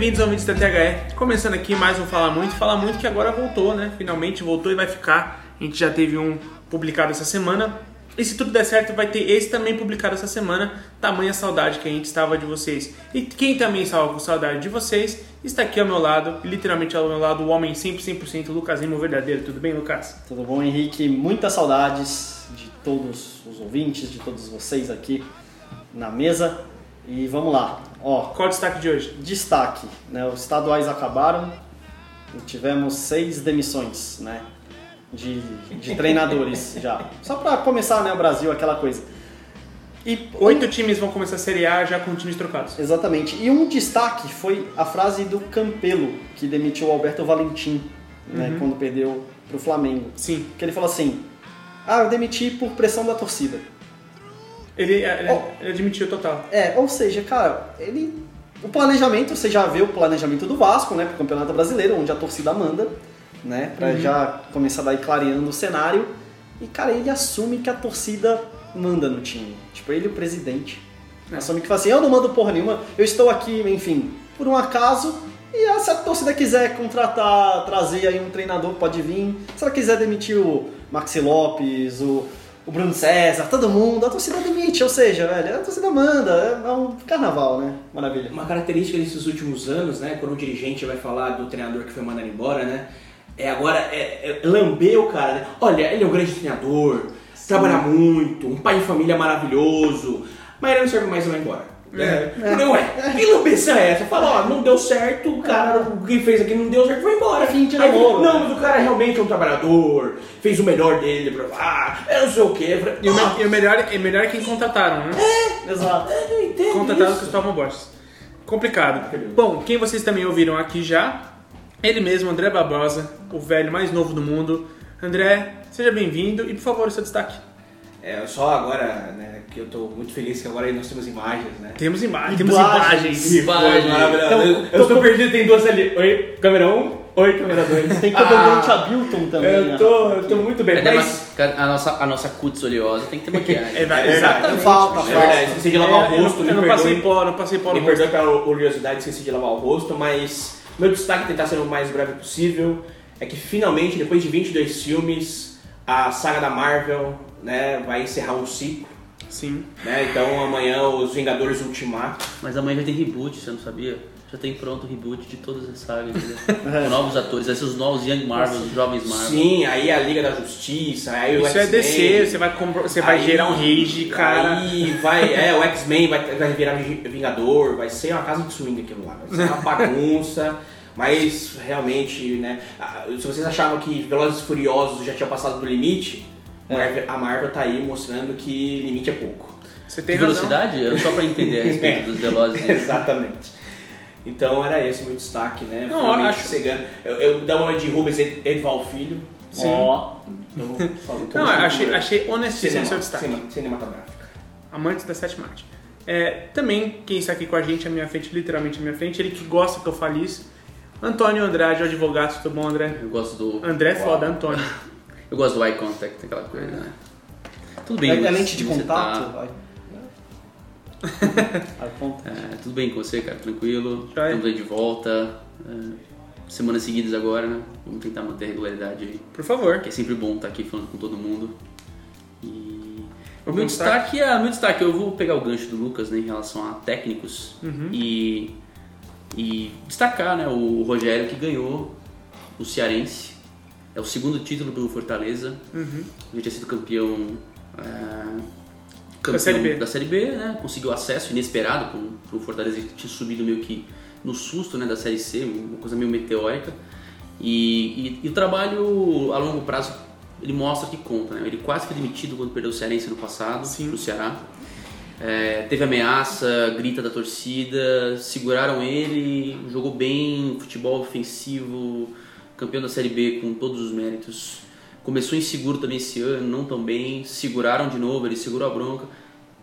bem-vindos 0.00 0.20
ao 0.22 0.30
vídeo 0.30 0.46
da 0.46 0.54
THE. 0.54 1.14
Começando 1.14 1.52
aqui 1.52 1.76
mais 1.76 1.98
um 1.98 2.06
Fala 2.06 2.30
Muito. 2.30 2.54
Fala 2.54 2.74
Muito 2.74 2.98
que 2.98 3.06
agora 3.06 3.32
voltou, 3.32 3.74
né? 3.74 3.92
Finalmente 3.98 4.42
voltou 4.42 4.72
e 4.72 4.74
vai 4.74 4.86
ficar. 4.86 5.44
A 5.60 5.62
gente 5.62 5.78
já 5.78 5.90
teve 5.90 6.16
um 6.16 6.38
publicado 6.70 7.10
essa 7.10 7.26
semana. 7.26 7.78
E 8.16 8.24
se 8.24 8.34
tudo 8.34 8.50
der 8.50 8.64
certo, 8.64 8.94
vai 8.94 9.08
ter 9.10 9.30
esse 9.30 9.50
também 9.50 9.76
publicado 9.76 10.14
essa 10.14 10.26
semana. 10.26 10.72
Tamanha 11.02 11.34
saudade 11.34 11.80
que 11.80 11.86
a 11.86 11.92
gente 11.92 12.06
estava 12.06 12.38
de 12.38 12.46
vocês. 12.46 12.94
E 13.12 13.20
quem 13.20 13.58
também 13.58 13.82
estava 13.82 14.10
com 14.10 14.18
saudade 14.18 14.60
de 14.60 14.70
vocês 14.70 15.22
está 15.44 15.64
aqui 15.64 15.78
ao 15.78 15.84
meu 15.84 15.98
lado, 15.98 16.48
literalmente 16.48 16.96
ao 16.96 17.06
meu 17.06 17.18
lado, 17.18 17.42
o 17.42 17.48
homem 17.48 17.74
100%, 17.74 18.00
100% 18.00 18.48
Lucas 18.48 18.80
Lima, 18.80 18.96
o 18.96 18.98
verdadeiro. 18.98 19.42
Tudo 19.42 19.60
bem, 19.60 19.74
Lucas? 19.74 20.22
Tudo 20.26 20.42
bom, 20.44 20.62
Henrique? 20.62 21.10
Muitas 21.10 21.52
saudades 21.52 22.46
de 22.56 22.70
todos 22.82 23.42
os 23.46 23.60
ouvintes, 23.60 24.10
de 24.10 24.18
todos 24.18 24.48
vocês 24.48 24.90
aqui 24.90 25.22
na 25.92 26.10
mesa. 26.10 26.62
E 27.06 27.26
vamos 27.26 27.52
lá. 27.52 27.89
Ó, 28.02 28.22
Qual 28.34 28.48
o 28.48 28.50
destaque 28.50 28.80
de 28.80 28.88
hoje? 28.88 29.16
destaque, 29.20 29.86
né? 30.10 30.26
Os 30.26 30.40
estaduais 30.40 30.88
acabaram 30.88 31.52
e 32.34 32.40
tivemos 32.42 32.94
seis 32.94 33.40
demissões, 33.40 34.18
né? 34.20 34.42
De, 35.12 35.40
de 35.80 35.94
treinadores 35.96 36.76
já. 36.80 37.04
Só 37.22 37.36
para 37.36 37.56
começar, 37.58 38.02
né, 38.02 38.12
o 38.12 38.16
Brasil, 38.16 38.50
aquela 38.52 38.76
coisa. 38.76 39.02
E 40.06 40.30
Oito 40.40 40.66
times 40.68 40.98
vão 40.98 41.10
começar 41.10 41.36
a 41.36 41.38
Série 41.38 41.66
A 41.66 41.84
já 41.84 42.00
com 42.00 42.14
times 42.14 42.36
trocados. 42.36 42.78
Exatamente. 42.78 43.36
E 43.36 43.50
um 43.50 43.68
destaque 43.68 44.32
foi 44.32 44.66
a 44.76 44.84
frase 44.84 45.24
do 45.24 45.40
Campelo, 45.40 46.14
que 46.36 46.46
demitiu 46.46 46.88
o 46.88 46.92
Alberto 46.92 47.22
Valentim, 47.24 47.82
né, 48.26 48.56
quando 48.58 48.76
perdeu 48.76 49.26
pro 49.48 49.58
Flamengo. 49.58 50.10
Sim. 50.16 50.46
Que 50.56 50.64
ele 50.64 50.72
falou 50.72 50.88
assim: 50.88 51.22
Ah, 51.86 52.04
eu 52.04 52.08
demiti 52.08 52.50
por 52.50 52.70
pressão 52.70 53.04
da 53.04 53.14
torcida. 53.14 53.58
Ele, 54.80 54.94
ele, 54.94 55.30
Oh. 55.30 55.42
ele 55.60 55.70
admitiu 55.72 56.08
total. 56.08 56.46
É, 56.50 56.74
ou 56.76 56.88
seja, 56.88 57.22
cara, 57.22 57.74
ele. 57.78 58.24
O 58.62 58.68
planejamento, 58.68 59.34
você 59.36 59.48
já 59.50 59.66
vê 59.66 59.80
o 59.82 59.88
planejamento 59.88 60.46
do 60.46 60.56
Vasco, 60.56 60.94
né, 60.94 61.04
pro 61.06 61.16
Campeonato 61.16 61.52
Brasileiro, 61.52 61.98
onde 61.98 62.12
a 62.12 62.14
torcida 62.14 62.52
manda, 62.52 62.88
né, 63.42 63.72
pra 63.76 63.94
já 63.94 64.40
começar 64.52 64.82
daí 64.82 64.98
clareando 64.98 65.48
o 65.48 65.52
cenário. 65.52 66.06
E, 66.60 66.66
cara, 66.66 66.92
ele 66.92 67.08
assume 67.08 67.58
que 67.58 67.70
a 67.70 67.74
torcida 67.74 68.42
manda 68.74 69.08
no 69.08 69.20
time. 69.20 69.56
Tipo, 69.72 69.92
ele, 69.92 70.08
o 70.08 70.12
presidente, 70.12 70.80
assume 71.32 71.60
que 71.60 71.66
fala 71.66 71.80
assim: 71.80 71.90
eu 71.90 72.00
não 72.00 72.08
mando 72.10 72.30
porra 72.30 72.52
nenhuma, 72.52 72.80
eu 72.98 73.04
estou 73.04 73.30
aqui, 73.30 73.62
enfim, 73.66 74.10
por 74.36 74.46
um 74.48 74.56
acaso. 74.56 75.14
E 75.52 75.66
ah, 75.66 75.80
se 75.80 75.90
a 75.90 75.94
torcida 75.96 76.32
quiser 76.32 76.76
contratar, 76.76 77.64
trazer 77.66 78.06
aí 78.06 78.20
um 78.20 78.30
treinador, 78.30 78.74
pode 78.74 79.02
vir. 79.02 79.34
Se 79.56 79.64
ela 79.64 79.72
quiser 79.72 79.96
demitir 79.98 80.36
o 80.38 80.70
Maxi 80.92 81.20
Lopes, 81.20 82.00
o, 82.00 82.24
o 82.66 82.70
Bruno 82.70 82.92
César, 82.92 83.46
todo 83.48 83.68
mundo, 83.68 84.06
a 84.06 84.10
torcida 84.10 84.38
demite. 84.38 84.82
Ou 84.82 84.88
seja, 84.88 85.26
velho, 85.26 85.56
a 85.56 85.58
torcida 85.58 85.90
manda. 85.90 86.62
É, 86.64 86.68
é 86.68 86.72
um 86.72 86.96
carnaval, 87.06 87.60
né? 87.60 87.74
Maravilha. 87.92 88.30
Uma 88.30 88.44
característica 88.46 88.98
desses 88.98 89.26
últimos 89.26 89.68
anos, 89.68 90.00
né, 90.00 90.16
quando 90.20 90.32
o 90.32 90.36
dirigente 90.36 90.84
vai 90.84 90.96
falar 90.96 91.30
do 91.30 91.46
treinador 91.46 91.84
que 91.84 91.92
foi 91.92 92.02
mandado 92.02 92.28
embora, 92.28 92.64
né, 92.64 92.88
é 93.36 93.50
agora 93.50 93.78
é, 93.78 94.40
é 94.42 94.46
lamber 94.46 94.98
o 94.98 95.06
cara, 95.06 95.34
né? 95.34 95.46
Olha, 95.60 95.92
ele 95.92 96.04
é 96.04 96.06
um 96.06 96.10
grande 96.10 96.32
treinador, 96.32 97.06
trabalha 97.48 97.78
muito, 97.78 98.46
um 98.46 98.56
pai 98.56 98.78
de 98.78 98.84
família 98.84 99.16
maravilhoso, 99.16 100.26
mas 100.60 100.72
ele 100.72 100.80
não 100.82 100.88
serve 100.88 101.06
mais 101.06 101.26
e 101.26 101.30
vai 101.30 101.40
embora. 101.40 101.69
É. 101.92 102.32
Não 102.56 102.76
é. 102.76 102.84
Que 103.16 103.26
lambeça 103.32 103.72
é 103.72 103.90
essa? 103.92 104.04
Fala, 104.04 104.44
ó, 104.44 104.48
não 104.48 104.62
deu 104.62 104.78
certo, 104.78 105.28
o 105.28 105.42
cara, 105.42 105.80
o 105.80 106.06
que 106.06 106.20
fez 106.20 106.40
aqui 106.40 106.54
não 106.54 106.68
deu 106.68 106.86
certo, 106.86 107.02
foi 107.02 107.14
embora. 107.16 107.46
Fim 107.48 107.66
de 107.66 107.76
Aí, 107.76 107.90
namoro, 107.90 108.22
Não, 108.22 108.40
né? 108.40 108.46
mas 108.48 108.58
o 108.58 108.60
cara 108.60 108.78
realmente 108.78 109.18
é 109.18 109.22
um 109.22 109.26
trabalhador, 109.26 110.14
fez 110.40 110.60
o 110.60 110.62
melhor 110.64 111.00
dele 111.00 111.32
pra 111.32 111.46
ah, 111.58 111.98
eu 112.14 112.26
não 112.26 112.32
sei 112.32 112.42
o 112.44 112.50
quê. 112.50 112.78
E 113.02 113.08
o, 113.10 113.14
me- 113.14 113.20
e 113.42 113.44
o 113.46 113.50
melhor, 113.50 113.88
e 113.90 113.96
o 113.96 114.00
melhor 114.00 114.24
é 114.24 114.28
quem 114.28 114.42
contrataram, 114.42 115.06
né? 115.06 115.10
Exato. 115.68 116.12
Eu 116.12 116.28
não 116.38 116.42
entendo 116.44 116.72
Contratado 116.72 117.10
isso. 117.10 117.20
Cristóvão 117.20 117.52
Borges. 117.52 117.88
Complicado. 118.46 119.16
Bom, 119.34 119.62
quem 119.64 119.76
vocês 119.76 120.02
também 120.02 120.24
ouviram 120.24 120.56
aqui 120.56 120.82
já, 120.82 121.22
ele 121.82 122.00
mesmo, 122.00 122.30
André 122.30 122.50
Barbosa, 122.50 123.10
o 123.32 123.38
velho 123.40 123.70
mais 123.72 123.92
novo 123.92 124.12
do 124.14 124.20
mundo. 124.22 124.68
André, 125.02 125.54
seja 125.70 125.90
bem-vindo 125.90 126.48
e 126.48 126.54
por 126.54 126.60
favor, 126.60 126.86
o 126.88 126.90
seu 126.90 127.02
destaque. 127.02 127.34
É, 128.02 128.26
só 128.26 128.50
agora, 128.54 129.14
né, 129.16 129.40
que 129.50 129.60
eu 129.60 129.66
tô 129.66 129.88
muito 129.88 130.12
feliz 130.12 130.40
que 130.40 130.48
agora 130.48 130.66
aí 130.66 130.72
nós 130.72 130.88
temos 130.88 131.06
imagens, 131.06 131.58
né? 131.60 131.72
Temos, 131.76 132.02
ima 132.02 132.18
Imagens. 132.18 132.38
temos 132.38 132.54
imagens. 132.54 133.28
Que 133.28 133.42
maravilhosa. 133.42 134.26
Então, 134.26 134.42
eu, 134.42 134.66
eu 134.72 134.82
estou 134.82 135.02
perdido, 135.02 135.30
tem 135.30 135.46
duas 135.46 135.66
ali. 135.66 135.92
Oi, 135.96 136.36
câmera 136.40 136.68
1, 136.68 136.78
um, 136.78 136.98
oi, 137.16 137.38
câmera 137.38 137.64
2. 137.64 138.00
Tem 138.00 138.12
comandante 138.12 138.70
Abilton 138.70 139.26
também. 139.30 139.50
Eu 139.50 139.64
né? 139.64 139.76
tô, 139.76 140.08
eu 140.12 140.28
tô 140.28 140.36
muito 140.36 140.64
bem, 140.64 140.76
Cadê 140.76 140.96
mas... 140.96 141.38
a, 141.38 141.64
a 141.64 141.66
nossa, 141.66 142.02
a 142.02 142.06
nossa 142.06 142.28
cutis 142.30 142.62
oleosa 142.62 143.06
tem 143.06 143.18
que 143.18 143.30
ter 143.30 143.38
maquiagem. 143.38 143.76
É, 143.76 143.82
É 143.82 144.16
exatamente. 144.16 144.62
Falta, 144.62 145.00
É 145.00 145.14
verdade, 145.14 145.44
esqueci 145.48 145.70
de 145.70 145.78
lavar 145.78 146.10
o 146.10 146.14
Eu 146.14 146.22
rosto, 146.22 146.38
não, 146.38 146.44
me 146.44 146.50
eu 146.50 146.56
não 146.56 146.68
passei 146.68 147.00
pó, 147.00 147.24
não 147.24 147.32
passei 147.34 147.58
pó 147.58 147.74
no 147.74 147.80
Me 147.80 147.86
perdoe 147.86 148.08
pela 148.08 148.42
curiosidade, 148.42 148.98
esqueci 149.00 149.22
de 149.22 149.30
lavar 149.30 149.50
o 149.50 149.56
rosto, 149.56 149.94
mas 149.94 150.60
meu 150.78 150.90
destaque, 150.90 151.26
tentar 151.26 151.46
ser 151.46 151.56
o 151.56 151.66
mais 151.66 151.90
breve 151.90 152.14
possível, 152.14 152.84
é 153.18 153.26
que 153.26 153.36
finalmente, 153.36 153.98
depois 153.98 154.22
de 154.22 154.28
22 154.28 154.82
filmes, 154.82 155.58
a 155.86 156.10
saga 156.12 156.40
da 156.40 156.48
Marvel 156.48 157.29
né, 157.42 157.82
vai 157.86 158.02
encerrar 158.02 158.34
um 158.34 158.46
ciclo. 158.46 158.88
Sim. 159.28 159.64
Né? 159.84 160.08
Então 160.10 160.42
amanhã 160.42 160.82
os 160.88 161.14
Vingadores 161.14 161.60
Ultimato. 161.60 162.24
Mas 162.42 162.56
amanhã 162.56 162.78
já 162.78 162.84
tem 162.84 162.94
reboot, 162.94 163.36
você 163.38 163.50
não 163.50 163.58
sabia? 163.58 163.98
Já 164.32 164.38
tem 164.38 164.54
pronto 164.54 164.86
o 164.86 164.88
reboot 164.88 165.26
de 165.26 165.36
todas 165.38 165.68
as 165.68 165.78
sagas. 165.80 166.14
Com 166.46 166.68
novos 166.88 167.16
atores, 167.16 167.46
vai 167.46 167.54
ser 167.56 167.64
os 167.64 167.76
novos 167.76 168.06
Young 168.06 168.26
Marvels, 168.26 168.62
os 168.66 168.72
jovens 168.72 169.04
Marvel. 169.04 169.28
Sim, 169.28 169.64
aí 169.66 169.90
a 169.90 169.98
Liga 170.00 170.22
da 170.22 170.30
Justiça, 170.32 171.10
aí 171.12 171.36
o 171.36 171.44
Isso 171.46 171.58
é. 171.58 171.66
DC, 171.66 172.26
você 172.26 172.38
vai, 172.38 172.56
compro- 172.56 172.82
você 172.82 173.00
vai 173.02 173.18
Aí- 173.18 173.26
gerar 173.26 173.48
um 173.50 173.54
rage, 173.56 174.04
cara. 174.06 174.58
Aí 174.60 174.92
vai, 175.02 175.34
é, 175.34 175.52
o 175.56 175.62
X-Men 175.64 176.08
vai, 176.08 176.34
vai 176.36 176.52
virar 176.52 176.74
Vingador, 176.76 177.76
vai 177.76 177.90
ser 177.90 178.12
uma 178.12 178.22
casa 178.22 178.44
de 178.44 178.52
swing 178.52 178.80
aquilo 178.82 179.04
lá, 179.04 179.18
vai 179.28 179.36
ser 179.46 179.52
uma 179.52 179.62
bagunça. 179.62 180.56
Mas 180.96 181.56
realmente, 181.66 182.34
né? 182.34 182.60
Se 183.20 183.26
vocês 183.26 183.46
achavam 183.46 183.78
que 183.78 184.02
Velozes 184.02 184.40
e 184.40 184.42
Furiosos 184.42 185.06
já 185.06 185.14
tinham 185.14 185.28
passado 185.28 185.58
do 185.60 185.66
limite, 185.66 186.26
Marvel- 186.70 187.04
a 187.08 187.18
Marvel 187.18 187.50
tá 187.50 187.60
aí 187.62 187.82
mostrando 187.82 188.34
que 188.36 188.80
limite 188.86 189.10
é 189.10 189.12
pouco. 189.14 189.58
Você 189.88 190.02
tem 190.02 190.16
razão. 190.16 190.28
velocidade? 190.34 190.86
É 190.86 190.98
Só 190.98 191.10
pra 191.12 191.24
entender 191.24 191.60
a 191.60 191.64
respeito 191.64 192.06
dos 192.12 192.20
velozes. 192.20 192.62
Exatamente. 192.68 193.60
Então 194.24 194.64
era 194.64 194.86
esse 194.86 195.02
o 195.02 195.06
meu 195.06 195.16
destaque, 195.16 195.64
né? 195.64 195.86
Não, 195.90 196.00
Finalmente 196.00 196.28
acho- 196.28 196.48
chegando. 196.48 196.82
Eu, 197.04 197.14
eu 197.16 197.40
dou 197.40 197.56
uma 197.62 197.76
de 197.78 197.88
Rubens 197.90 198.18
Ed- 198.18 198.42
Edval 198.44 198.84
Filho. 198.86 199.20
Sim. 199.50 199.66
Ó, 199.66 200.16
Então, 200.56 200.88
falo- 201.06 201.28
Não, 201.34 201.40
eu 201.42 201.48
achei, 201.66 201.94
achei 201.94 202.28
honestíssimo 202.28 202.82
o 202.82 202.86
seu 202.86 202.98
destaque. 202.98 203.24
cinema- 203.24 203.50
cinematográfico. 203.50 204.10
Amantes 204.70 205.04
da 205.04 205.14
sétima 205.14 205.46
arte. 205.48 205.64
É, 206.06 206.30
também, 206.54 207.02
quem 207.04 207.18
está 207.18 207.32
aqui 207.32 207.46
com 207.46 207.56
a 207.56 207.62
gente 207.62 207.86
à 207.86 207.90
minha 207.90 208.06
frente, 208.06 208.30
literalmente 208.32 208.78
à 208.78 208.82
minha 208.82 208.94
frente, 208.94 209.20
ele 209.20 209.30
que 209.30 209.44
gosta 209.44 209.80
que 209.80 209.86
eu 209.86 209.92
fale 209.92 210.24
isso, 210.24 210.50
Antônio 211.02 211.42
Andrade, 211.42 211.82
o 211.82 211.86
advogado, 211.86 212.40
tudo 212.42 212.54
bom, 212.54 212.68
André? 212.68 212.98
Eu 213.02 213.08
gosto 213.08 213.36
do. 213.36 213.66
André 213.66 213.90
é 213.90 213.94
foda, 213.96 214.26
Antônio. 214.26 214.62
Eu 215.30 215.36
gosto 215.36 215.54
do 215.56 215.64
eye 215.64 215.74
contact, 215.76 216.24
aquela 216.26 216.42
coisa, 216.44 216.66
né? 216.66 216.92
Tudo 217.86 218.00
bem, 218.00 218.10
é, 218.10 218.14
é 218.14 218.16
Lucas, 218.18 218.32
lente 218.34 218.56
de 218.56 218.64
contato? 218.64 219.32
tá? 219.32 219.48
É, 222.24 222.56
tudo 222.62 222.74
bem 222.74 222.90
com 222.90 222.96
você, 223.02 223.20
cara? 223.22 223.38
Tranquilo? 223.38 224.08
Joia. 224.14 224.26
Estamos 224.28 224.46
aí 224.46 224.54
de 224.54 224.62
volta. 224.62 225.40
é, 225.66 226.10
semanas 226.48 226.82
seguidas 226.82 227.14
agora, 227.14 227.46
né? 227.46 227.62
Vamos 227.86 228.02
tentar 228.02 228.22
manter 228.22 228.46
a 228.46 228.48
regularidade 228.48 229.04
aí. 229.04 229.20
Por 229.32 229.44
favor. 229.44 229.80
Que 229.80 229.88
é 229.88 229.92
sempre 229.92 230.14
bom 230.14 230.34
estar 230.36 230.48
aqui 230.48 230.64
falando 230.64 230.88
com 230.90 230.98
todo 230.98 231.16
mundo. 231.16 231.54
E. 232.42 233.02
Meu 233.46 233.64
destaque? 233.64 234.16
destaque, 234.16 234.20
é, 234.20 234.38
meu 234.38 234.50
destaque, 234.50 234.84
eu 234.84 234.92
vou 234.92 235.12
pegar 235.12 235.34
o 235.36 235.40
gancho 235.40 235.68
do 235.68 235.76
Lucas 235.76 236.10
né, 236.10 236.18
em 236.18 236.26
relação 236.26 236.68
a 236.68 236.74
técnicos 236.74 237.54
Uhum. 237.62 237.88
e, 237.90 238.54
e 239.36 239.72
destacar 239.88 240.36
né, 240.36 240.46
o 240.46 240.82
Rogério 240.82 241.28
que 241.28 241.36
ganhou 241.36 241.94
o 242.58 242.64
Cearense. 242.64 243.32
É 244.00 244.02
o 244.02 244.06
segundo 244.06 244.38
título 244.38 244.72
do 244.72 244.88
Fortaleza. 244.88 245.58
Uhum. 245.74 246.02
Já 246.34 246.40
tinha 246.40 246.52
sido 246.52 246.66
campeão, 246.66 247.36
é, 247.76 248.40
campeão 249.22 249.38
Série 249.38 249.58
B. 249.58 249.74
da 249.74 249.86
Série 249.86 250.06
B, 250.06 250.30
né? 250.32 250.58
Conseguiu 250.62 250.90
acesso 250.90 251.32
inesperado 251.32 251.90
para 252.28 252.36
o 252.36 252.40
Fortaleza 252.40 252.80
que 252.80 252.94
tinha 252.94 253.12
subido 253.12 253.44
meio 253.44 253.60
que 253.60 253.84
no 254.24 254.34
susto 254.34 254.78
né, 254.78 254.86
da 254.86 254.96
Série 254.96 255.18
C, 255.18 255.44
uma 255.44 255.76
coisa 255.76 255.94
meio 255.94 256.10
meteórica. 256.10 256.72
E, 257.38 258.18
e- 258.22 258.26
e 258.26 258.28
o 258.28 258.32
trabalho 258.32 259.32
a 259.34 259.38
longo 259.38 259.62
prazo 259.66 259.92
ele 260.42 260.52
mostra 260.54 260.88
que 260.88 260.96
conta, 260.96 261.34
né? 261.34 261.46
Ele 261.46 261.58
quase 261.58 261.86
foi 261.86 261.94
demitido 261.94 262.36
quando 262.36 262.50
perdeu 262.52 262.70
o 262.70 262.74
Cearense 262.74 263.08
no 263.10 263.16
passado 263.16 263.66
Sim. 263.66 263.88
pro 263.88 263.98
Ceará. 263.98 264.40
É, 265.20 265.66
teve 265.68 265.84
ameaça, 265.84 266.74
grita 266.78 267.02
da 267.02 267.10
torcida, 267.10 268.16
seguraram 268.16 268.82
ele, 268.82 269.58
jogou 269.70 269.94
bem, 269.94 270.56
futebol 270.58 271.02
ofensivo, 271.02 272.08
campeão 272.60 272.82
da 272.82 272.88
Série 272.88 273.08
B 273.08 273.38
com 273.40 273.54
todos 273.54 273.80
os 273.80 273.90
méritos. 273.90 274.58
Começou 275.02 275.36
inseguro 275.36 275.78
também 275.78 275.96
esse 275.96 276.20
ano, 276.20 276.46
não 276.46 276.64
tão 276.66 276.82
bem, 276.82 277.24
seguraram 277.24 277.88
de 277.88 277.98
novo, 277.98 278.26
ele 278.26 278.36
segurou 278.36 278.70
a 278.70 278.74
bronca 278.74 279.06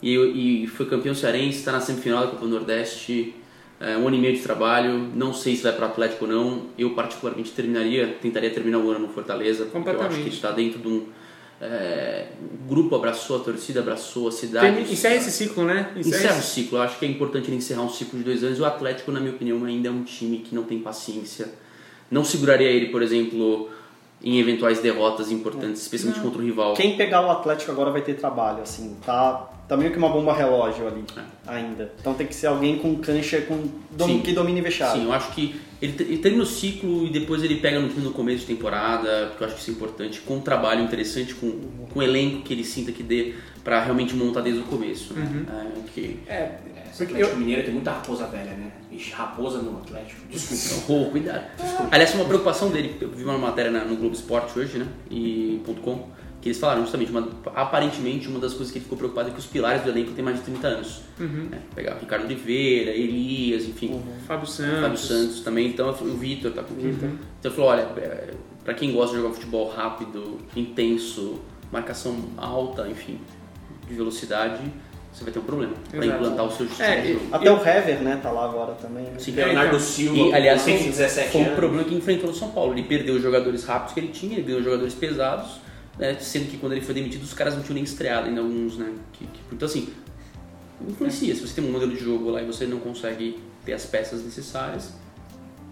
e, 0.01 0.15
e 0.63 0.67
foi 0.67 0.87
campeão 0.87 1.13
cearense, 1.13 1.59
está 1.59 1.71
na 1.71 1.79
semifinal 1.79 2.21
da 2.25 2.31
Copa 2.31 2.41
do 2.45 2.49
Nordeste, 2.49 3.35
é, 3.79 3.95
um 3.95 4.07
ano 4.07 4.17
e 4.17 4.19
meio 4.19 4.35
de 4.35 4.41
trabalho, 4.41 4.97
não 5.15 5.31
sei 5.31 5.55
se 5.55 5.61
vai 5.61 5.73
para 5.73 5.85
o 5.85 5.89
Atlético 5.89 6.25
ou 6.25 6.31
não, 6.31 6.63
eu 6.75 6.89
particularmente 6.95 7.51
terminaria, 7.51 8.17
tentaria 8.19 8.49
terminar 8.49 8.79
o 8.79 8.89
ano 8.89 9.01
no 9.01 9.09
Fortaleza, 9.09 9.65
porque 9.65 9.77
eu 9.77 9.81
acho 9.81 9.91
que 9.91 10.03
Completamente. 10.03 10.35
está 10.35 10.51
dentro 10.51 10.79
de 10.79 10.87
um, 10.87 11.05
é, 11.61 12.29
o 12.41 12.67
grupo 12.67 12.95
abraçou 12.95 13.37
a 13.37 13.39
torcida, 13.39 13.79
abraçou 13.79 14.27
a 14.27 14.31
cidade. 14.31 14.75
Tem- 14.75 14.91
Encerra 14.91 15.15
esse 15.15 15.31
ciclo, 15.31 15.65
né? 15.65 15.91
Encerra 15.95 16.35
o 16.35 16.39
esse- 16.39 16.47
ciclo. 16.55 16.79
Eu 16.79 16.81
acho 16.81 16.97
que 16.97 17.05
é 17.05 17.09
importante 17.09 17.47
ele 17.49 17.57
encerrar 17.57 17.81
um 17.83 17.89
ciclo 17.89 18.17
de 18.17 18.25
dois 18.25 18.43
anos. 18.43 18.59
O 18.59 18.65
Atlético, 18.65 19.11
na 19.11 19.19
minha 19.19 19.33
opinião, 19.33 19.63
ainda 19.65 19.87
é 19.87 19.91
um 19.91 20.03
time 20.03 20.39
que 20.39 20.53
não 20.55 20.63
tem 20.63 20.79
paciência. 20.79 21.49
Não 22.09 22.23
seguraria 22.23 22.69
ele, 22.69 22.87
por 22.87 23.01
exemplo, 23.01 23.69
em 24.23 24.39
eventuais 24.39 24.79
derrotas 24.79 25.31
importantes, 25.31 25.81
especialmente 25.81 26.21
contra 26.21 26.41
o 26.41 26.43
rival. 26.43 26.73
Quem 26.73 26.97
pegar 26.97 27.25
o 27.25 27.29
Atlético 27.29 27.71
agora 27.71 27.91
vai 27.91 28.01
ter 28.01 28.15
trabalho, 28.15 28.61
assim, 28.61 28.95
tá, 29.05 29.49
tá 29.67 29.75
meio 29.77 29.91
que 29.91 29.97
uma 29.97 30.09
bomba 30.09 30.33
relógio 30.33 30.87
ali 30.87 31.03
ainda. 31.45 31.91
Então 31.99 32.13
tem 32.13 32.25
que 32.27 32.33
ser 32.35 32.47
alguém 32.47 32.77
com 32.77 32.95
cancha 32.97 33.41
com 33.41 33.65
dom- 33.91 34.21
que 34.21 34.31
domine 34.33 34.61
vestiário. 34.61 35.01
Sim, 35.01 35.07
eu 35.07 35.13
acho 35.13 35.31
que 35.31 35.55
ele, 35.81 35.95
ele 35.99 36.17
termina 36.19 36.43
o 36.43 36.45
ciclo 36.45 37.05
e 37.05 37.09
depois 37.09 37.43
ele 37.43 37.55
pega 37.57 37.79
no 37.79 37.89
time 37.89 38.01
no 38.03 38.11
começo 38.11 38.39
de 38.45 38.47
temporada, 38.47 39.27
porque 39.27 39.43
eu 39.43 39.47
acho 39.47 39.55
que 39.55 39.61
isso 39.61 39.71
é 39.71 39.73
importante, 39.73 40.21
com 40.21 40.37
um 40.37 40.41
trabalho 40.41 40.81
interessante, 40.83 41.35
com, 41.35 41.51
com 41.91 41.99
um 41.99 42.01
elenco 42.03 42.41
que 42.43 42.53
ele 42.53 42.63
sinta 42.63 42.91
que 42.91 43.03
dê 43.03 43.33
pra 43.63 43.81
realmente 43.83 44.15
montar 44.15 44.41
desde 44.41 44.61
o 44.61 44.65
começo. 44.65 45.13
Né? 45.13 45.45
É, 45.49 45.89
que, 45.93 46.19
É, 46.27 46.51
esse 46.89 47.03
Atlético 47.03 47.35
Mineiro 47.35 47.63
tem 47.63 47.73
muita 47.73 47.91
raposa 47.91 48.25
velha, 48.27 48.51
né? 48.51 48.71
Ixi, 48.91 49.11
raposa 49.11 49.61
no 49.61 49.77
Atlético. 49.77 50.21
Desculpa. 50.31 50.93
Oh, 51.07 51.11
cuidado. 51.11 51.43
Aliás, 51.91 52.15
uma 52.15 52.25
preocupação 52.25 52.69
dele, 52.69 52.95
eu 53.01 53.11
vi 53.11 53.23
uma 53.23 53.37
matéria 53.37 53.69
na- 53.69 53.83
no 53.85 53.95
Globo 53.97 54.15
Esporte 54.15 54.57
hoje, 54.57 54.77
né? 54.79 54.87
E 55.11 55.61
ponto 55.65 55.81
.com, 55.81 56.07
que 56.41 56.49
eles 56.49 56.59
falaram 56.59 56.81
justamente, 56.81 57.09
uma- 57.11 57.27
aparentemente, 57.55 58.27
uma 58.27 58.39
das 58.39 58.53
coisas 58.53 58.71
que 58.71 58.77
ele 58.77 58.83
ficou 58.83 58.97
preocupado 58.97 59.29
é 59.29 59.31
que 59.31 59.39
os 59.39 59.45
pilares 59.45 59.81
do 59.83 59.89
elenco 59.89 60.11
têm 60.11 60.23
mais 60.23 60.37
de 60.37 60.43
30 60.43 60.67
anos. 60.67 61.01
né? 61.19 61.59
Pegar 61.75 61.97
Ricardo 61.99 62.25
Oliveira, 62.25 62.91
Elias, 62.91 63.63
enfim. 63.65 64.01
Fábio 64.27 64.45
Santos. 64.47 64.79
Fábio 64.81 64.97
Santos 64.97 65.39
também, 65.41 65.67
então 65.69 65.89
o 65.89 65.93
Vitor 66.17 66.51
tá 66.51 66.61
com 66.63 66.73
Então 66.79 67.09
ele 67.43 67.53
falou, 67.53 67.71
olha, 67.71 67.81
é, 67.97 68.33
pra 68.63 68.73
quem 68.75 68.91
gosta 68.91 69.15
de 69.15 69.21
jogar 69.21 69.33
futebol 69.33 69.67
rápido, 69.69 70.37
intenso, 70.55 71.39
marcação 71.71 72.15
alta, 72.37 72.87
enfim, 72.87 73.19
de 73.87 73.93
velocidade, 73.95 74.61
você 75.11 75.23
vai 75.23 75.33
ter 75.33 75.39
um 75.39 75.43
problema 75.43 75.73
pra 75.89 76.05
Exato. 76.05 76.23
implantar 76.23 76.45
o 76.45 76.51
seu 76.51 76.65
É, 76.65 76.69
sistema 76.69 77.01
de 77.01 77.13
jogo. 77.13 77.25
Até 77.31 77.51
o 77.51 77.55
Hever, 77.67 78.01
né, 78.03 78.19
tá 78.21 78.29
lá 78.31 78.45
agora 78.45 78.73
também. 78.75 79.05
né? 79.05 79.13
Sim. 79.17 79.31
Leonardo 79.31 79.67
então. 79.69 79.79
Silva, 79.79 80.19
E, 80.19 80.33
aliás, 80.35 80.61
com 80.61 80.69
foi, 80.69 80.77
117 80.77 81.31
foi 81.31 81.41
um 81.41 81.45
anos. 81.45 81.55
problema 81.57 81.83
que 81.83 81.95
enfrentou 81.95 82.29
no 82.29 82.35
São 82.35 82.51
Paulo. 82.51 82.73
Ele 82.73 82.83
perdeu 82.83 83.15
os 83.15 83.21
jogadores 83.23 83.63
rápidos 83.63 83.93
que 83.95 83.99
ele 83.99 84.09
tinha, 84.09 84.33
ele 84.33 84.43
ganhou 84.43 84.61
jogadores 84.61 84.93
pesados, 84.93 85.59
né, 85.99 86.15
sendo 86.19 86.49
que 86.49 86.57
quando 86.57 86.73
ele 86.73 86.81
foi 86.81 86.93
demitido, 86.93 87.23
os 87.23 87.33
caras 87.33 87.55
não 87.55 87.61
tinham 87.63 87.75
nem 87.75 87.83
estreado 87.83 88.27
ainda 88.27 88.41
alguns, 88.41 88.77
né? 88.77 88.93
que- 89.13 89.25
que- 89.25 89.39
então, 89.51 89.65
assim, 89.67 89.89
influencia. 90.87 91.33
Se 91.35 91.41
você 91.47 91.55
tem 91.59 91.67
um 91.69 91.71
modelo 91.71 91.91
de 91.93 91.99
jogo 92.03 92.29
lá 92.29 92.41
e 92.41 92.45
você 92.45 92.65
não 92.65 92.79
consegue 92.79 93.39
ter 93.65 93.73
as 93.73 93.85
peças 93.85 94.23
necessárias, 94.23 94.93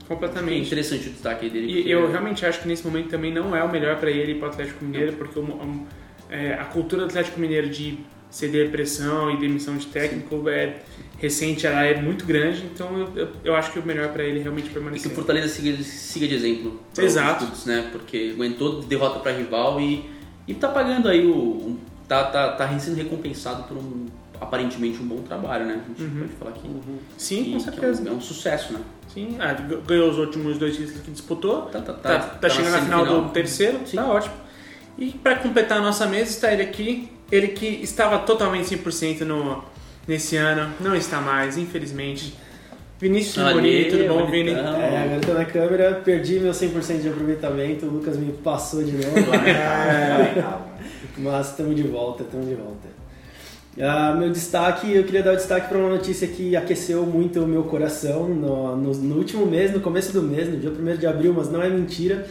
é 0.04 0.07
Completamente. 0.07 0.68
interessante 0.68 1.07
o 1.10 1.12
destaque 1.12 1.50
dele. 1.50 1.68
E 1.72 1.75
porque- 1.75 1.89
eu 1.89 2.10
realmente 2.12 2.45
acho 2.45 2.62
que 2.62 2.68
nesse 2.68 2.86
momento 2.86 3.10
também 3.10 3.33
não 3.33 3.56
é 3.56 3.63
o 3.63 3.72
melhor 3.72 3.98
para 4.00 4.10
ele 4.12 4.36
para 4.36 4.48
o 4.48 4.51
Atlético 4.51 4.83
Mineiro, 4.86 5.13
porque 5.13 5.38
o- 5.39 5.44
um, 5.44 5.86
é, 6.30 6.54
a 6.54 6.66
cultura 6.66 7.04
do 7.04 7.07
Atlético 7.07 7.39
Mineiro 7.39 7.69
de 7.69 7.98
ceder 8.30 8.69
pressão 8.69 9.31
e 9.31 9.38
demissão 9.38 9.77
de 9.77 9.86
técnico 9.88 10.50
é 10.50 10.80
recente, 11.18 11.66
ela 11.66 11.83
é 11.86 12.00
muito 12.01 12.25
grande, 12.25 12.63
então 12.66 12.98
eu, 12.98 13.10
eu, 13.16 13.27
eu 13.45 13.56
acho 13.56 13.72
que 13.72 13.80
o 13.80 13.86
melhor 13.86 14.10
para 14.12 14.24
ele 14.24 14.39
realmente 14.39 14.66
E 14.66 14.68
que 14.68 14.74
permanecer. 14.74 15.10
o 15.12 15.16
Fortaleza 15.16 15.48
siga, 15.48 15.81
siga 15.83 16.27
de 16.27 16.36
exemplo. 16.36 16.81
Exato. 16.98 17.45
clubes, 17.45 17.66
né? 17.66 17.88
Porque 17.92 18.31
aguentou 18.36 18.81
derrota 18.81 19.19
para 19.19 19.31
rival 19.31 19.80
e, 19.80 20.04
e 20.47 20.53
tá 20.53 20.68
pagando 20.69 21.07
aí 21.09 21.25
o. 21.25 21.33
um- 21.36 21.77
tá, 22.07 22.24
tá, 22.25 22.51
tá 22.51 22.80
sendo 22.80 22.95
recompensado 22.97 23.63
por 23.63 23.77
um 23.77 24.06
aparentemente 24.39 25.01
um 25.01 25.07
bom 25.07 25.21
trabalho, 25.21 25.65
né? 25.65 25.81
A 25.97 26.01
gente 26.01 26.12
pode 26.19 26.33
falar 26.33 26.51
que, 26.51 26.69
Sim, 27.18 27.44
que- 27.45 27.51
com 27.53 27.57
que 27.57 27.69
é, 27.69 27.71
certeza. 27.71 28.03
um, 28.03 28.07
é 28.07 28.12
um 28.12 28.21
sucesso, 28.21 28.74
né? 28.74 28.80
Sim, 29.13 29.38
ah, 29.39 29.53
ganhou 29.88 30.09
os 30.09 30.18
últimos 30.18 30.57
dois 30.57 30.75
títulos 30.75 31.01
que 31.01 31.09
disputou, 31.12 31.63
Tá, 31.63 31.80
tá, 31.81 31.94
tá, 31.94 32.19
tá, 32.19 32.19
tá 32.19 32.50
chegando 32.50 32.74
na 32.74 32.81
final 32.81 33.06
do 33.06 33.30
terceiro, 33.30 33.80
Sim. 33.86 33.95
tá 33.95 34.06
ótimo. 34.06 34.33
E 34.97 35.12
para 35.12 35.38
completar 35.38 35.77
a 35.77 35.81
nossa 35.81 36.06
mesa 36.06 36.30
está 36.31 36.51
ele 36.51 36.63
aqui, 36.63 37.09
ele 37.31 37.48
que 37.50 37.65
estava 37.65 38.19
totalmente 38.19 38.65
100% 38.75 39.21
no, 39.21 39.63
nesse 40.07 40.36
ano, 40.36 40.74
não 40.81 40.95
está 40.95 41.21
mais, 41.21 41.57
infelizmente. 41.57 42.36
Vinícius 43.06 43.36
tudo 43.36 44.07
bom, 44.07 44.25
Vini? 44.25 44.50
É, 44.50 45.04
agora 45.04 45.22
tô 45.24 45.34
na 45.34 45.46
câmera, 45.46 46.02
perdi 46.04 46.40
meu 46.40 46.52
100% 46.52 47.02
de 47.02 47.10
aproveitamento, 47.10 47.86
o 47.86 47.90
Lucas 47.90 48.18
me 48.18 48.31
passou 48.34 48.84
de 48.84 48.94
novo. 48.94 49.06
É, 49.46 50.44
mas 51.19 51.52
estamos 51.52 51.75
de 51.75 51.84
volta, 51.84 52.24
estamos 52.24 52.48
de 52.48 52.56
volta. 52.56 52.88
Ah, 53.80 54.16
meu 54.18 54.31
destaque, 54.31 54.92
eu 54.92 55.04
queria 55.04 55.22
dar 55.22 55.34
o 55.34 55.36
destaque 55.36 55.69
para 55.69 55.78
uma 55.78 55.90
notícia 55.90 56.28
que 56.28 56.56
aqueceu 56.56 57.06
muito 57.06 57.44
o 57.44 57.48
meu 57.48 57.63
coração 57.63 58.28
no, 58.28 58.75
no, 58.75 58.94
no 58.94 59.16
último 59.18 59.46
mês, 59.46 59.72
no 59.72 59.81
começo 59.81 60.12
do 60.12 60.24
mês, 60.24 60.50
no 60.50 60.58
dia 60.58 60.72
1 60.72 60.98
de 60.98 61.06
abril, 61.06 61.34
mas 61.38 61.51
não 61.51 61.62
é 61.62 61.69
mentira, 61.69 62.25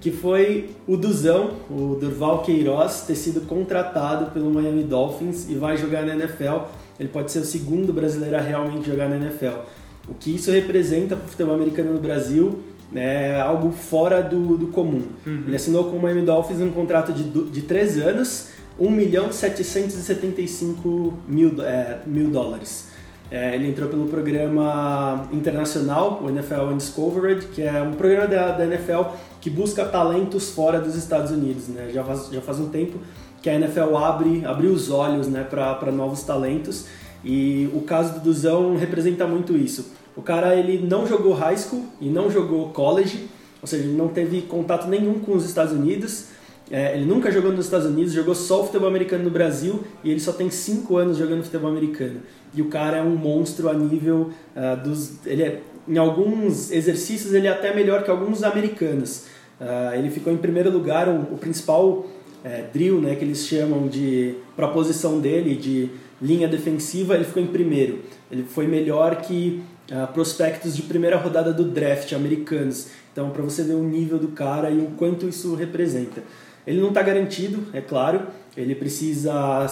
que 0.00 0.12
foi 0.12 0.70
o 0.86 0.96
Duzão, 0.96 1.56
o 1.68 1.96
Durval 2.00 2.42
Queiroz, 2.42 3.00
ter 3.00 3.16
sido 3.16 3.40
contratado 3.48 4.30
pelo 4.30 4.48
Miami 4.52 4.84
Dolphins 4.84 5.50
e 5.50 5.54
vai 5.54 5.76
jogar 5.76 6.02
na 6.02 6.14
NFL. 6.14 6.66
Ele 7.00 7.08
pode 7.08 7.32
ser 7.32 7.40
o 7.40 7.44
segundo 7.44 7.92
brasileiro 7.92 8.36
a 8.36 8.40
realmente 8.40 8.88
jogar 8.88 9.08
na 9.08 9.16
NFL. 9.16 9.58
O 10.08 10.14
que 10.14 10.34
isso 10.34 10.50
representa 10.50 11.16
para 11.16 11.26
o 11.26 11.28
futebol 11.28 11.54
americano 11.54 11.92
no 11.92 12.00
Brasil 12.00 12.60
é 12.94 13.40
algo 13.40 13.70
fora 13.70 14.22
do, 14.22 14.56
do 14.56 14.68
comum. 14.68 15.02
Ele 15.46 15.54
assinou 15.54 15.84
com 15.84 15.96
o 15.96 16.02
Miami 16.02 16.22
Dolphins 16.22 16.60
um 16.60 16.70
contrato 16.70 17.12
de, 17.12 17.24
de 17.24 17.62
três 17.62 17.98
anos, 17.98 18.48
1 18.78 18.90
milhão 18.90 19.30
775 19.30 21.14
mil, 21.28 21.62
é, 21.62 21.98
mil 22.06 22.30
dólares. 22.30 22.88
É, 23.30 23.54
ele 23.54 23.68
entrou 23.68 23.88
pelo 23.88 24.06
programa 24.06 25.28
internacional, 25.32 26.20
o 26.20 26.28
NFL 26.28 26.62
Undiscovered, 26.72 27.46
que 27.46 27.62
é 27.62 27.80
um 27.80 27.92
programa 27.92 28.26
da, 28.26 28.50
da 28.50 28.64
NFL 28.64 29.02
que 29.40 29.48
busca 29.48 29.84
talentos 29.84 30.50
fora 30.50 30.80
dos 30.80 30.96
Estados 30.96 31.30
Unidos. 31.30 31.68
Né? 31.68 31.90
Já, 31.92 32.02
faz, 32.02 32.28
já 32.28 32.40
faz 32.40 32.58
um 32.58 32.70
tempo 32.70 32.98
que 33.40 33.48
a 33.48 33.54
NFL 33.54 33.96
abre, 33.96 34.44
abriu 34.44 34.72
os 34.72 34.90
olhos 34.90 35.28
né, 35.28 35.44
para 35.44 35.92
novos 35.92 36.24
talentos 36.24 36.86
e 37.24 37.68
o 37.74 37.82
caso 37.82 38.14
do 38.14 38.20
Duzão 38.20 38.76
representa 38.76 39.26
muito 39.26 39.56
isso. 39.56 39.92
O 40.16 40.22
cara 40.22 40.54
ele 40.54 40.86
não 40.86 41.06
jogou 41.06 41.32
high 41.32 41.56
school 41.56 41.84
e 42.00 42.08
não 42.08 42.30
jogou 42.30 42.70
college, 42.70 43.28
ou 43.62 43.68
seja, 43.68 43.84
ele 43.84 43.96
não 43.96 44.08
teve 44.08 44.42
contato 44.42 44.88
nenhum 44.88 45.18
com 45.20 45.32
os 45.32 45.44
Estados 45.44 45.72
Unidos. 45.72 46.26
É, 46.70 46.94
ele 46.94 47.04
nunca 47.04 47.30
jogou 47.30 47.52
nos 47.52 47.64
Estados 47.64 47.86
Unidos, 47.86 48.12
jogou 48.12 48.34
só 48.34 48.62
o 48.62 48.66
futebol 48.66 48.88
americano 48.88 49.24
no 49.24 49.30
Brasil 49.30 49.82
e 50.04 50.10
ele 50.10 50.20
só 50.20 50.32
tem 50.32 50.48
5 50.50 50.96
anos 50.96 51.16
jogando 51.16 51.42
futebol 51.42 51.68
americano. 51.68 52.20
E 52.54 52.62
o 52.62 52.66
cara 52.66 52.98
é 52.98 53.02
um 53.02 53.16
monstro 53.16 53.68
a 53.68 53.74
nível 53.74 54.30
ah, 54.54 54.76
dos. 54.76 55.26
Ele 55.26 55.42
é, 55.42 55.60
em 55.88 55.98
alguns 55.98 56.70
exercícios 56.70 57.34
ele 57.34 57.46
é 57.46 57.50
até 57.50 57.74
melhor 57.74 58.02
que 58.02 58.10
alguns 58.10 58.42
americanos. 58.42 59.24
Ah, 59.60 59.92
ele 59.96 60.10
ficou 60.10 60.32
em 60.32 60.36
primeiro 60.36 60.70
lugar, 60.70 61.08
o, 61.08 61.34
o 61.34 61.38
principal 61.38 62.06
é, 62.44 62.64
drill, 62.72 63.00
né, 63.00 63.14
que 63.16 63.24
eles 63.24 63.46
chamam 63.46 63.88
de 63.88 64.36
para 64.56 64.66
a 64.66 64.70
posição 64.70 65.20
dele 65.20 65.54
de 65.56 65.90
linha 66.20 66.48
defensiva, 66.48 67.14
ele 67.14 67.24
ficou 67.24 67.42
em 67.42 67.46
primeiro. 67.46 68.00
Ele 68.30 68.42
foi 68.44 68.66
melhor 68.66 69.16
que 69.16 69.62
ah, 69.90 70.06
prospectos 70.06 70.76
de 70.76 70.82
primeira 70.82 71.16
rodada 71.16 71.52
do 71.52 71.64
draft 71.64 72.12
americanos. 72.12 72.88
Então, 73.12 73.30
para 73.30 73.42
você 73.42 73.62
ver 73.62 73.74
o 73.74 73.82
nível 73.82 74.18
do 74.18 74.28
cara 74.28 74.70
e 74.70 74.78
o 74.78 74.92
quanto 74.96 75.28
isso 75.28 75.54
representa. 75.54 76.22
Ele 76.66 76.80
não 76.80 76.88
está 76.88 77.02
garantido, 77.02 77.66
é 77.72 77.80
claro. 77.80 78.22
Ele 78.56 78.74
precisa 78.74 79.66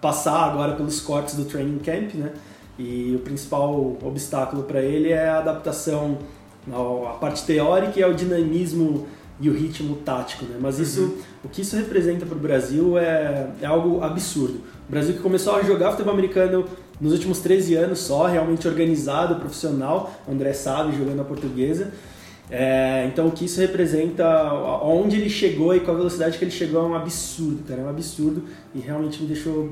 passar 0.00 0.50
agora 0.50 0.74
pelos 0.74 1.00
cortes 1.00 1.36
do 1.36 1.44
training 1.44 1.78
camp, 1.78 2.14
né? 2.14 2.32
E 2.78 3.14
o 3.14 3.20
principal 3.20 3.96
obstáculo 4.02 4.64
para 4.64 4.80
ele 4.80 5.10
é 5.10 5.28
a 5.28 5.38
adaptação 5.38 6.18
à 7.06 7.12
parte 7.14 7.44
teórica 7.44 8.00
e 8.00 8.02
ao 8.02 8.12
dinamismo 8.12 9.06
e 9.42 9.50
o 9.50 9.52
ritmo 9.52 9.96
tático, 9.96 10.44
né? 10.44 10.56
Mas 10.60 10.78
isso, 10.78 11.18
o 11.44 11.48
que 11.48 11.62
isso 11.62 11.74
representa 11.74 12.24
para 12.24 12.36
o 12.36 12.38
Brasil 12.38 12.96
é, 12.96 13.48
é 13.60 13.66
algo 13.66 14.00
absurdo. 14.00 14.60
O 14.88 14.90
Brasil 14.90 15.14
que 15.14 15.20
começou 15.20 15.56
a 15.56 15.62
jogar 15.64 15.90
futebol 15.90 16.14
americano 16.14 16.64
nos 17.00 17.12
últimos 17.12 17.40
13 17.40 17.74
anos 17.74 17.98
só, 17.98 18.26
realmente 18.26 18.68
organizado, 18.68 19.34
profissional, 19.40 20.14
André 20.30 20.52
sabe 20.52 20.96
jogando 20.96 21.20
a 21.20 21.24
portuguesa. 21.24 21.92
É, 22.48 23.04
então 23.12 23.26
o 23.26 23.32
que 23.32 23.46
isso 23.46 23.60
representa, 23.60 24.24
onde 24.84 25.16
ele 25.16 25.28
chegou 25.28 25.74
e 25.74 25.80
com 25.80 25.90
a 25.90 25.94
velocidade 25.94 26.38
que 26.38 26.44
ele 26.44 26.52
chegou 26.52 26.84
é 26.84 26.86
um 26.86 26.94
absurdo, 26.94 27.64
cara, 27.66 27.80
é 27.80 27.84
um 27.84 27.88
absurdo 27.88 28.44
e 28.72 28.78
realmente 28.78 29.20
me 29.22 29.26
deixou 29.26 29.70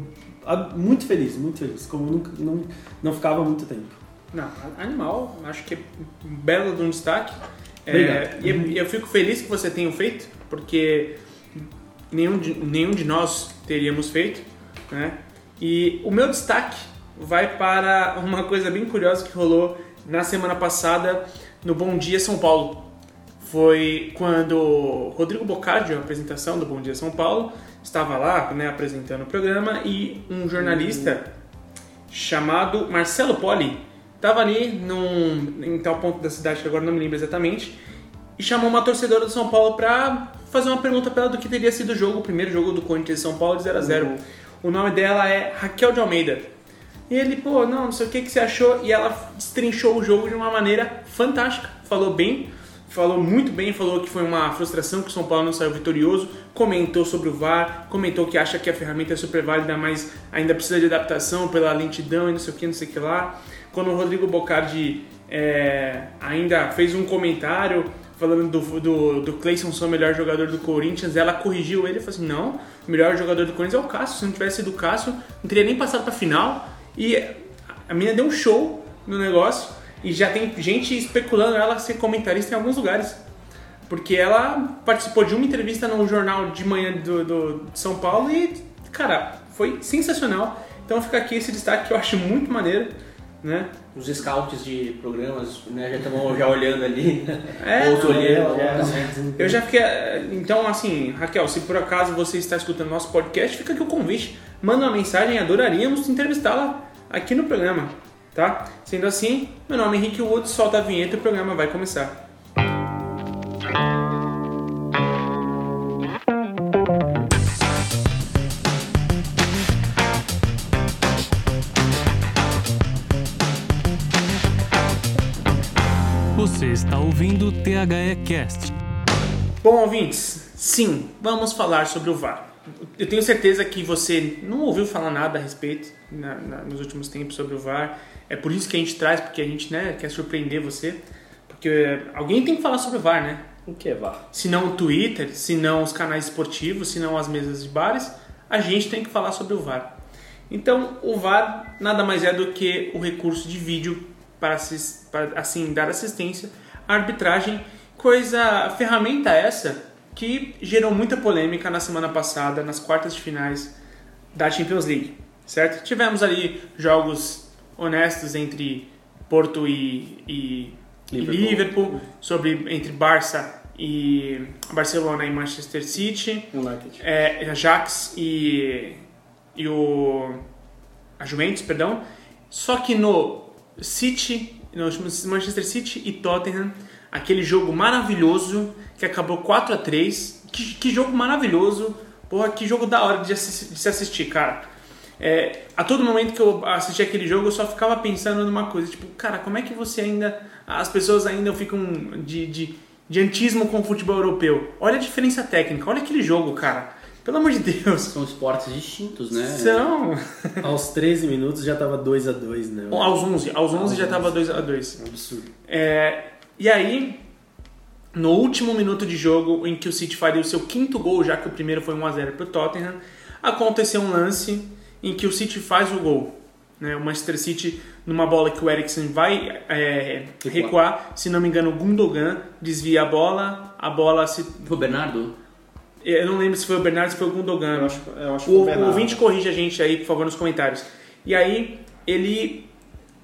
muito 0.74 1.04
feliz, 1.04 1.36
muito 1.36 1.60
feliz, 1.60 1.86
como 1.86 2.10
nunca, 2.10 2.32
não, 2.38 2.64
não 3.00 3.12
ficava 3.12 3.40
há 3.40 3.44
muito 3.44 3.66
tempo. 3.66 4.00
Não, 4.34 4.48
animal, 4.78 5.36
acho 5.44 5.64
que 5.64 5.74
é 5.74 5.78
um 6.24 6.34
belo 6.34 6.74
de 6.74 6.82
um 6.82 6.90
destaque. 6.90 7.32
É, 7.96 8.38
e 8.42 8.50
eu, 8.50 8.70
eu 8.72 8.86
fico 8.86 9.06
feliz 9.06 9.42
que 9.42 9.48
você 9.48 9.70
tenha 9.70 9.90
feito, 9.92 10.28
porque 10.48 11.16
nenhum 12.10 12.38
de, 12.38 12.54
nenhum 12.54 12.90
de 12.90 13.04
nós 13.04 13.54
teríamos 13.66 14.10
feito, 14.10 14.42
né? 14.90 15.18
E 15.60 16.00
o 16.04 16.10
meu 16.10 16.28
destaque 16.28 16.78
vai 17.18 17.58
para 17.58 18.18
uma 18.18 18.44
coisa 18.44 18.70
bem 18.70 18.86
curiosa 18.86 19.24
que 19.24 19.32
rolou 19.32 19.78
na 20.06 20.24
semana 20.24 20.54
passada 20.54 21.26
no 21.64 21.74
Bom 21.74 21.98
Dia 21.98 22.18
São 22.18 22.38
Paulo. 22.38 22.84
Foi 23.40 24.12
quando 24.14 25.12
Rodrigo 25.16 25.44
Bocardi, 25.44 25.92
a 25.92 25.98
apresentação 25.98 26.58
do 26.58 26.64
Bom 26.64 26.80
Dia 26.80 26.94
São 26.94 27.10
Paulo, 27.10 27.52
estava 27.82 28.16
lá 28.16 28.52
né, 28.52 28.68
apresentando 28.68 29.22
o 29.22 29.26
programa 29.26 29.82
e 29.84 30.22
um 30.30 30.48
jornalista 30.48 31.32
chamado 32.10 32.90
Marcelo 32.90 33.36
Poli 33.36 33.78
estava 34.20 34.40
ali 34.40 34.68
num, 34.68 35.62
em 35.62 35.78
tal 35.78 35.98
ponto 35.98 36.20
da 36.20 36.28
cidade 36.28 36.60
que 36.60 36.68
agora 36.68 36.84
não 36.84 36.92
me 36.92 36.98
lembro 36.98 37.16
exatamente 37.16 37.78
e 38.38 38.42
chamou 38.42 38.68
uma 38.68 38.82
torcedora 38.82 39.24
do 39.24 39.30
São 39.30 39.48
Paulo 39.48 39.76
pra 39.76 40.32
fazer 40.50 40.68
uma 40.68 40.82
pergunta 40.82 41.10
pra 41.10 41.24
ela 41.24 41.32
do 41.32 41.38
que 41.38 41.48
teria 41.48 41.72
sido 41.72 41.90
o 41.90 41.94
jogo, 41.94 42.18
o 42.18 42.22
primeiro 42.22 42.52
jogo 42.52 42.72
do 42.72 42.82
Corinthians 42.82 43.18
e 43.18 43.22
São 43.22 43.38
Paulo 43.38 43.56
de 43.56 43.64
0 43.64 43.78
a 43.78 43.80
0 43.80 44.16
O 44.62 44.70
nome 44.70 44.90
dela 44.90 45.28
é 45.28 45.54
Raquel 45.56 45.92
de 45.92 46.00
Almeida. 46.00 46.40
E 47.10 47.14
ele, 47.14 47.36
pô, 47.36 47.66
não, 47.66 47.86
não 47.86 47.92
sei 47.92 48.06
o 48.06 48.10
que, 48.10 48.22
que 48.22 48.30
você 48.30 48.40
achou. 48.40 48.84
E 48.84 48.92
ela 48.92 49.30
destrinchou 49.36 49.96
o 49.96 50.02
jogo 50.02 50.28
de 50.28 50.34
uma 50.34 50.50
maneira 50.50 51.02
fantástica. 51.06 51.68
Falou 51.84 52.14
bem, 52.14 52.50
falou 52.90 53.22
muito 53.22 53.52
bem, 53.52 53.72
falou 53.72 54.00
que 54.00 54.10
foi 54.10 54.22
uma 54.22 54.52
frustração 54.52 55.00
que 55.00 55.08
o 55.08 55.12
São 55.12 55.24
Paulo 55.24 55.44
não 55.44 55.52
saiu 55.52 55.70
vitorioso. 55.72 56.28
Comentou 56.52 57.04
sobre 57.04 57.28
o 57.28 57.32
VAR, 57.32 57.86
comentou 57.88 58.26
que 58.26 58.36
acha 58.36 58.58
que 58.58 58.68
a 58.68 58.74
ferramenta 58.74 59.14
é 59.14 59.16
super 59.16 59.42
válida, 59.42 59.76
mas 59.76 60.12
ainda 60.30 60.54
precisa 60.54 60.78
de 60.78 60.86
adaptação 60.86 61.48
pela 61.48 61.72
lentidão 61.72 62.28
e 62.28 62.32
não 62.32 62.38
sei 62.38 62.52
o 62.52 62.56
que, 62.56 62.66
não 62.66 62.74
sei 62.74 62.88
o 62.88 62.90
que 62.90 62.98
lá. 62.98 63.40
Quando 63.72 63.90
o 63.90 63.96
Rodrigo 63.96 64.26
Bocardi 64.26 65.04
é, 65.30 66.08
ainda 66.20 66.70
fez 66.70 66.92
um 66.94 67.04
comentário 67.04 67.84
falando 68.18 68.50
do, 68.50 68.80
do, 68.80 69.22
do 69.22 69.32
Cleison 69.34 69.72
ser 69.72 69.84
o 69.84 69.88
melhor 69.88 70.12
jogador 70.14 70.48
do 70.48 70.58
Corinthians, 70.58 71.16
ela 71.16 71.32
corrigiu 71.32 71.86
ele 71.86 71.98
e 71.98 72.00
falou 72.00 72.16
assim: 72.16 72.26
não, 72.26 72.60
o 72.86 72.90
melhor 72.90 73.16
jogador 73.16 73.46
do 73.46 73.52
Corinthians 73.52 73.82
é 73.82 73.86
o 73.86 73.88
Cássio. 73.88 74.18
Se 74.18 74.24
não 74.24 74.32
tivesse 74.32 74.56
sido 74.56 74.70
o 74.70 74.74
Cássio, 74.74 75.12
não 75.12 75.48
teria 75.48 75.64
nem 75.64 75.76
passado 75.76 76.02
pra 76.02 76.12
final. 76.12 76.68
E 76.98 77.16
a 77.88 77.94
menina 77.94 78.14
deu 78.14 78.26
um 78.26 78.32
show 78.32 78.84
no 79.06 79.16
negócio 79.16 79.79
e 80.02 80.12
já 80.12 80.30
tem 80.30 80.52
gente 80.58 80.96
especulando 80.96 81.56
ela 81.56 81.78
ser 81.78 81.94
comentarista 81.94 82.54
em 82.54 82.58
alguns 82.58 82.76
lugares. 82.76 83.16
Porque 83.88 84.14
ela 84.14 84.78
participou 84.86 85.24
de 85.24 85.34
uma 85.34 85.44
entrevista 85.44 85.88
no 85.88 86.06
jornal 86.06 86.50
de 86.50 86.64
manhã 86.64 86.92
do, 86.92 87.24
do 87.24 87.66
de 87.72 87.78
São 87.78 87.98
Paulo 87.98 88.30
e, 88.30 88.54
cara, 88.92 89.40
foi 89.56 89.78
sensacional. 89.82 90.64
Então 90.84 91.02
fica 91.02 91.18
aqui 91.18 91.34
esse 91.34 91.52
destaque 91.52 91.88
que 91.88 91.92
eu 91.92 91.96
acho 91.96 92.16
muito 92.16 92.50
maneiro, 92.52 92.88
né? 93.42 93.68
Os 93.96 94.06
scouts 94.06 94.64
de 94.64 94.96
programas 95.00 95.62
né, 95.68 95.90
já 95.90 95.96
estão 95.96 96.36
já 96.36 96.48
olhando 96.48 96.84
ali. 96.84 97.26
É, 97.66 97.90
Outros 97.90 98.10
olhando. 98.10 98.56
Já. 98.56 99.34
Eu 99.38 99.48
já 99.48 99.62
fiquei. 99.62 99.80
Então, 100.32 100.66
assim, 100.66 101.10
Raquel, 101.12 101.48
se 101.48 101.60
por 101.60 101.76
acaso 101.76 102.12
você 102.14 102.38
está 102.38 102.56
escutando 102.56 102.88
nosso 102.88 103.10
podcast, 103.10 103.56
fica 103.56 103.72
aqui 103.72 103.82
o 103.82 103.86
convite. 103.86 104.38
Manda 104.62 104.86
uma 104.86 104.96
mensagem, 104.96 105.38
adoraríamos 105.38 106.08
entrevistá-la 106.08 106.90
aqui 107.08 107.34
no 107.34 107.44
programa, 107.44 107.88
tá? 108.34 108.66
Sendo 108.84 109.06
assim, 109.06 109.48
meu 109.68 109.78
nome 109.78 109.96
é 109.96 110.00
Henrique 110.00 110.22
Wood, 110.22 110.48
solta 110.48 110.78
a 110.78 110.80
vinheta 110.80 111.16
e 111.16 111.18
o 111.18 111.22
programa 111.22 111.54
vai 111.54 111.68
começar. 111.68 112.28
Você 126.36 126.66
está 126.72 126.98
ouvindo 126.98 127.48
o 127.48 127.52
THE 127.52 128.16
Cast. 128.26 128.72
Bom, 129.62 129.82
ouvintes, 129.82 130.50
sim, 130.54 131.10
vamos 131.20 131.52
falar 131.52 131.86
sobre 131.86 132.10
o 132.10 132.14
VAR. 132.14 132.48
Eu 132.98 133.06
tenho 133.08 133.22
certeza 133.22 133.64
que 133.64 133.82
você 133.82 134.38
não 134.42 134.60
ouviu 134.60 134.86
falar 134.86 135.10
nada 135.10 135.38
a 135.38 135.42
respeito 135.42 135.88
na- 136.10 136.36
na- 136.36 136.62
nos 136.62 136.80
últimos 136.80 137.08
tempos 137.08 137.34
sobre 137.34 137.54
o 137.54 137.58
VAR. 137.58 137.98
É 138.30 138.36
por 138.36 138.52
isso 138.52 138.68
que 138.68 138.76
a 138.76 138.78
gente 138.78 138.94
traz, 138.94 139.20
porque 139.20 139.42
a 139.42 139.44
gente 139.44 139.70
né, 139.72 139.96
quer 140.00 140.08
surpreender 140.08 140.62
você. 140.62 141.02
Porque 141.48 142.00
alguém 142.14 142.44
tem 142.44 142.56
que 142.56 142.62
falar 142.62 142.78
sobre 142.78 142.98
o 142.98 143.02
VAR, 143.02 143.22
né? 143.22 143.40
O 143.66 143.74
que 143.74 143.88
é 143.88 143.94
VAR? 143.94 144.28
Se 144.32 144.48
não 144.48 144.68
o 144.68 144.76
Twitter, 144.76 145.34
se 145.34 145.56
não 145.56 145.82
os 145.82 145.92
canais 145.92 146.24
esportivos, 146.26 146.88
se 146.88 147.00
não 147.00 147.18
as 147.18 147.26
mesas 147.28 147.64
de 147.64 147.68
bares, 147.68 148.10
a 148.48 148.60
gente 148.60 148.88
tem 148.88 149.02
que 149.02 149.10
falar 149.10 149.32
sobre 149.32 149.52
o 149.54 149.58
VAR. 149.60 149.98
Então, 150.50 150.98
o 151.02 151.16
VAR 151.18 151.76
nada 151.80 152.04
mais 152.04 152.24
é 152.24 152.32
do 152.32 152.52
que 152.52 152.90
o 152.94 153.00
recurso 153.00 153.48
de 153.48 153.58
vídeo 153.58 154.06
para, 154.38 154.54
assis- 154.54 155.06
para, 155.10 155.38
assim 155.38 155.72
dar 155.74 155.88
assistência 155.88 156.48
à 156.88 156.94
arbitragem, 156.94 157.60
coisa 157.96 158.70
ferramenta 158.78 159.30
essa 159.30 159.90
que 160.14 160.54
gerou 160.62 160.92
muita 160.94 161.16
polêmica 161.16 161.68
na 161.68 161.78
semana 161.80 162.08
passada 162.08 162.62
nas 162.62 162.80
quartas 162.80 163.14
de 163.14 163.20
finais 163.20 163.74
da 164.34 164.50
Champions 164.50 164.86
League, 164.86 165.16
certo? 165.44 165.84
Tivemos 165.84 166.22
ali 166.22 166.62
jogos 166.76 167.49
honestos 167.80 168.36
entre 168.36 168.88
Porto 169.28 169.66
e, 169.66 170.22
e 170.28 170.74
e 171.12 171.20
Liverpool. 171.20 171.50
Liverpool, 171.50 172.00
sobre 172.20 172.74
entre 172.74 172.92
Barça 172.92 173.62
e 173.78 174.46
Barcelona 174.72 175.24
e 175.24 175.30
Manchester 175.30 175.84
City, 175.84 176.48
United. 176.54 177.00
é, 177.00 177.50
Ajax 177.50 178.14
e, 178.16 178.94
e 179.56 179.66
o 179.66 180.34
a 181.18 181.26
Juventus, 181.26 181.62
perdão. 181.62 182.02
Só 182.48 182.78
que 182.78 182.94
no 182.94 183.50
City, 183.80 184.60
no 184.72 184.84
Manchester 185.28 185.64
City 185.64 186.02
e 186.04 186.12
Tottenham, 186.12 186.72
aquele 187.10 187.42
jogo 187.42 187.72
maravilhoso 187.72 188.74
que 188.98 189.04
acabou 189.04 189.38
4 189.38 189.74
a 189.74 189.78
3 189.78 190.44
que, 190.52 190.74
que 190.74 190.90
jogo 190.90 191.12
maravilhoso, 191.12 191.96
porra, 192.28 192.50
que 192.50 192.66
jogo 192.66 192.86
da 192.86 193.02
hora 193.02 193.18
de, 193.22 193.28
de 193.34 193.36
se 193.36 193.88
assistir, 193.88 194.26
cara. 194.26 194.62
É, 195.20 195.64
a 195.76 195.84
todo 195.84 196.02
momento 196.02 196.32
que 196.32 196.40
eu 196.40 196.64
assisti 196.64 197.02
aquele 197.02 197.26
jogo, 197.26 197.48
eu 197.48 197.52
só 197.52 197.66
ficava 197.66 197.96
pensando 197.96 198.44
numa 198.44 198.66
coisa, 198.68 198.90
tipo, 198.90 199.06
cara, 199.18 199.38
como 199.38 199.58
é 199.58 199.62
que 199.62 199.74
você 199.74 200.00
ainda. 200.00 200.40
As 200.66 200.88
pessoas 200.88 201.26
ainda 201.26 201.52
ficam 201.52 201.78
de, 202.24 202.46
de, 202.46 202.74
de 203.08 203.20
antismo 203.20 203.66
com 203.68 203.80
o 203.80 203.84
futebol 203.84 204.16
europeu. 204.16 204.72
Olha 204.80 204.96
a 204.96 205.00
diferença 205.00 205.42
técnica, 205.42 205.90
olha 205.90 206.00
aquele 206.00 206.22
jogo, 206.22 206.52
cara. 206.52 206.98
Pelo 207.22 207.36
amor 207.36 207.50
de 207.50 207.58
Deus. 207.58 208.00
São 208.02 208.24
esportes 208.24 208.72
distintos, 208.72 209.30
né? 209.30 209.44
São. 209.46 210.14
Aos 210.62 210.88
13 210.88 211.26
minutos 211.26 211.64
já 211.64 211.76
tava 211.76 211.98
2 211.98 212.28
a 212.28 212.32
2 212.32 212.70
né? 212.70 212.88
Aos 212.90 213.22
11, 213.22 213.50
aos 213.54 213.74
11 213.74 213.96
já 213.96 214.06
tava 214.06 214.30
2 214.30 214.48
a 214.48 214.60
2 214.60 215.00
Um 215.00 215.06
absurdo. 215.06 215.50
É, 215.68 216.24
e 216.58 216.68
aí, 216.68 217.20
no 218.14 218.30
último 218.30 218.72
minuto 218.72 219.04
de 219.04 219.16
jogo, 219.16 219.66
em 219.66 219.76
que 219.76 219.88
o 219.88 219.92
City 219.92 220.16
faria 220.16 220.40
o 220.40 220.44
seu 220.44 220.60
quinto 220.60 220.98
gol, 220.98 221.22
já 221.22 221.36
que 221.36 221.46
o 221.46 221.50
primeiro 221.50 221.82
foi 221.82 221.94
1x0 221.94 222.32
para 222.32 222.44
o 222.44 222.46
Tottenham, 222.46 222.94
aconteceu 223.42 224.00
um 224.00 224.10
lance 224.10 224.66
em 225.02 225.14
que 225.14 225.26
o 225.26 225.32
City 225.32 225.58
faz 225.58 225.92
o 225.92 225.98
gol. 225.98 226.40
Né? 226.80 226.96
O 226.96 227.00
Manchester 227.00 227.38
City, 227.38 227.80
numa 228.06 228.26
bola 228.26 228.50
que 228.50 228.64
o 228.64 228.70
Eriksen 228.70 229.08
vai 229.08 229.62
é, 229.68 230.24
Recuar. 230.42 230.54
recuar, 230.54 231.12
se 231.14 231.28
não 231.28 231.40
me 231.40 231.48
engano, 231.48 231.70
o 231.70 231.74
Gundogan 231.74 232.38
desvia 232.60 233.02
a 233.02 233.04
bola, 233.04 233.74
a 233.78 233.90
bola 233.90 234.26
se. 234.26 234.42
Foi 234.42 234.76
o 234.76 234.80
Bernardo? 234.80 235.34
Eu 236.02 236.26
não 236.26 236.38
lembro 236.38 236.56
se 236.56 236.64
foi 236.66 236.76
o 236.76 236.80
Bernardo 236.80 237.08
ou 237.08 237.12
se 237.12 237.16
foi 237.18 237.28
o 237.28 237.30
Gundogan. 237.30 237.76
Eu 237.76 237.84
acho, 237.86 238.00
eu 238.16 238.34
acho 238.34 238.44
que 238.46 238.50
foi 238.50 238.76
O, 238.76 238.80
o 238.80 238.86
ouvinte 238.86 239.16
corrige 239.16 239.48
a 239.48 239.52
gente 239.52 239.82
aí, 239.82 239.98
por 239.98 240.06
favor, 240.06 240.24
nos 240.24 240.34
comentários. 240.34 240.84
E 241.26 241.34
aí, 241.34 241.78
ele 242.06 242.66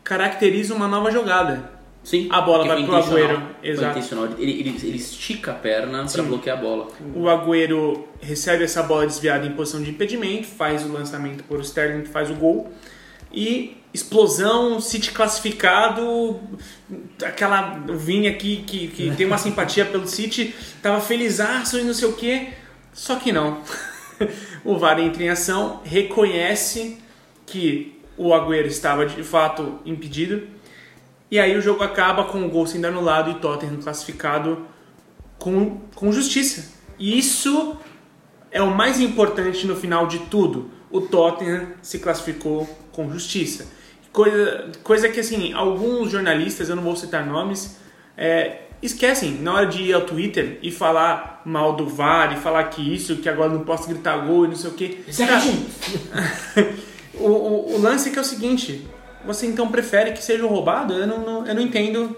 caracteriza 0.05 0.75
uma 0.75 0.87
nova 0.87 1.11
jogada. 1.11 1.76
Sim. 2.07 2.29
A 2.31 2.41
bola 2.41 2.65
vai 2.65 2.85
pro. 2.85 2.95
Agüero, 2.95 3.43
exato. 3.61 3.99
Ele, 4.39 4.53
ele, 4.61 4.77
ele 4.81 4.97
estica 4.97 5.51
a 5.51 5.55
perna 5.55 6.07
Sim. 6.07 6.23
bloquear 6.23 6.57
a 6.57 6.61
bola. 6.61 6.87
O 7.13 7.29
Agüero 7.29 8.07
recebe 8.21 8.63
essa 8.63 8.81
bola 8.85 9.05
desviada 9.05 9.45
em 9.45 9.51
posição 9.51 9.83
de 9.83 9.91
impedimento, 9.91 10.47
faz 10.47 10.85
o 10.85 10.93
lançamento 10.93 11.43
por 11.43 11.59
o 11.59 11.63
Sterling, 11.63 12.03
que 12.03 12.09
faz 12.09 12.31
o 12.31 12.35
gol. 12.35 12.71
E 13.33 13.77
explosão, 13.93 14.81
City 14.81 15.11
classificado, 15.11 16.39
aquela 17.25 17.77
Vini 17.97 18.29
aqui 18.29 18.63
que, 18.65 18.87
que 18.87 19.11
tem 19.19 19.27
uma 19.27 19.37
simpatia 19.37 19.85
pelo 19.85 20.07
City, 20.07 20.55
tava 20.81 21.01
felizaço 21.01 21.77
e 21.77 21.83
não 21.83 21.93
sei 21.93 22.07
o 22.07 22.13
que, 22.13 22.51
só 22.93 23.17
que 23.17 23.33
não. 23.33 23.63
o 24.65 24.79
VAR 24.79 25.01
entra 25.01 25.25
em 25.25 25.29
ação, 25.29 25.81
reconhece 25.85 26.99
que 27.45 28.01
o 28.17 28.33
Agüero 28.33 28.69
estava 28.69 29.05
de 29.07 29.25
fato 29.25 29.81
impedido, 29.85 30.55
e 31.31 31.39
aí 31.39 31.57
o 31.57 31.61
jogo 31.61 31.83
acaba 31.83 32.25
com 32.25 32.45
o 32.45 32.49
gol 32.49 32.67
sendo 32.67 32.87
anulado 32.87 33.31
e 33.31 33.35
Tottenham 33.35 33.77
classificado 33.77 34.67
com, 35.39 35.81
com 35.95 36.13
justiça. 36.13 36.73
E 36.99 37.19
isso 37.19 37.77
é 38.51 38.63
o 38.63 38.75
mais 38.75 39.01
importante 39.01 39.67
no 39.67 39.77
final 39.77 40.07
de 40.07 40.21
tudo. 40.21 40.71
O 40.91 41.01
Tottenham 41.01 41.69
se 41.83 41.99
classificou 41.99 42.69
com 42.93 43.11
justiça. 43.11 43.67
Coisa, 44.13 44.71
coisa 44.83 45.09
que, 45.09 45.21
assim, 45.21 45.53
alguns 45.53 46.11
jornalistas, 46.11 46.71
eu 46.71 46.77
não 46.77 46.83
vou 46.83 46.97
citar 46.97 47.27
nomes, 47.27 47.77
é, 48.17 48.61
esquecem 48.81 49.33
na 49.33 49.53
hora 49.53 49.67
de 49.67 49.83
ir 49.83 49.93
ao 49.93 50.03
Twitter 50.03 50.59
e 50.63 50.71
falar 50.71 51.43
mal 51.45 51.75
do 51.75 51.87
VAR 51.87 52.33
e 52.33 52.41
falar 52.41 52.65
que 52.65 52.95
isso, 52.95 53.17
que 53.17 53.29
agora 53.29 53.51
não 53.53 53.65
posso 53.65 53.89
gritar 53.89 54.17
gol 54.19 54.47
e 54.47 54.49
não 54.49 54.57
sei 54.57 54.71
o 54.71 54.75
que. 54.75 55.05
o, 57.15 57.27
o, 57.27 57.75
o 57.75 57.81
lance 57.81 58.09
é 58.09 58.13
que 58.13 58.19
é 58.19 58.23
o 58.23 58.25
seguinte: 58.25 58.87
você 59.27 59.47
então 59.47 59.69
prefere 59.69 60.13
que 60.13 60.23
seja 60.23 60.47
roubado? 60.47 60.95
Eu 60.95 61.07
não, 61.07 61.19
não- 61.21 61.47
eu 61.47 61.55
não 61.55 61.63
entendo 61.63 62.17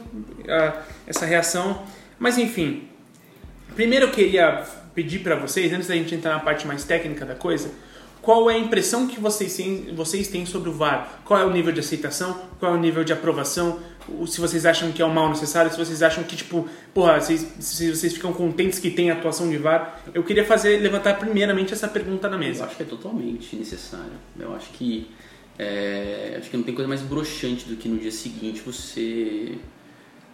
ah, 0.48 0.82
essa 1.06 1.24
reação. 1.26 1.82
Mas 2.18 2.36
enfim, 2.38 2.88
primeiro 3.74 4.06
eu 4.06 4.10
queria 4.10 4.64
pedir 4.94 5.20
para 5.20 5.36
vocês, 5.36 5.72
antes 5.72 5.86
da 5.88 5.94
gente 5.94 6.14
entrar 6.14 6.32
na 6.34 6.40
parte 6.40 6.66
mais 6.66 6.84
técnica 6.84 7.24
da 7.24 7.34
coisa, 7.34 7.70
qual 8.20 8.50
é 8.50 8.54
a 8.54 8.58
impressão 8.58 9.06
que 9.06 9.20
vocês 9.20 9.56
têm, 9.56 9.94
vocês 9.94 10.26
têm 10.28 10.44
sobre 10.44 10.68
o 10.68 10.72
VAR? 10.72 11.20
Qual 11.24 11.38
é 11.40 11.44
o 11.44 11.50
nível 11.50 11.72
de 11.72 11.80
aceitação? 11.80 12.36
Qual 12.58 12.74
é 12.74 12.76
o 12.76 12.80
nível 12.80 13.04
de 13.04 13.12
aprovação? 13.12 13.78
O- 14.08 14.26
Se 14.26 14.40
vocês 14.40 14.66
acham 14.66 14.90
que 14.90 15.00
é 15.00 15.06
um 15.06 15.10
mal 15.12 15.28
necessário, 15.28 15.70
se 15.70 15.78
vocês 15.78 16.02
acham 16.02 16.24
que, 16.24 16.34
tipo, 16.34 16.68
porra, 16.92 17.20
vocês, 17.20 17.46
se 17.60 17.94
vocês 17.94 18.12
ficam 18.12 18.32
contentes 18.32 18.78
que 18.80 18.90
tem 18.90 19.10
atuação 19.10 19.48
de 19.48 19.56
VAR, 19.56 20.00
eu 20.12 20.24
queria 20.24 20.44
fazer, 20.44 20.78
levantar 20.80 21.14
primeiramente 21.18 21.72
essa 21.72 21.86
pergunta 21.86 22.28
na 22.28 22.34
Eu 22.36 22.40
mesa. 22.40 22.64
acho 22.64 22.74
que 22.76 22.82
é 22.82 22.86
totalmente 22.86 23.54
necessário. 23.54 24.12
Eu 24.38 24.54
acho 24.56 24.70
que 24.70 25.08
é, 25.58 26.36
acho 26.38 26.50
que 26.50 26.56
não 26.56 26.64
tem 26.64 26.74
coisa 26.74 26.88
mais 26.88 27.02
broxante 27.02 27.66
do 27.66 27.76
que 27.76 27.88
no 27.88 27.98
dia 27.98 28.12
seguinte 28.12 28.60
você 28.60 29.58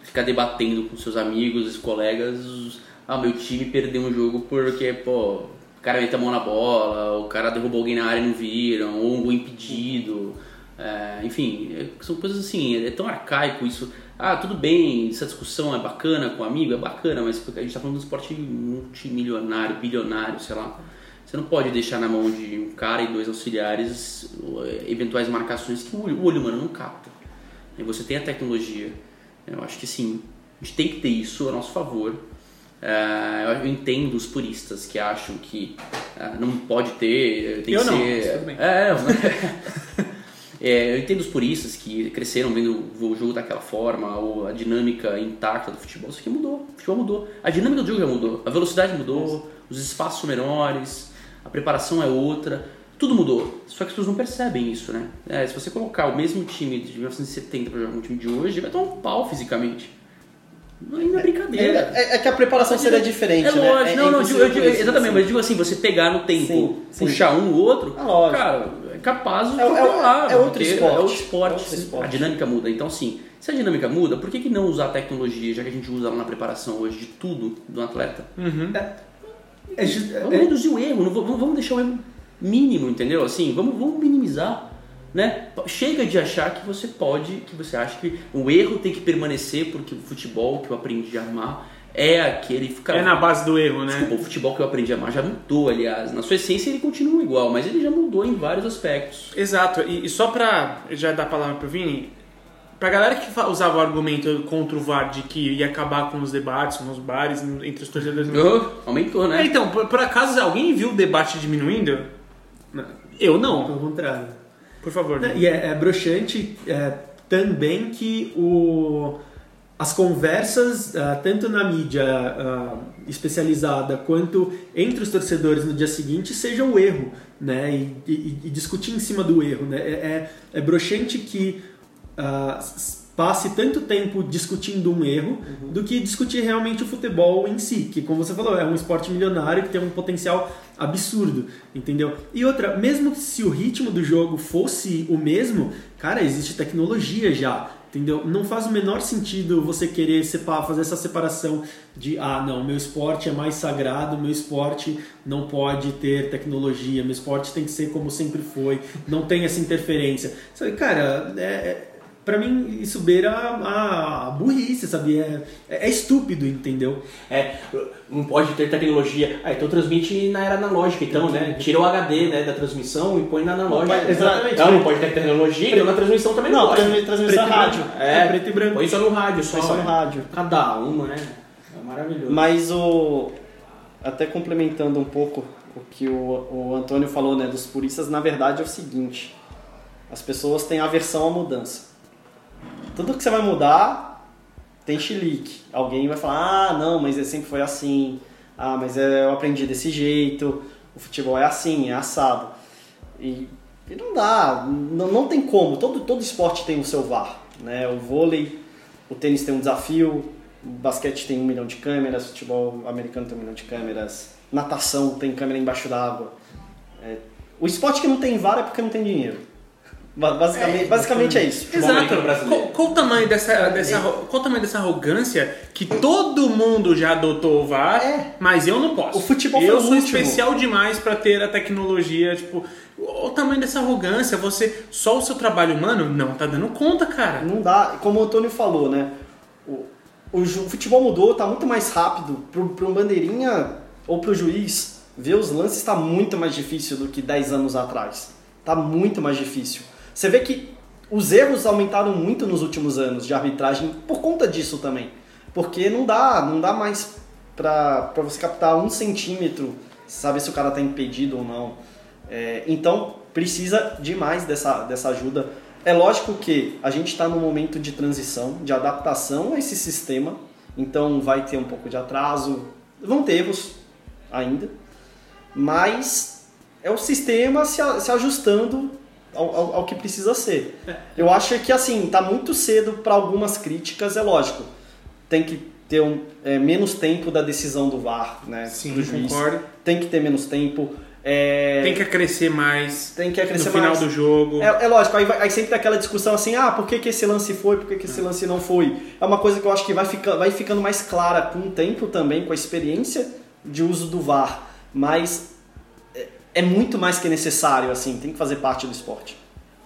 ficar 0.03 0.21
debatendo 0.21 0.83
com 0.83 0.95
seus 0.95 1.17
amigos, 1.17 1.77
colegas, 1.77 2.79
ah, 3.07 3.17
meu 3.17 3.33
time 3.33 3.65
perdeu 3.65 4.03
um 4.03 4.13
jogo 4.13 4.41
porque, 4.41 4.93
pô, 4.93 5.47
o 5.77 5.81
cara 5.81 5.99
meteu 5.99 6.19
a 6.19 6.21
mão 6.21 6.31
na 6.31 6.39
bola, 6.39 7.17
o 7.19 7.27
cara 7.27 7.49
derrubou 7.49 7.79
alguém 7.79 7.95
na 7.95 8.05
área 8.05 8.21
e 8.21 8.25
não 8.25 8.33
viram, 8.33 8.99
ou 8.99 9.17
um 9.17 9.23
gol 9.23 9.31
impedido. 9.31 10.33
É, 10.77 11.21
enfim, 11.23 11.69
é- 11.73 11.87
são 12.01 12.15
coisas 12.17 12.39
assim, 12.45 12.85
é 12.85 12.91
tão 12.91 13.07
arcaico 13.07 13.65
isso. 13.65 13.91
Ah, 14.17 14.35
tudo 14.37 14.53
bem, 14.55 15.09
essa 15.09 15.25
discussão 15.25 15.75
é 15.75 15.79
bacana 15.79 16.29
com 16.31 16.43
um 16.43 16.45
amigo, 16.45 16.73
é 16.73 16.77
bacana, 16.77 17.21
mas 17.21 17.37
a 17.55 17.61
gente 17.61 17.73
tá 17.73 17.79
falando 17.79 17.97
de 17.97 18.01
um 18.01 18.03
esporte 18.03 18.33
multimilionário, 18.33 19.77
bilionário, 19.77 20.39
sei 20.39 20.55
lá. 20.55 20.79
Você 21.25 21.37
não 21.37 21.43
pode 21.45 21.71
deixar 21.71 21.99
na 21.99 22.07
mão 22.07 22.29
de 22.29 22.59
um 22.59 22.71
cara 22.75 23.01
e 23.01 23.07
dois 23.07 23.27
auxiliares 23.27 24.29
eh, 24.63 24.85
eventuais 24.87 25.27
marcações 25.27 25.83
que 25.83 25.95
o 25.95 26.03
olho, 26.03 26.15
o 26.17 26.23
olho 26.25 26.39
humano 26.39 26.57
não 26.57 26.67
capta. 26.67 27.09
E 27.77 27.83
você 27.83 28.03
tem 28.03 28.17
a 28.17 28.21
tecnologia. 28.21 28.91
Eu 29.47 29.63
acho 29.63 29.77
que 29.79 29.87
sim, 29.87 30.21
a 30.61 30.65
gente 30.65 30.75
tem 30.75 30.87
que 30.87 30.99
ter 31.01 31.09
isso 31.09 31.49
a 31.49 31.51
nosso 31.51 31.71
favor. 31.71 32.13
Eh, 32.81 33.57
eu 33.61 33.67
entendo 33.67 34.13
os 34.15 34.27
puristas 34.27 34.85
que 34.85 34.99
acham 34.99 35.37
que 35.39 35.75
ah, 36.19 36.35
não 36.39 36.51
pode 36.57 36.91
ter, 36.91 37.63
tem 37.63 37.73
Eu 37.73 37.81
que 37.81 37.87
não, 37.87 37.97
ser. 37.97 38.31
tudo 38.33 38.45
bem. 38.45 38.55
É, 38.59 38.91
eu- 38.91 40.05
é, 40.61 40.93
eu 40.95 40.99
entendo 40.99 41.19
os 41.21 41.27
puristas 41.27 41.75
que 41.75 42.09
cresceram 42.11 42.53
vendo 42.53 42.83
o 43.01 43.15
jogo 43.15 43.33
daquela 43.33 43.61
forma, 43.61 44.15
ou 44.17 44.47
a 44.47 44.51
dinâmica 44.51 45.19
intacta 45.19 45.71
do 45.71 45.77
futebol. 45.77 46.09
Isso 46.11 46.19
aqui 46.19 46.29
mudou, 46.29 46.67
o 46.69 46.71
futebol 46.73 46.97
mudou. 46.97 47.27
A 47.43 47.49
dinâmica 47.49 47.81
do 47.81 47.87
jogo 47.87 47.99
já 47.99 48.07
mudou, 48.07 48.43
a 48.45 48.49
velocidade 48.49 48.95
mudou, 48.97 49.51
os 49.69 49.79
espaços 49.79 50.27
menores, 50.29 51.11
a 51.45 51.49
preparação 51.49 52.01
é 52.03 52.07
outra, 52.07 52.65
tudo 52.97 53.13
mudou. 53.15 53.61
Só 53.67 53.77
que 53.77 53.83
as 53.83 53.89
pessoas 53.89 54.07
não 54.07 54.15
percebem 54.15 54.71
isso, 54.71 54.91
né? 54.91 55.07
É, 55.29 55.45
se 55.47 55.53
você 55.53 55.69
colocar 55.69 56.07
o 56.07 56.15
mesmo 56.17 56.43
time 56.43 56.79
de 56.79 56.93
1970 56.97 57.69
para 57.69 57.79
jogar 57.79 57.91
com 57.93 57.99
o 57.99 58.01
time 58.01 58.17
de 58.17 58.27
hoje, 58.27 58.59
vai 58.59 58.71
tomar 58.71 58.85
um 58.93 58.97
pau 59.01 59.29
fisicamente. 59.29 59.89
Não 60.81 60.99
é 61.17 61.21
brincadeira. 61.21 61.91
É, 61.95 62.15
é 62.15 62.17
que 62.19 62.27
a 62.27 62.33
preparação 62.33 62.77
seria 62.77 62.99
diferente, 62.99 63.47
É 63.47 63.51
né? 63.51 63.69
lógico, 63.71 63.89
É- 63.91 63.95
não, 63.95 64.07
é 64.07 64.11
não, 64.11 64.19
eu 64.19 64.23
digo- 64.25 64.39
eu 64.39 64.47
impossível 64.47 64.49
digo- 64.49 64.65
isso, 64.73 64.81
exatamente, 64.81 65.05
assim. 65.07 65.13
mas 65.13 65.21
eu 65.21 65.27
digo 65.27 65.39
assim, 65.39 65.55
você 65.55 65.75
pegar 65.77 66.11
no 66.11 66.19
tempo, 66.25 66.47
Sim, 66.47 66.81
sim. 66.91 67.05
puxar 67.05 67.33
um 67.33 67.53
ou 67.53 67.59
outro, 67.61 67.95
É 67.97 68.01
lógico. 68.03 68.37
cara, 68.37 68.69
é 68.93 68.97
capaz 68.97 69.51
de 69.53 69.59
É- 69.59 69.63
é- 69.63 69.67
atropelar, 69.71 70.31
é 70.31 70.35
outro 70.35 70.51
porque 70.51 70.63
esporte. 70.63 70.95
É 70.95 70.99
outro 70.99 71.15
esporte, 71.15 71.53
É 71.53 71.57
outro 71.59 71.75
esporte. 71.75 72.03
a 72.03 72.07
dinâmica 72.07 72.45
muda. 72.45 72.69
Então, 72.69 72.89
sim, 72.89 73.21
se 73.39 73.51
a 73.51 73.53
dinâmica 73.53 73.87
muda, 73.87 74.17
por 74.17 74.29
que, 74.29 74.39
que 74.39 74.49
não 74.49 74.65
usar 74.65 74.85
a 74.87 74.89
tecnologia, 74.89 75.53
já 75.53 75.63
que 75.63 75.69
a 75.69 75.71
gente 75.71 75.89
usa 75.89 76.07
ela 76.07 76.15
na 76.17 76.25
preparação 76.25 76.75
hoje 76.81 76.97
de 76.99 77.05
tudo 77.05 77.55
do 77.69 77.81
atleta? 77.81 78.25
É 78.37 78.89
ju- 79.83 80.13
Vamos 80.13 80.33
é- 80.33 80.37
reduzir 80.37 80.67
o 80.69 80.79
erro, 80.79 81.03
não 81.03 81.09
vamos, 81.11 81.39
vamos 81.39 81.55
deixar 81.55 81.75
o 81.75 81.79
erro 81.79 81.99
mínimo, 82.39 82.89
entendeu? 82.89 83.23
Assim, 83.23 83.53
vamos, 83.53 83.77
vamos 83.77 83.99
minimizar. 83.99 84.71
Né? 85.13 85.47
Chega 85.65 86.05
de 86.05 86.19
achar 86.19 86.53
que 86.53 86.65
você 86.67 86.87
pode, 86.89 87.37
que 87.47 87.55
você 87.55 87.77
acha 87.77 87.97
que 87.99 88.19
o 88.33 88.51
erro 88.51 88.77
tem 88.79 88.91
que 88.91 88.99
permanecer 88.99 89.67
porque 89.71 89.95
o 89.95 89.97
futebol 89.97 90.59
que 90.59 90.69
eu 90.69 90.75
aprendi 90.75 91.17
a 91.17 91.21
amar 91.21 91.69
é 91.93 92.19
aquele. 92.19 92.67
Cara, 92.83 92.99
É 92.99 93.01
na 93.01 93.15
base 93.15 93.45
do 93.45 93.57
erro, 93.57 93.85
né? 93.85 93.93
Desculpa, 93.97 94.15
o 94.15 94.17
futebol 94.25 94.53
que 94.53 94.61
eu 94.61 94.65
aprendi 94.65 94.91
a 94.91 94.97
amar 94.97 95.13
já 95.13 95.21
mudou, 95.21 95.69
aliás. 95.69 96.11
Na 96.11 96.21
sua 96.21 96.35
essência 96.35 96.69
ele 96.69 96.79
continua 96.79 97.23
igual, 97.23 97.49
mas 97.49 97.65
ele 97.65 97.81
já 97.81 97.89
mudou 97.89 98.25
em 98.25 98.35
vários 98.35 98.65
aspectos. 98.65 99.31
Exato, 99.37 99.81
e, 99.87 100.05
e 100.05 100.09
só 100.09 100.27
pra 100.27 100.81
já 100.91 101.13
dar 101.13 101.23
a 101.23 101.27
palavra 101.27 101.55
pro 101.55 101.69
Vini, 101.69 102.09
pra 102.79 102.89
galera 102.89 103.15
que 103.15 103.39
usava 103.49 103.77
o 103.77 103.81
argumento 103.81 104.43
contra 104.49 104.75
o 104.77 104.79
VAR 104.79 105.09
de 105.11 105.23
que 105.23 105.39
ia 105.53 105.65
acabar 105.67 106.11
com 106.11 106.19
os 106.21 106.31
debates 106.31 106.79
nos 106.81 106.97
bares, 106.99 107.41
no- 107.41 107.63
entre 107.63 107.83
os 107.83 107.89
torcedores. 107.89 108.29
Oh, 108.35 108.89
aumentou, 108.89 109.25
É, 109.25 109.27
né? 109.29 109.45
então, 109.45 109.69
por, 109.69 109.87
por 109.87 109.99
acaso 109.99 110.39
alguém 110.39 110.75
viu 110.75 110.89
o 110.91 110.95
debate 110.95 111.39
diminuindo? 111.39 111.99
Eu 113.19 113.37
não. 113.37 113.65
Pelo 113.65 113.79
contrário. 113.79 114.27
Por 114.81 114.91
favor. 114.91 115.19
Não, 115.19 115.33
E 115.35 115.45
é, 115.47 115.67
é 115.67 115.73
broxante 115.73 116.57
é, 116.67 116.93
também 117.29 117.89
que 117.91 118.33
o, 118.35 119.17
as 119.79 119.93
conversas, 119.93 120.95
ah, 120.95 121.15
tanto 121.23 121.49
na 121.49 121.63
mídia 121.63 122.03
ah, 122.05 122.77
especializada 123.07 123.97
quanto 123.97 124.51
entre 124.75 125.01
os 125.01 125.09
torcedores 125.09 125.65
no 125.65 125.73
dia 125.73 125.87
seguinte, 125.87 126.33
sejam 126.33 126.73
o 126.73 126.77
erro, 126.79 127.11
né? 127.39 127.71
E, 128.05 128.11
e- 128.11 128.39
e 128.45 128.49
discutir 128.49 128.91
em 128.91 128.99
cima 128.99 129.23
do 129.23 129.41
erro, 129.41 129.65
né? 129.65 129.77
É, 129.77 129.81
é, 129.91 130.31
é 130.53 130.61
broxante 130.61 131.17
que 131.19 131.63
ah, 132.17 132.59
passe 133.15 133.51
tanto 133.51 133.81
tempo 133.81 134.21
discutindo 134.21 134.91
um 134.91 135.03
erro 135.03 135.39
do 135.71 135.83
que 135.83 135.99
discutir 136.01 136.41
realmente 136.41 136.83
o 136.83 136.85
futebol 136.85 137.47
em 137.47 137.57
si, 137.57 137.89
que 137.91 138.01
como 138.01 138.23
você 138.23 138.33
falou, 138.33 138.57
é 138.57 138.65
um 138.65 138.75
esporte 138.75 139.09
milionário 139.09 139.63
que 139.63 139.69
tem 139.69 139.81
um 139.81 139.89
potencial 139.89 140.53
absurdo, 140.77 141.45
entendeu? 141.73 142.17
E 142.33 142.43
outra, 142.43 142.77
mesmo 142.77 143.15
se 143.15 143.43
o 143.43 143.49
ritmo 143.49 143.89
do 143.89 144.03
jogo 144.03 144.37
fosse 144.37 145.05
o 145.09 145.17
mesmo, 145.17 145.71
cara, 145.97 146.21
existe 146.21 146.55
tecnologia 146.55 147.33
já, 147.33 147.71
entendeu? 147.87 148.25
Não 148.25 148.43
faz 148.43 148.65
o 148.65 148.71
menor 148.71 148.99
sentido 148.99 149.61
você 149.61 149.87
querer 149.87 150.25
separar, 150.25 150.63
fazer 150.63 150.81
essa 150.81 150.97
separação 150.97 151.63
de, 151.95 152.19
ah, 152.19 152.43
não, 152.45 152.65
meu 152.65 152.75
esporte 152.75 153.29
é 153.29 153.31
mais 153.31 153.55
sagrado, 153.55 154.17
meu 154.17 154.31
esporte 154.31 154.99
não 155.25 155.47
pode 155.47 155.93
ter 155.93 156.29
tecnologia, 156.29 157.01
meu 157.01 157.13
esporte 157.13 157.53
tem 157.53 157.63
que 157.63 157.71
ser 157.71 157.91
como 157.91 158.11
sempre 158.11 158.41
foi, 158.41 158.81
não 159.07 159.21
tem 159.21 159.45
essa 159.45 159.61
interferência. 159.61 160.33
Sabe, 160.53 160.73
cara, 160.73 161.33
é, 161.37 161.94
é- 162.25 162.31
Pra 162.31 162.37
mim, 162.39 162.79
isso 162.81 163.01
beira 163.01 163.29
a, 163.31 164.27
a 164.27 164.31
burrice, 164.31 164.87
sabe? 164.87 165.19
É, 165.19 165.41
é 165.69 165.87
estúpido, 165.87 166.45
entendeu? 166.45 167.03
É, 167.29 167.55
não 168.09 168.23
pode 168.23 168.53
ter 168.53 168.67
tecnologia. 168.69 169.39
Ah, 169.43 169.51
então 169.53 169.67
transmite 169.67 170.29
na 170.29 170.43
era 170.43 170.55
analógica, 170.55 171.03
então, 171.05 171.29
né? 171.29 171.55
Tira 171.59 171.79
o 171.79 171.85
HD 171.85 172.29
né, 172.29 172.43
da 172.43 172.53
transmissão 172.53 173.19
e 173.19 173.23
põe 173.23 173.43
na 173.45 173.53
analógica. 173.53 173.95
pode- 173.99 174.11
exatamente. 174.11 174.55
Não, 174.57 174.71
não 174.71 174.83
pode 174.83 174.99
ter 174.99 175.13
tecnologia, 175.13 175.69
então 175.73 175.85
na 175.85 175.93
transmissão 175.93 176.33
também 176.33 176.51
Não, 176.51 176.67
pode. 176.67 176.81
transmi- 176.81 177.05
transmissão 177.05 177.45
Preto 177.45 177.57
rádio. 177.59 177.83
É, 177.99 178.17
É, 178.19 178.27
preto 178.27 178.49
e 178.49 178.53
branco. 178.53 178.73
Põe 178.75 178.87
só 178.87 178.97
no 178.97 179.09
rádio, 179.09 179.43
só, 179.43 179.57
Põe 179.59 179.67
só 179.67 179.75
no 179.75 179.83
rádio. 179.83 180.23
Cada 180.33 180.79
um, 180.79 181.03
né? 181.03 181.15
É 181.79 181.83
maravilhoso. 181.83 182.31
Mas 182.31 182.71
o. 182.71 183.31
Até 184.03 184.25
complementando 184.25 184.99
um 184.99 185.03
pouco 185.03 185.43
o 185.75 185.79
que 185.91 186.07
o, 186.07 186.13
o 186.51 186.75
Antônio 186.75 187.07
falou, 187.07 187.35
né, 187.35 187.47
dos 187.47 187.65
puristas, 187.67 188.09
na 188.09 188.19
verdade 188.19 188.61
é 188.61 188.65
o 188.65 188.67
seguinte: 188.67 189.35
as 190.11 190.21
pessoas 190.21 190.63
têm 190.63 190.79
aversão 190.79 191.27
à 191.27 191.29
mudança. 191.31 191.94
Tudo 192.95 193.13
que 193.13 193.23
você 193.23 193.29
vai 193.29 193.41
mudar 193.41 194.25
tem 194.85 194.99
chilique. 194.99 195.61
Alguém 195.73 196.07
vai 196.07 196.17
falar: 196.17 196.69
ah, 196.69 196.73
não, 196.77 196.99
mas 196.99 197.17
ele 197.17 197.25
sempre 197.25 197.47
foi 197.47 197.61
assim. 197.61 198.19
Ah, 198.57 198.77
mas 198.77 198.97
é, 198.97 199.25
eu 199.25 199.31
aprendi 199.31 199.65
desse 199.65 199.89
jeito. 199.89 200.63
O 200.95 200.99
futebol 200.99 201.37
é 201.37 201.43
assim, 201.43 201.89
é 201.89 201.93
assado. 201.93 202.47
E, 203.19 203.47
e 203.89 203.95
não 203.95 204.13
dá, 204.13 204.65
não, 204.65 205.07
não 205.11 205.27
tem 205.27 205.41
como. 205.41 205.77
Todo, 205.77 206.01
todo 206.01 206.21
esporte 206.21 206.65
tem 206.65 206.79
o 206.79 206.85
seu 206.85 207.03
VAR. 207.03 207.37
Né? 207.61 207.87
O 207.87 207.97
vôlei, 207.97 208.59
o 209.09 209.15
tênis 209.15 209.43
tem 209.43 209.53
um 209.53 209.59
desafio, 209.59 210.33
o 210.63 210.69
basquete 210.69 211.27
tem 211.27 211.39
um 211.39 211.45
milhão 211.45 211.65
de 211.65 211.75
câmeras, 211.77 212.25
o 212.25 212.27
futebol 212.29 212.83
americano 212.87 213.25
tem 213.27 213.35
um 213.37 213.41
milhão 213.41 213.53
de 213.53 213.63
câmeras, 213.63 214.35
natação 214.51 215.15
tem 215.15 215.33
câmera 215.33 215.59
embaixo 215.59 215.89
d'água. 215.89 216.33
É, 217.03 217.17
o 217.59 217.67
esporte 217.67 218.01
que 218.01 218.07
não 218.07 218.17
tem 218.17 218.37
VAR 218.37 218.59
é 218.59 218.63
porque 218.63 218.81
não 218.81 218.89
tem 218.89 219.03
dinheiro. 219.03 219.39
Ba- 220.17 220.31
Basicamente, 220.35 220.85
basicamente 220.87 221.37
é 221.37 221.43
isso. 221.43 221.67
Exato. 221.75 221.91
americano 221.91 222.21
brasileiro. 222.21 222.55
Qual, 222.63 222.71
qual 222.73 222.87
o 222.87 222.93
tamanho 222.93 223.27
dessa, 223.27 223.69
dessa, 223.69 223.99
qual 223.99 224.39
o 224.41 224.43
tamanho 224.43 224.61
dessa 224.61 224.77
arrogância 224.77 225.53
que 225.73 225.85
todo 225.85 226.49
mundo 226.49 226.95
já 226.95 227.11
adotou 227.11 227.63
o 227.63 227.67
VAR, 227.67 228.01
É. 228.01 228.35
mas 228.39 228.65
eu 228.65 228.79
não 228.79 228.95
posso? 228.95 229.17
O 229.17 229.21
futebol 229.21 229.61
Eu 229.61 229.77
o 229.77 229.81
sou 229.81 229.91
último. 229.93 230.17
especial 230.17 230.55
demais 230.55 230.99
pra 230.99 231.17
ter 231.17 231.43
a 231.43 231.49
tecnologia, 231.49 232.33
tipo, 232.33 232.63
o 232.97 233.29
tamanho 233.31 233.59
dessa 233.59 233.79
arrogância, 233.79 234.37
você 234.37 234.85
só 234.89 235.17
o 235.17 235.21
seu 235.21 235.35
trabalho 235.35 235.75
humano 235.75 236.05
não 236.09 236.33
tá 236.35 236.45
dando 236.45 236.69
conta, 236.69 237.05
cara. 237.05 237.41
Não 237.41 237.61
dá, 237.61 237.97
como 237.99 238.21
o 238.21 238.23
Antônio 238.23 238.49
falou, 238.49 238.89
né? 238.89 239.11
O, 239.67 239.83
o, 240.31 240.41
o 240.41 240.45
futebol 240.69 241.01
mudou, 241.03 241.33
tá 241.33 241.45
muito 241.45 241.67
mais 241.67 241.91
rápido. 241.91 242.35
Pro, 242.53 242.69
pro 242.69 242.93
bandeirinha 242.93 243.71
ou 244.07 244.19
pro 244.21 244.33
juiz 244.33 245.01
ver 245.17 245.35
os 245.35 245.51
lances 245.51 245.83
tá 245.83 245.93
muito 245.93 246.37
mais 246.37 246.55
difícil 246.55 246.95
do 246.95 247.07
que 247.09 247.21
10 247.21 247.51
anos 247.51 247.75
atrás. 247.75 248.33
Tá 248.63 248.75
muito 248.77 249.21
mais 249.21 249.35
difícil. 249.37 249.81
Você 250.15 250.29
vê 250.29 250.39
que 250.39 250.73
os 251.11 251.33
erros 251.33 251.65
aumentaram 251.65 252.15
muito 252.15 252.47
nos 252.47 252.61
últimos 252.61 252.97
anos 252.97 253.27
de 253.27 253.33
arbitragem 253.33 253.89
por 254.07 254.21
conta 254.21 254.47
disso 254.47 254.77
também. 254.77 255.11
Porque 255.53 255.89
não 255.89 256.05
dá, 256.05 256.41
não 256.41 256.61
dá 256.61 256.71
mais 256.71 257.17
pra 257.53 258.13
você 258.15 258.39
captar 258.39 258.77
um 258.77 258.89
centímetro, 258.89 259.75
saber 260.07 260.39
se 260.39 260.49
o 260.49 260.53
cara 260.53 260.71
tá 260.71 260.79
impedido 260.79 261.37
ou 261.37 261.43
não. 261.43 261.73
É, 262.29 262.63
então 262.65 263.17
precisa 263.33 263.97
demais 263.99 264.45
dessa, 264.45 264.83
dessa 264.83 265.09
ajuda. 265.09 265.47
É 265.83 265.91
lógico 265.91 266.33
que 266.35 266.79
a 266.81 266.89
gente 266.89 267.11
está 267.11 267.27
num 267.27 267.39
momento 267.39 267.77
de 267.77 267.91
transição, 267.91 268.59
de 268.63 268.71
adaptação 268.71 269.53
a 269.53 269.59
esse 269.59 269.75
sistema, 269.75 270.37
então 270.77 271.19
vai 271.19 271.45
ter 271.45 271.57
um 271.57 271.65
pouco 271.65 271.89
de 271.89 271.97
atraso, 271.97 272.69
vão 273.01 273.21
ter 273.21 273.33
erros 273.33 273.73
ainda, 274.31 274.69
mas 275.53 276.47
é 276.81 276.89
o 276.89 276.97
sistema 276.97 277.65
se, 277.65 277.81
se 277.99 278.11
ajustando 278.11 278.91
ao, 279.35 279.55
ao- 279.55 279.73
ao 279.75 279.85
que 279.85 279.95
precisa 279.95 280.33
ser. 280.33 280.79
Eu 281.17 281.29
acho 281.29 281.59
que 281.59 281.71
assim, 281.71 282.07
tá 282.07 282.21
muito 282.21 282.53
cedo 282.53 282.93
para 283.03 283.13
algumas 283.13 283.57
críticas, 283.57 284.15
é 284.17 284.21
lógico. 284.21 284.63
Tem 285.29 285.43
que 285.43 285.57
ter 285.87 286.01
um, 286.01 286.21
é, 286.43 286.57
menos 286.57 286.95
tempo 286.95 287.29
da 287.29 287.41
decisão 287.41 287.89
do 287.89 287.99
VAR, 287.99 288.39
né? 288.47 288.65
Sim, 288.67 288.93
pro 288.93 289.03
juiz 289.03 289.31
concordo. 289.31 289.59
tem 289.83 289.99
que 289.99 290.07
ter 290.07 290.19
menos 290.21 290.45
tempo. 290.45 290.95
É, 291.27 291.81
Tem 291.81 291.95
que 291.95 292.03
acrescer 292.03 292.51
mais 292.51 293.11
tem 293.15 293.31
que 293.31 293.41
acrescer 293.41 293.65
no 293.65 293.71
final 293.71 293.87
mais. 293.89 293.99
do 293.99 294.09
jogo. 294.11 294.61
É, 294.61 294.85
é 294.85 294.87
lógico, 294.87 295.17
aí, 295.17 295.25
vai- 295.25 295.41
aí 295.41 295.49
sempre 295.49 295.69
tem 295.71 295.77
aquela 295.79 295.97
discussão 295.97 296.35
assim, 296.35 296.55
ah, 296.55 296.69
por 296.71 296.85
que, 296.85 296.99
que 296.99 297.09
esse 297.09 297.25
lance 297.25 297.51
foi, 297.55 297.77
por 297.77 297.87
que, 297.87 297.95
que 297.95 298.05
esse 298.05 298.21
lance 298.21 298.45
não 298.45 298.61
foi? 298.61 298.95
É 299.19 299.25
uma 299.25 299.39
coisa 299.39 299.59
que 299.59 299.65
eu 299.65 299.71
acho 299.71 299.83
que 299.87 299.93
vai, 299.93 300.05
fica, 300.05 300.35
vai 300.37 300.51
ficando 300.51 300.81
mais 300.81 301.01
clara 301.01 301.41
com 301.41 301.57
o 301.59 301.71
tempo 301.71 302.05
também, 302.05 302.45
com 302.45 302.51
a 302.51 302.55
experiência 302.55 303.27
de 303.65 303.81
uso 303.81 304.05
do 304.05 304.21
VAR, 304.21 304.69
mas 304.93 305.54
é, 306.55 306.59
é 306.59 306.61
muito 306.61 306.97
mais 306.97 307.19
que 307.19 307.27
necessário, 307.29 307.91
assim, 307.91 308.17
tem 308.21 308.31
que 308.31 308.37
fazer 308.37 308.55
parte 308.57 308.87
do 308.87 308.91
esporte. 308.91 309.37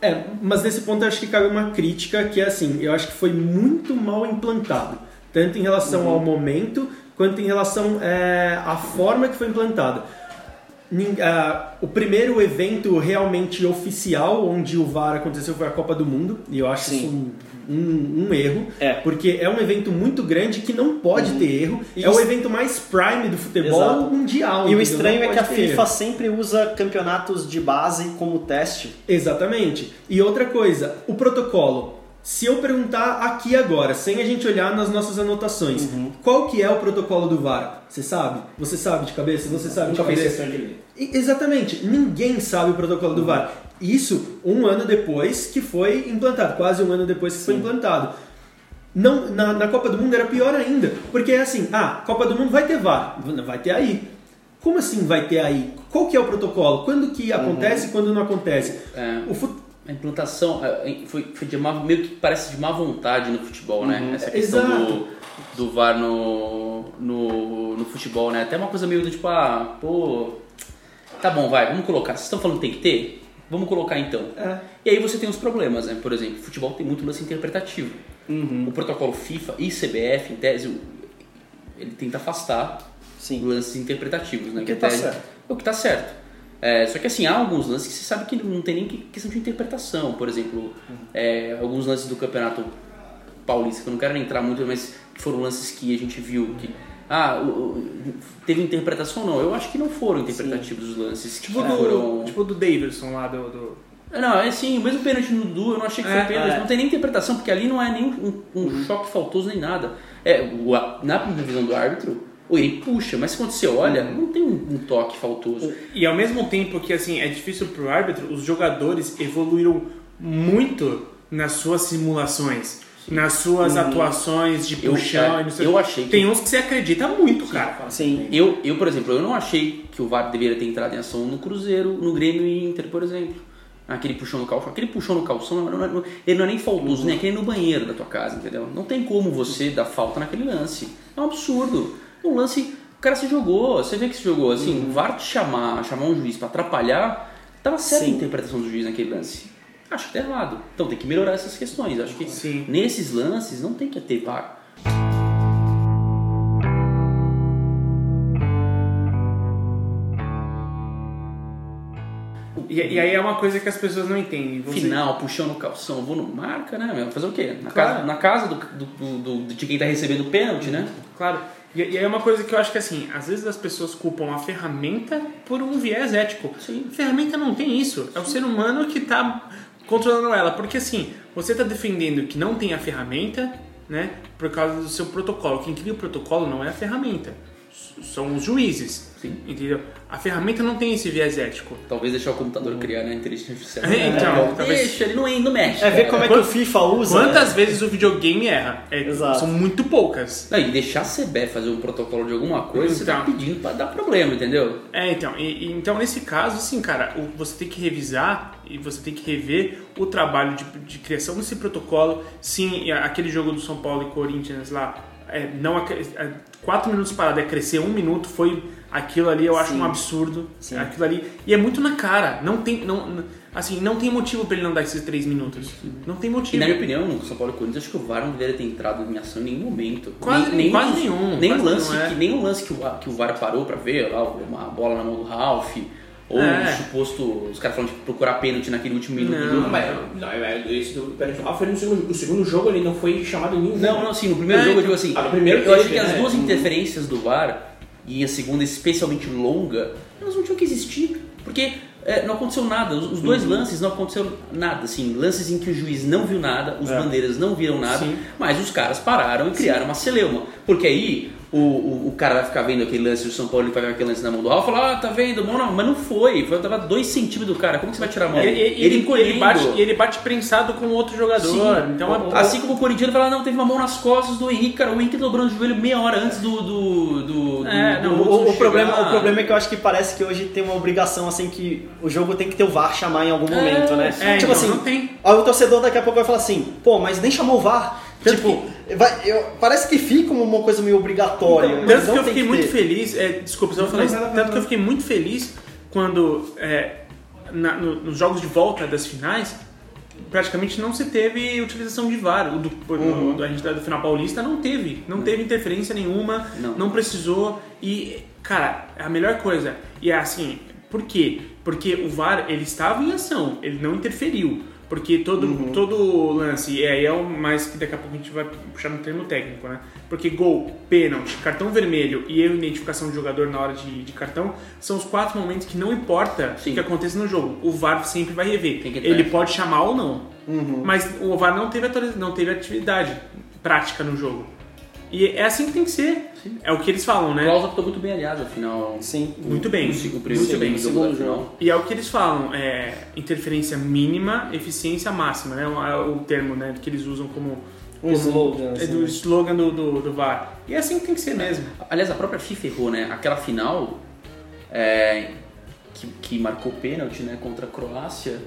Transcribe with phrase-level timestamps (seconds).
[0.01, 3.08] É, mas nesse ponto eu acho que cabe uma crítica que é assim, eu acho
[3.08, 4.97] que foi muito mal implantado,
[5.34, 6.10] tanto em relação Uhum.
[6.13, 10.03] ao momento quanto em relação é, à forma que foi implantado.
[10.89, 16.05] Nin- ah, o primeiro evento realmente oficial onde o VAR aconteceu foi a Copa do
[16.05, 16.97] Mundo, e eu acho Sim.
[16.97, 17.32] isso
[17.69, 18.93] um, um- erro, É.
[18.93, 22.49] porque é um evento muito grande que não pode ter erro, E é o evento
[22.49, 24.01] mais prime do futebol Exato.
[24.03, 24.67] mundial.
[24.69, 25.69] E o estranho é que a ter erro.
[25.71, 28.95] FIFA sempre usa campeonatos de base como teste.
[29.08, 29.93] Exatamente.
[30.10, 31.98] E outra coisa, o protocolo.
[32.21, 36.12] Se eu perguntar aqui agora, sem a gente olhar nas nossas anotações, Uhum.
[36.21, 37.84] qual que é o protocolo do VAR?
[37.89, 38.41] Você sabe?
[38.58, 39.49] Você sabe de cabeça?
[39.49, 40.45] Você sabe de cabeça?
[40.45, 41.86] de Exatamente.
[41.86, 43.51] Ninguém sabe o protocolo do VAR.
[43.82, 48.13] Isso um ano depois que foi implantado, quase um ano depois que foi implantado.
[48.93, 52.36] Não, na, na Copa do Mundo era pior ainda, porque é assim, ah, Copa do
[52.36, 54.08] Mundo vai ter VAR, vai ter aí.
[54.62, 55.73] Como assim vai ter aí?
[55.89, 56.84] Qual que é o protocolo?
[56.84, 58.79] Quando que acontece e quando não acontece?
[58.93, 59.21] É.
[59.27, 59.53] O fut...
[59.89, 63.88] A implantação é, foi, foi de má, meio que parece de má vontade no futebol,
[63.88, 64.12] né?
[64.13, 64.86] Essa questão Exato.
[64.86, 65.08] do,
[65.58, 68.43] do VAR no, no, no futebol, né?
[68.43, 70.34] Até uma coisa meio do tipo, ah, pô,
[71.23, 72.13] tá bom, vai, vamos colocar.
[72.13, 73.23] Vocês estão falando que tem que ter?
[73.49, 74.25] Vamos colocar então.
[74.38, 74.60] É.
[74.86, 75.97] E aí você tem os problemas, né?
[75.99, 77.91] Por exemplo, futebol tem muito lance interpretativo.
[78.30, 78.67] Uhum.
[78.67, 80.80] O protocolo FIFA e CBF, em tese,
[81.80, 83.43] ele tenta afastar Sim.
[83.43, 84.62] lances interpretativos, né?
[84.62, 85.23] O que em tá tese- certo.
[85.47, 86.18] O que tá certo.
[86.62, 88.98] É, só que assim, há alguns lances que você sabe que não tem nem que-
[89.12, 90.13] questão de interpretação.
[90.13, 90.74] Por exemplo,
[91.13, 92.63] é, alguns lances do campeonato
[93.45, 96.69] paulista, que eu não quero entrar muito, mas foram lances que a gente viu que.
[97.10, 97.41] Ah,
[98.45, 99.39] teve interpretação ou não?
[99.39, 101.39] Eu acho que não foram interpretativos os lances.
[101.41, 102.24] Tipo, do, foram...
[102.26, 103.50] tipo do Davidson lá do.
[103.50, 103.78] do-
[104.12, 106.34] É, Não, é assim, o mesmo pênalti no Du, eu não achei que É, foi
[106.36, 106.60] pênalti, é.
[106.60, 109.93] não tem nem interpretação, porque ali não é nem um, um choque faltoso nem nada.
[110.24, 110.48] É,
[111.04, 115.15] na visão do árbitro, ou ele puxa, mas quando você olha, não tem um, toque
[115.17, 115.71] faltoso.
[115.93, 119.83] E ao mesmo tempo que assim é difícil pro árbitro, os jogadores evoluíram
[120.19, 125.39] muito nas suas simulações, nas suas atuações de Eu- puxão.
[125.39, 125.79] é, eu o quê.
[125.79, 127.89] achei que- Tem uns que você acredita muito, cara.
[127.89, 128.27] Sim.
[128.31, 131.21] Eu, eu, por exemplo, eu não achei que o VAR deveria ter entrado em ação
[131.25, 133.35] no Cruzeiro, no Grêmio e Inter, por exemplo.
[133.88, 136.59] Aquele puxão no calção, aquele puxão no calção, não- não- não- ele não é nem
[136.59, 138.67] faltoso, nem aquele no banheiro da tua casa, entendeu?
[138.75, 140.89] Não tem como você dar falta naquele lance.
[141.17, 141.95] É um absurdo.
[142.23, 145.23] Um lance, o cara se jogou, você vê que se jogou, assim, o VAR te
[145.23, 149.49] chamar, chamar um juiz pra atrapalhar, tava certa a interpretação do juiz naquele lance.
[149.89, 150.60] Acho que tá errado.
[150.75, 151.99] Então tem que melhorar essas questões.
[151.99, 152.65] Acho que Sim.
[152.67, 154.60] nesses lances não tem que ter VAR.
[162.67, 164.62] E, e aí é uma coisa que as pessoas não entendem.
[164.63, 167.10] Final, puxão no calção, vou no marca, né, meu?
[167.12, 167.55] Fazer o quê?
[167.62, 167.93] Na Claro.
[167.93, 170.88] casa, na casa do, do- do- de quem tá recebendo o pênalti, né?
[171.17, 171.39] Claro.
[171.75, 173.93] E, e aí é uma coisa que eu acho que assim, às vezes as pessoas
[173.93, 176.53] culpam a ferramenta por um viés ético.
[176.60, 176.86] Sim.
[176.89, 178.10] A ferramenta não tem isso.
[178.15, 179.49] É o ser humano que tá
[179.86, 180.51] controlando ela.
[180.51, 183.51] Porque assim, você tá defendendo que não tem a ferramenta,
[183.88, 184.12] né?
[184.38, 185.63] Por causa do seu protocolo.
[185.63, 187.34] Quem cria o protocolo não é a ferramenta.
[188.02, 189.10] São os juízes.
[189.22, 189.36] Sim.
[189.46, 189.82] Entendeu?
[190.10, 191.76] A ferramenta não tem esse viés ético.
[191.89, 193.13] Talvez deixar o computador criar, né?
[193.15, 193.86] Inteligência artificial.
[193.92, 195.84] É, então, talvez- Deixa, ele não, não mexe.
[195.84, 196.10] É ver cara.
[196.10, 197.20] como é que o FIFA usa.
[197.20, 198.86] Quantas vezes o videogame erra?
[198.89, 199.39] É, Exato.
[199.39, 200.48] são muito poucas.
[200.50, 203.26] Não, e deixar a CBF fazer um protocolo de alguma coisa, você tá Então.
[203.34, 204.84] pedindo pra dar problema, entendeu?
[204.94, 209.02] É, então, e- e- então nesse caso, assim, cara, você tem que revisar e você
[209.02, 212.24] tem que rever o trabalho de, de criação desse protocolo.
[212.39, 215.84] Sim, aquele jogo do São Paulo e Corinthians lá, é, não é,
[216.69, 219.82] quatro minutos parado é crescer um minuto, foi aquilo ali, eu acho Sim.
[219.82, 220.49] um absurdo.
[220.60, 220.77] Sim.
[220.77, 221.23] Aquilo ali.
[221.47, 222.41] E é muito na cara.
[222.43, 222.86] Não tem.
[222.86, 223.23] Não,
[223.55, 225.67] assim, não tem motivo pra ele não dar esses três minutos.
[226.05, 226.58] Não tem E motivo.
[226.60, 228.63] na minha opinião, no São Paulo e Corinthians, acho que o VAR não deveria ter
[228.65, 230.13] entrado em ação em nenhum momento.
[230.19, 232.10] Quase- nem, quase os- nenhum, Nem quase o lance, nenhum, é.
[232.10, 234.65] que, nem o lance que o, VAR- que o VAR parou pra ver, lá, uma
[234.69, 235.75] bola na mão do Ralph,
[236.30, 236.72] ou É.
[236.74, 239.62] o suposto, os caras falando de procurar pênalti naquele último minuto do jogo.
[239.62, 242.82] Não, mas não, é- esse do pênalti ah, foi no segundo, o segundo jogo ele
[242.82, 243.78] não foi chamado em nenhum.
[243.78, 245.13] Não, não, sim, no primeiro É, jogo eu digo assim.
[245.15, 246.18] Ah, no primeiro eu, eu acho que as né?
[246.20, 251.26] duas interferências do VAR e a segunda especialmente longa, elas não tinham que existir.
[251.44, 251.74] Porque
[252.06, 252.94] é, não aconteceu nada.
[252.96, 254.84] Os, os dois lances não aconteceu nada.
[254.84, 256.98] Assim, lances em que o juiz não viu nada, os É.
[257.00, 258.15] bandeiras não viram nada, Sim.
[258.38, 260.44] mas os caras pararam e criaram uma celeuma.
[260.65, 263.73] Porque aí o, o, o cara vai ficar vendo aquele lance do São Paulo, ele
[263.73, 265.43] vai ver aquele lance na mão do Ralf e falar, ah, tá vendo?
[265.43, 266.45] Mão não, mas não foi.
[266.45, 267.79] Foi tava dois centímetros do cara.
[267.79, 268.39] Como que você vai tirar a mão?
[268.39, 269.39] E- e- e- ele, encolhendo.
[269.39, 271.47] bate, e ele bate prensado com outro jogador.
[271.47, 271.93] Sim.
[271.95, 274.73] Então é, Assim como o corintiano fala, não, teve uma mão nas costas do Henrique,
[274.77, 278.09] cara, o Henrique dobrando o joelho meia hora antes do, do, do, do, É, do
[278.09, 280.45] não, gol o, o problema, o problema é que eu acho que parece que hoje
[280.45, 283.47] tem uma obrigação, assim, que o jogo tem que ter o VAR chamar em algum
[283.51, 284.09] momento, né?
[284.09, 285.09] é, tipo então, assim, não tem.
[285.23, 288.03] aí o torcedor daqui a pouco vai falar assim, pô, mas nem chamou o VAR.
[288.23, 288.63] tipo,
[288.95, 291.82] vai- eu- parece que fica uma coisa meio obrigatória.
[291.86, 292.67] mas Tanto que eu fiquei muito ter.
[292.67, 294.36] feliz, é, desculpa, só vou falar Não, isso.
[294.36, 295.54] Tanto que eu fiquei muito feliz
[295.91, 297.02] quando é,
[297.52, 299.56] na- no- nos jogos de volta das finais
[300.30, 302.54] praticamente não se teve utilização de VAR.
[302.54, 303.36] O do, Uhum.
[303.38, 306.73] do, a gente do final paulista não teve, não teve interferência nenhuma, Não.
[306.78, 311.41] não precisou e cara, a melhor coisa e é assim, por quê?
[311.63, 314.62] Porque o VAR ele estava em ação, ele não interferiu.
[314.89, 315.71] Porque todo, Uhum.
[315.71, 318.89] todo lance, e aí é o mais que daqui a pouco a gente vai puxar
[318.89, 319.80] no termo técnico, né?
[320.10, 324.56] Porque gol, pênalti, cartão vermelho e de identificação do jogador na hora de, de cartão
[324.80, 327.60] são os quatro momentos que não importa o que aconteça no jogo.
[327.62, 328.82] O VAR sempre vai rever.
[328.84, 330.21] Ele pode chamar ou não.
[330.47, 330.82] Uhum.
[330.84, 333.15] Mas o VAR não teve, não teve atividade
[333.62, 334.47] prática no jogo.
[335.12, 336.29] E é assim que tem que ser.
[336.63, 337.43] É o que eles falam, O né?
[337.45, 338.97] Klausa ficou muito bem, aliás, afinal.
[339.02, 339.34] Sim.
[339.38, 339.89] Muito bem.
[339.89, 341.56] O, o primeiro Muito bem, segundo jogo.
[341.60, 345.63] E é o que eles falam, é interferência mínima, eficiência máxima, né?
[345.63, 347.58] É o termo né, que eles usam como,
[348.04, 348.88] Um slogan, é assim.
[348.88, 350.60] do slogan do, do, do VAR.
[350.67, 351.65] E é assim que tem que ser mesmo.
[351.89, 353.10] Aliás, a própria FIFA errou, né?
[353.12, 353.99] Aquela final
[354.71, 355.32] é,
[355.93, 358.39] que, que marcou pênalti né, contra a Croácia.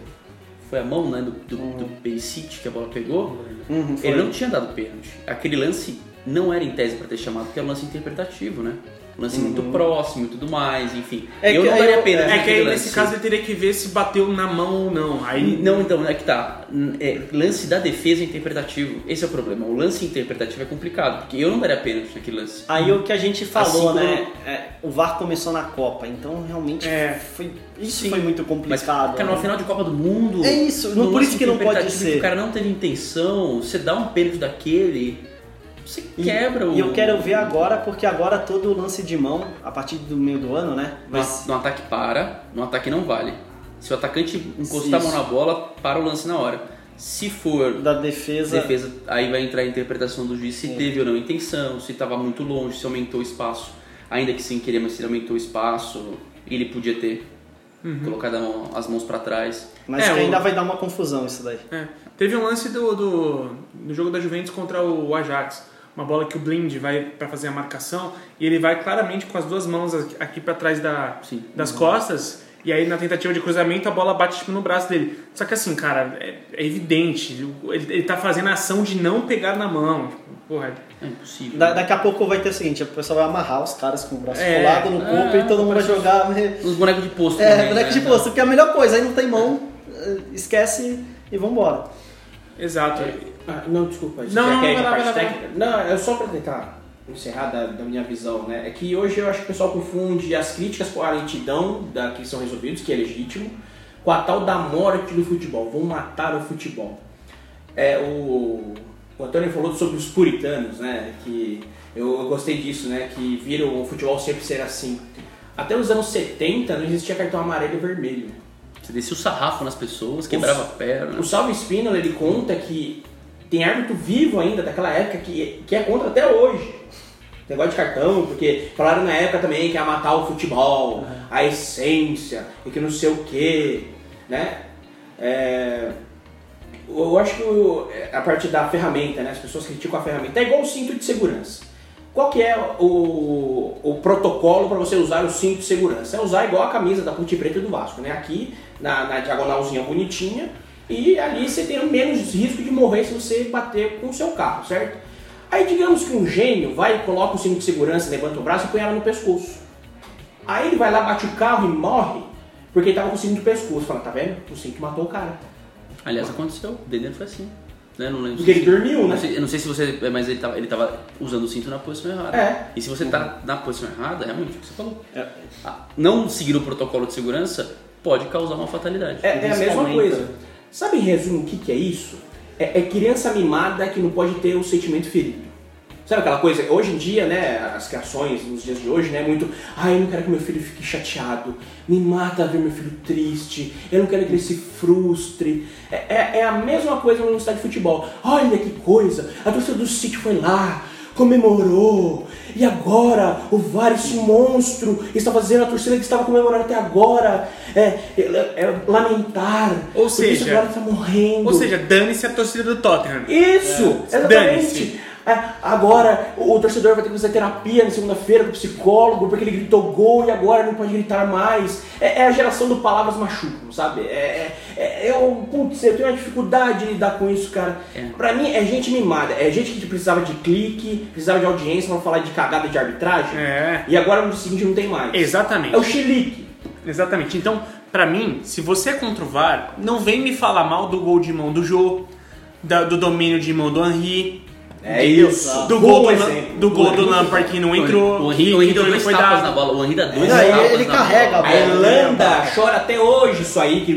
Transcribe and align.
Foi 0.70 0.78
a 0.78 0.85
mão 0.85 1.11
né, 1.11 1.20
do, 1.20 1.33
do, 1.33 1.57
do 1.76 2.00
Perisic 2.02 2.61
que 2.61 2.68
a 2.68 2.70
bola 2.70 2.88
pegou. 2.88 3.44
Uhum. 3.68 3.96
Ele 4.02 4.22
não 4.22 4.31
tinha 4.31 4.48
dado 4.48 4.72
pênalti. 4.74 5.11
Aquele 5.26 5.57
lance 5.57 6.00
não 6.26 6.52
era 6.52 6.62
em 6.64 6.70
tese 6.70 6.96
pra 6.96 7.06
ter 7.06 7.16
chamado, 7.16 7.46
porque 7.46 7.58
era 7.58 7.66
um 7.66 7.70
lance 7.70 7.85
interpretativo, 7.85 8.62
né? 8.62 8.74
Um 9.18 9.20
lance 9.20 9.38
muito 9.38 9.62
próximo 9.64 10.24
e 10.24 10.28
tudo 10.28 10.50
mais, 10.50 10.94
enfim. 10.94 11.28
É 11.42 11.54
eu 11.54 11.62
que 11.64 11.68
não 11.68 11.76
daria 11.76 11.96
eu- 11.96 12.02
pênalti 12.02 12.24
É 12.30 12.32
que 12.32 12.37
naquele 12.38 12.58
aí 12.61 12.64
nesse 12.64 12.94
caso 12.94 13.12
ele 13.12 13.20
teria 13.20 13.42
que 13.42 13.52
ver 13.52 13.74
se 13.74 13.88
bateu 13.88 14.26
na 14.28 14.46
mão 14.46 14.87
ou 14.87 14.90
não. 14.90 15.22
Aí 15.26 15.58
Não, 15.62 15.82
então, 15.82 16.08
é 16.08 16.14
que 16.14 16.24
tá. 16.24 16.62
É, 16.98 17.20
lance 17.30 17.66
da 17.66 17.78
defesa 17.78 18.22
é 18.22 18.24
interpretativo. 18.24 19.02
Esse 19.06 19.22
é 19.22 19.26
o 19.26 19.30
problema. 19.30 19.66
O 19.66 19.76
lance 19.76 20.02
interpretativo 20.06 20.62
é 20.62 20.64
complicado, 20.64 21.20
porque 21.20 21.37
eu 21.37 21.50
não 21.50 21.58
daria 21.61 21.76
pênalti 21.76 22.08
naquele 22.14 22.38
lance. 22.38 22.64
Aí 22.66 22.90
o 22.90 23.02
que 23.02 23.12
a 23.12 23.18
gente 23.18 23.44
falou, 23.44 23.90
Assim 23.90 23.98
né? 23.98 24.26
é, 24.46 24.61
o 24.82 24.88
VAR 24.90 25.18
começou 25.18 25.52
na 25.52 25.64
Copa, 25.64 26.06
então 26.06 26.46
realmente 26.48 26.88
É. 26.88 27.12
foi, 27.37 27.50
isso 27.78 28.04
Sim. 28.04 28.08
foi 28.08 28.20
muito 28.20 28.38
Mas, 28.38 28.48
complicado. 28.48 29.12
cara, 29.14 29.24
né? 29.24 29.30
numa 29.30 29.42
final 29.42 29.58
de 29.58 29.64
Copa 29.64 29.85
do 29.85 29.92
Mundo. 29.92 30.42
É 30.42 30.54
isso, 30.54 30.88
não- 30.94 31.04
no 31.04 31.12
por 31.12 31.20
isso 31.22 31.37
que 31.37 31.44
não 31.44 31.58
pode 31.58 31.90
ser. 31.92 32.16
O 32.16 32.20
cara 32.22 32.35
não 32.35 32.50
teve 32.50 32.66
intenção, 32.70 33.61
você 33.61 33.76
dá 33.76 33.94
um 33.94 34.06
pênalti 34.08 34.38
daquele, 34.38 35.18
você 35.85 36.03
E- 36.16 36.23
quebra 36.25 36.68
o. 36.68 36.75
E 36.75 36.81
eu 36.81 36.92
quero 36.92 37.21
ver 37.21 37.35
agora, 37.35 37.79
porque 37.79 38.07
agora 38.07 38.38
todo 38.38 38.77
lance 38.77 39.03
de 39.03 39.16
mão, 39.16 39.47
a 39.64 39.71
partir 39.71 39.97
do 39.97 40.16
meio 40.16 40.38
do 40.38 40.55
ano, 40.55 40.75
né? 40.77 40.99
No, 41.09 41.12
Vai, 41.23 41.27
no 41.47 41.55
ataque 41.55 41.83
para, 41.83 42.45
no 42.55 42.62
ataque 42.62 42.88
não 42.90 43.03
vale. 43.05 43.33
Se 43.81 43.92
o 43.92 43.97
atacante 43.97 44.37
encostar 44.59 45.01
a 45.01 45.03
mão 45.03 45.09
Isso. 45.12 45.16
na 45.18 45.23
bola, 45.25 45.73
para 45.83 45.99
o 45.99 46.05
lance 46.05 46.27
na 46.29 46.37
hora. 46.38 46.62
Se 46.97 47.29
for 47.29 47.75
da 47.81 47.95
defesa. 47.95 48.61
defesa, 48.61 48.92
aí 49.09 49.29
vai 49.31 49.42
entrar 49.42 49.62
a 49.62 49.66
interpretação 49.66 50.25
do 50.27 50.37
juiz 50.37 50.55
se 50.55 50.68
teve 50.77 51.01
ou 51.01 51.07
não 51.07 51.16
intenção, 51.16 51.81
se 51.81 51.90
estava 51.92 52.16
muito 52.16 52.42
longe, 52.45 52.79
se 52.79 52.85
aumentou 52.87 53.18
o 53.18 53.23
espaço, 53.23 53.73
ainda 54.09 54.33
que 54.33 54.42
sem 54.42 54.61
querer, 54.61 54.79
mas 54.79 54.92
se 54.92 55.01
ele 55.03 55.07
aumentou 55.07 55.35
o 55.35 55.37
espaço, 55.37 56.14
ele 56.49 56.66
podia 56.66 56.95
ter 57.01 57.27
colocado 58.05 58.37
a 58.37 58.40
mão- 58.40 58.71
as 58.77 58.87
mãos 58.87 59.03
para 59.03 59.18
trás. 59.18 59.68
Mas 59.88 60.05
É, 60.09 60.14
que 60.14 60.21
ainda 60.21 60.38
o- 60.38 60.42
vai 60.42 60.55
dar 60.55 60.62
uma 60.62 60.77
confusão 60.77 61.27
isso 61.27 61.42
daí. 61.42 61.59
É. 61.73 61.88
Teve 62.16 62.37
um 62.37 62.45
lance 62.45 62.68
do, 62.68 62.95
do, 62.95 63.51
do 63.75 63.92
jogo 63.95 64.11
da 64.11 64.21
Juventus 64.21 64.51
contra 64.53 64.81
o 64.85 65.12
Ajax. 65.16 65.66
Uma 65.96 66.07
bola 66.07 66.24
que 66.26 66.37
o 66.37 66.40
Blind 66.40 66.74
vai 66.78 67.00
para 67.18 67.28
fazer 67.28 67.48
a 67.48 67.50
marcação 67.50 68.12
e 68.40 68.46
ele 68.46 68.59
vai 68.59 68.83
claramente 68.83 69.26
com 69.26 69.37
as 69.37 69.44
duas 69.44 69.66
mãos 69.66 69.92
aqui- 70.18 70.40
para 70.40 70.55
trás 70.55 70.81
da, 70.81 71.18
Sim. 71.22 71.44
das 71.55 71.70
costas. 71.70 72.42
E 72.64 72.72
aí 72.72 72.87
na 72.87 72.96
tentativa 72.96 73.35
de 73.35 73.40
cruzamento 73.40 73.88
a 73.88 73.90
bola 73.90 74.14
bate 74.14 74.38
tipo, 74.38 74.52
no 74.52 74.62
braço 74.62 74.88
dele. 74.88 75.18
Só 75.35 75.44
que 75.44 75.52
assim, 75.52 75.74
cara, 75.74 76.16
é, 76.20 76.37
é 76.55 76.64
evidente. 76.64 77.33
Ele, 77.64 77.92
ele 77.92 78.02
tá 78.05 78.16
fazendo 78.16 78.48
a 78.48 78.52
ação 78.52 78.83
de 78.85 78.94
não 79.02 79.22
pegar 79.22 79.57
na 79.57 79.66
mão. 79.68 80.07
Tipo, 80.09 80.22
porra, 80.48 80.72
É 81.02 81.07
impossível. 81.09 81.59
Da- 81.59 81.72
daqui 81.74 81.92
a 81.92 81.98
pouco 81.98 82.24
vai 82.26 82.40
ter 82.40 82.48
o 82.50 82.52
seguinte: 82.55 82.83
o 82.83 82.87
pessoal 82.87 83.18
vai 83.18 83.28
amarrar 83.28 83.62
os 83.62 83.74
caras 83.74 84.05
com 84.05 84.14
o 84.14 84.18
braço 84.20 84.40
É. 84.40 84.62
colado 84.62 84.90
no 84.90 85.00
corpo 85.00 85.31
Ah, 85.35 85.37
e 85.37 85.46
todo 85.48 85.62
mundo 85.64 85.74
vai 85.74 85.83
jogar. 85.83 86.31
né? 86.31 86.59
Os 86.64 86.76
bonecos 86.76 87.02
de 87.02 87.11
posto. 87.11 87.42
É, 87.42 87.50
também, 87.50 87.68
moleque 87.68 87.94
né? 87.94 88.00
de 88.00 88.07
posto, 88.07 88.24
porque 88.26 88.40
é 88.40 88.44
a 88.44 88.46
melhor 88.46 88.72
coisa, 88.72 88.96
aí 88.96 89.02
não 89.02 89.12
tem 89.12 89.26
mão, 89.26 89.61
eh, 89.94 90.18
esquece 90.33 91.00
e 91.33 91.37
vambora. 91.37 91.85
Exato. 92.64 93.03
Ah, 93.46 93.64
não, 93.66 93.87
desculpa. 93.87 94.22
Não, 94.22 94.61
quer 94.61 94.75
não, 94.75 94.87
a 94.87 94.90
parte 94.90 95.05
vai 95.05 95.14
técnica? 95.14 95.51
Não, 95.57 95.81
é 95.81 95.96
só 95.96 96.16
pra 96.16 96.29
tentar 96.29 96.83
encerrar 97.09 97.46
da, 97.46 97.66
da 97.66 97.85
minha 97.85 98.03
visão, 98.03 98.44
né? 98.44 98.66
É 98.66 98.70
que 98.70 98.94
hoje 98.94 99.18
eu 99.18 99.29
acho 99.29 99.40
que 99.40 99.44
o 99.44 99.48
pessoal 99.48 99.72
confunde 99.72 100.35
as 100.35 100.55
críticas 100.55 100.88
com 100.90 101.03
a 101.03 101.11
lentidão 101.11 101.83
da, 101.92 102.11
que 102.12 102.27
são 102.27 102.40
resolvidos, 102.40 102.83
que 102.83 102.92
é 102.92 102.96
legítimo, 102.96 103.51
com 104.05 104.11
a 104.11 104.22
tal 104.22 104.44
da 104.44 104.57
morte 104.59 105.12
do 105.14 105.25
futebol. 105.25 105.70
Vão 105.70 105.83
matar 105.83 106.37
o 106.37 106.40
futebol. 106.40 107.01
É, 107.77 107.98
o, 107.98 108.75
o 109.18 109.25
Antônio 109.25 109.51
falou 109.51 109.75
sobre 109.75 109.96
os 109.96 110.07
puritanos, 110.07 110.79
né? 110.79 111.14
Que 111.25 111.62
eu, 111.94 112.20
eu 112.20 112.29
gostei 112.29 112.59
disso, 112.59 112.88
né? 112.88 113.11
Que 113.14 113.40
viram 113.44 113.83
o 113.83 113.87
futebol 113.87 114.18
sempre 114.18 114.44
ser 114.44 114.61
assim. 114.61 115.01
Até 115.57 115.77
os 115.77 115.90
anos 115.90 116.07
70 116.07 116.77
não 116.77 116.85
existia 116.85 117.14
cartão 117.14 117.40
amarelo 117.40 117.75
e 117.75 117.79
vermelho. 117.79 118.41
Você 118.83 118.92
descia 118.92 119.14
o 119.14 119.16
sarrafo 119.16 119.64
nas 119.64 119.75
pessoas, 119.75 120.27
quebrava 120.27 120.62
a 120.62 120.66
perna. 120.66 121.18
O 121.21 121.25
Salvo 121.25 121.53
Spínola 121.55 121.97
ele 121.99 122.12
conta 122.14 122.55
que 122.57 123.03
tem 123.49 123.62
árbitro 123.64 123.95
vivo 123.95 124.40
ainda 124.40 124.62
daquela 124.62 124.90
época 124.90 125.18
que, 125.18 125.62
que 125.66 125.77
é 125.77 125.83
contra 125.83 126.09
até 126.09 126.27
hoje. 126.27 126.75
Negócio 127.49 127.71
de 127.73 127.77
cartão, 127.77 128.27
porque 128.27 128.68
falaram 128.77 129.05
na 129.05 129.12
época 129.12 129.38
também 129.40 129.68
que 129.68 129.75
ia 129.75 129.85
matar 129.85 130.14
o 130.14 130.27
futebol, 130.27 131.05
a 131.31 131.45
essência, 131.45 132.47
e 132.64 132.71
que 132.71 132.81
não 132.81 132.90
sei 132.90 133.11
o 133.11 133.25
que, 133.25 133.88
né? 134.29 134.62
É, 135.18 135.90
eu 136.88 137.18
acho 137.18 137.37
que 137.37 137.42
o- 137.42 137.88
a 138.12 138.21
parte 138.21 138.49
da 138.49 138.68
ferramenta, 138.68 139.23
né? 139.23 139.31
As 139.33 139.38
pessoas 139.38 139.66
criticam 139.66 140.01
a 140.01 140.03
ferramenta. 140.03 140.40
É 140.40 140.45
igual 140.45 140.62
o 140.62 140.66
cinto 140.66 140.95
de 140.95 141.05
segurança. 141.05 141.62
Qual 142.14 142.31
que 142.31 142.42
é 142.42 142.57
o, 142.79 143.79
o 143.83 143.95
protocolo 144.03 144.68
para 144.68 144.79
você 144.79 144.97
usar 144.97 145.25
o 145.25 145.31
cinto 145.31 145.59
de 145.59 145.64
segurança? 145.64 146.16
É 146.16 146.21
usar 146.21 146.45
igual 146.45 146.62
a 146.64 146.71
camisa 146.71 147.03
da 147.03 147.12
Ponte 147.12 147.37
Preta 147.37 147.59
e 147.59 147.62
do 147.62 147.68
Vasco, 147.68 148.01
né? 148.03 148.11
Aqui 148.12 148.55
na, 148.83 149.05
na 149.07 149.21
diagonalzinha 149.21 149.83
bonitinha 149.83 150.51
e 150.90 151.18
ali 151.18 151.49
você 151.49 151.64
tem 151.64 151.87
menos 151.88 152.35
risco 152.35 152.62
de 152.62 152.71
morrer 152.71 153.05
se 153.05 153.14
você 153.14 153.45
bater 153.45 154.01
com 154.01 154.11
o 154.11 154.12
seu 154.12 154.33
carro, 154.33 154.66
certo? 154.66 154.99
Aí 155.51 155.66
digamos 155.66 156.05
que 156.05 156.14
um 156.14 156.27
gênio 156.27 156.75
vai 156.75 156.97
e 156.97 156.99
coloca 157.01 157.37
o 157.37 157.38
cinto 157.38 157.59
de 157.59 157.64
segurança, 157.64 158.11
levanta 158.11 158.38
o 158.38 158.42
braço 158.42 158.66
e 158.66 158.68
põe 158.68 158.81
ela 158.81 158.92
no 158.92 159.01
pescoço. 159.01 159.61
Aí 160.47 160.68
ele 160.68 160.77
vai 160.77 160.90
lá, 160.90 161.03
bate 161.03 161.25
o 161.25 161.31
carro 161.33 161.68
e 161.68 161.73
morre 161.73 162.23
porque 162.73 162.88
ele 162.88 162.97
tava 162.97 163.11
com 163.11 163.16
o 163.16 163.18
cinto 163.18 163.37
no 163.37 163.42
pescoço. 163.42 163.87
Fala, 163.87 164.01
tá 164.01 164.11
vendo? 164.11 164.37
O 164.51 164.57
cinto 164.57 164.81
matou 164.81 165.05
o 165.05 165.09
cara. 165.09 165.38
Aliás, 166.05 166.31
aconteceu. 166.31 166.71
O 166.71 166.88
Denner 166.88 167.12
foi 167.12 167.27
assim. 167.27 167.49
Né? 167.99 168.09
Não 168.09 168.21
lembro. 168.21 168.38
Porque 168.38 168.51
ele 168.51 168.64
dormiu, 168.64 169.07
né? 169.07 169.18
eu 169.23 169.40
não 169.42 169.49
sei 169.49 169.59
se 169.59 169.68
você. 169.68 169.99
Mas 170.11 170.29
ele 170.29 170.40
tava, 170.40 170.57
ele 170.57 170.66
tava 170.66 171.01
usando 171.21 171.45
o 171.45 171.49
cinto 171.49 171.68
na 171.68 171.79
posição 171.79 172.11
errada. 172.11 172.37
É. 172.37 172.73
E 172.75 172.81
se 172.81 172.88
você 172.88 173.05
tá 173.05 173.40
na 173.45 173.57
posição 173.59 173.90
errada, 173.90 174.25
realmente 174.25 174.57
o 174.57 174.61
que 174.61 174.66
você 174.66 174.73
falou. 174.73 175.05
É. 175.14 175.29
Ah, 175.64 175.87
Não 175.97 176.29
seguir 176.29 176.57
o 176.57 176.62
protocolo 176.62 177.07
de 177.07 177.12
segurança 177.12 177.77
pode 178.02 178.26
causar 178.26 178.54
uma 178.54 178.66
fatalidade. 178.66 179.18
É, 179.22 179.46
é 179.46 179.52
a 179.52 179.56
mesma 179.56 179.84
coisa. 179.84 180.30
Sabe 180.70 180.96
em 180.98 181.00
resumo 181.00 181.40
o 181.40 181.44
que, 181.44 181.56
que 181.56 181.70
é 181.70 181.74
isso? 181.74 182.16
É, 182.58 182.78
é 182.78 182.82
criança 182.82 183.32
mimada 183.32 183.86
que 183.88 184.00
não 184.00 184.10
pode 184.10 184.34
ter 184.36 184.56
o 184.56 184.64
sentimento 184.64 185.08
ferido. 185.08 185.52
Sabe 186.04 186.22
aquela 186.22 186.38
coisa? 186.38 186.70
Hoje 186.70 186.90
em 186.90 186.98
dia, 186.98 187.26
né, 187.26 187.72
as 187.76 187.86
criações 187.86 188.44
nos 188.44 188.64
dias 188.64 188.80
de 188.80 188.88
hoje, 188.88 189.10
né, 189.10 189.22
muito. 189.22 189.48
Ai, 189.76 189.94
eu 189.94 190.00
não 190.00 190.06
quero 190.08 190.24
que 190.24 190.30
meu 190.30 190.40
filho 190.40 190.60
fique 190.60 190.82
chateado. 190.82 191.54
Me 191.88 191.98
mata 192.00 192.46
ver 192.46 192.58
meu 192.58 192.72
filho 192.72 192.92
triste. 193.06 193.72
Eu 193.90 194.00
não 194.00 194.06
quero 194.06 194.26
que 194.26 194.32
ele 194.32 194.42
se 194.42 194.56
frustre. 194.56 195.66
É, 195.90 196.04
é, 196.08 196.30
é 196.40 196.44
a 196.44 196.52
mesma 196.52 197.00
coisa 197.00 197.24
no 197.24 197.36
estádio 197.36 197.62
de 197.62 197.68
futebol. 197.68 198.08
Olha 198.24 198.58
que 198.58 198.70
coisa! 198.80 199.32
A 199.44 199.52
torcida 199.52 199.78
do 199.78 199.86
City 199.86 200.16
foi 200.16 200.38
lá, 200.38 200.84
comemorou. 201.14 202.27
E 202.55 202.64
agora 202.64 203.38
o 203.51 203.57
VAR, 203.57 203.92
esse 203.92 204.14
monstro, 204.14 205.05
está 205.14 205.31
fazendo 205.33 205.64
a 205.64 205.66
torcida 205.66 205.96
que 205.96 206.03
estava 206.03 206.25
comemorando 206.25 206.64
até 206.64 206.75
agora 206.75 207.48
é, 207.75 207.81
é- 207.81 208.53
é 208.57 208.81
lamentar. 208.87 209.75
Ou 209.94 210.09
seja- 210.09 210.53
VAR 210.55 210.66
está 210.66 210.81
morrendo. 210.81 211.46
Ou 211.46 211.55
seja, 211.55 211.79
dane-se 211.79 212.27
a 212.27 212.31
torcida 212.31 212.64
do 212.64 212.77
Tottenham. 212.77 213.22
Isso! 213.29 213.96
É. 214.12 214.16
Exatamente! 214.18 215.01
"Ah, 215.26 215.54
agora 215.62 216.35
o 216.37 216.58
torcedor 216.58 216.94
vai 216.94 217.02
ter 217.02 217.11
que 217.11 217.16
fazer 217.16 217.32
terapia 217.32 217.85
na 217.85 217.90
segunda-feira 217.90 218.44
com 218.44 218.50
o 218.50 218.52
psicólogo 218.52 219.28
porque 219.28 219.44
ele 219.44 219.50
gritou 219.56 219.92
gol 219.92 220.24
e 220.26 220.30
agora 220.30 220.64
não 220.64 220.74
pode 220.74 220.92
gritar 220.92 221.26
mais. 221.26 221.82
É, 222.00 222.20
é 222.22 222.26
a 222.26 222.30
geração 222.32 222.68
do 222.68 222.76
palavras 222.76 223.16
machucam, 223.16 223.70
sabe? 223.70 224.00
É, 224.02 224.52
é, 224.76 224.82
é- 224.82 225.11
eu, 225.11 225.46
putz, 225.50 225.82
eu 225.85 225.96
tenho 225.96 226.08
uma 226.08 226.16
dificuldade 226.16 226.80
de 226.80 226.92
lidar 226.92 227.18
com 227.18 227.30
isso, 227.30 227.50
cara. 227.50 227.78
É. 227.94 228.04
Pra 228.16 228.32
mim 228.32 228.52
é 228.52 228.64
gente 228.64 228.90
mimada, 228.90 229.32
é 229.35 229.50
gente 229.50 229.72
que 229.72 229.87
precisava 229.87 230.22
de 230.22 230.35
clique, 230.35 231.08
precisava 231.12 231.38
de 231.38 231.46
audiência 231.46 231.88
pra 231.90 232.00
falar 232.00 232.18
de 232.18 232.30
cagada 232.32 232.68
de 232.68 232.78
arbitragem. 232.78 233.38
É. 233.38 233.85
E 233.88 233.96
agora 233.96 234.26
no 234.26 234.32
seguinte 234.32 234.64
não 234.64 234.74
tem 234.74 234.88
mais. 234.88 235.12
Exatamente. 235.14 235.74
É 235.74 235.78
o 235.78 235.82
chilique. 235.82 236.46
Exatamente. 236.87 237.37
Então, 237.37 237.62
pra 237.92 238.04
mim, 238.06 238.40
se 238.42 238.61
você 238.61 238.90
é 238.90 238.92
contra 238.94 239.24
o 239.24 239.28
VAR, 239.28 239.74
não 239.78 240.00
vem 240.00 240.20
me 240.20 240.35
falar 240.35 240.64
mal 240.64 240.88
do 240.88 241.00
gol 241.00 241.20
de 241.20 241.32
mão 241.32 241.52
do 241.52 241.62
Jô, 241.64 242.06
do 242.62 242.96
domínio 242.96 243.38
de 243.40 243.52
mão 243.52 243.72
do 243.72 243.85
Henry, 243.85 244.42
É 244.85 245.05
isso. 245.05 245.68
Do 245.68 245.79
gol 245.79 246.03
do, 246.03 246.11
exemplo. 246.11 246.59
do, 246.59 246.71
gol 246.71 246.90
do 246.92 247.09
Lampard 247.09 247.49
que 247.51 247.61
não 247.61 247.75
entrou, 247.77 248.29
O 248.29 248.35
que, 248.35 248.42
Henry, 248.42 248.55
o 248.55 248.62
Henry 248.62 248.73
deu 248.75 248.83
não 248.83 248.90
dois 248.90 249.03
foi 249.05 249.12
tapas 249.12 249.31
dado. 249.38 249.42
na 249.45 249.51
bola. 249.53 249.73
O 249.79 249.85
Henry 249.85 249.95
dá 249.95 250.07
dois 250.07 250.29
Não, 250.29 250.38
ele- 250.40 250.51
tapas 250.53 250.71
ele 250.73 250.85
carrega 250.87 251.37
bola. 251.37 251.47
a 251.47 251.51
A 251.51 251.57
Irlanda 251.57 252.47
chora 252.55 252.77
até 252.79 252.99
hoje 253.01 253.42
isso 253.42 253.61
aí, 253.61 253.83
que 253.83 253.92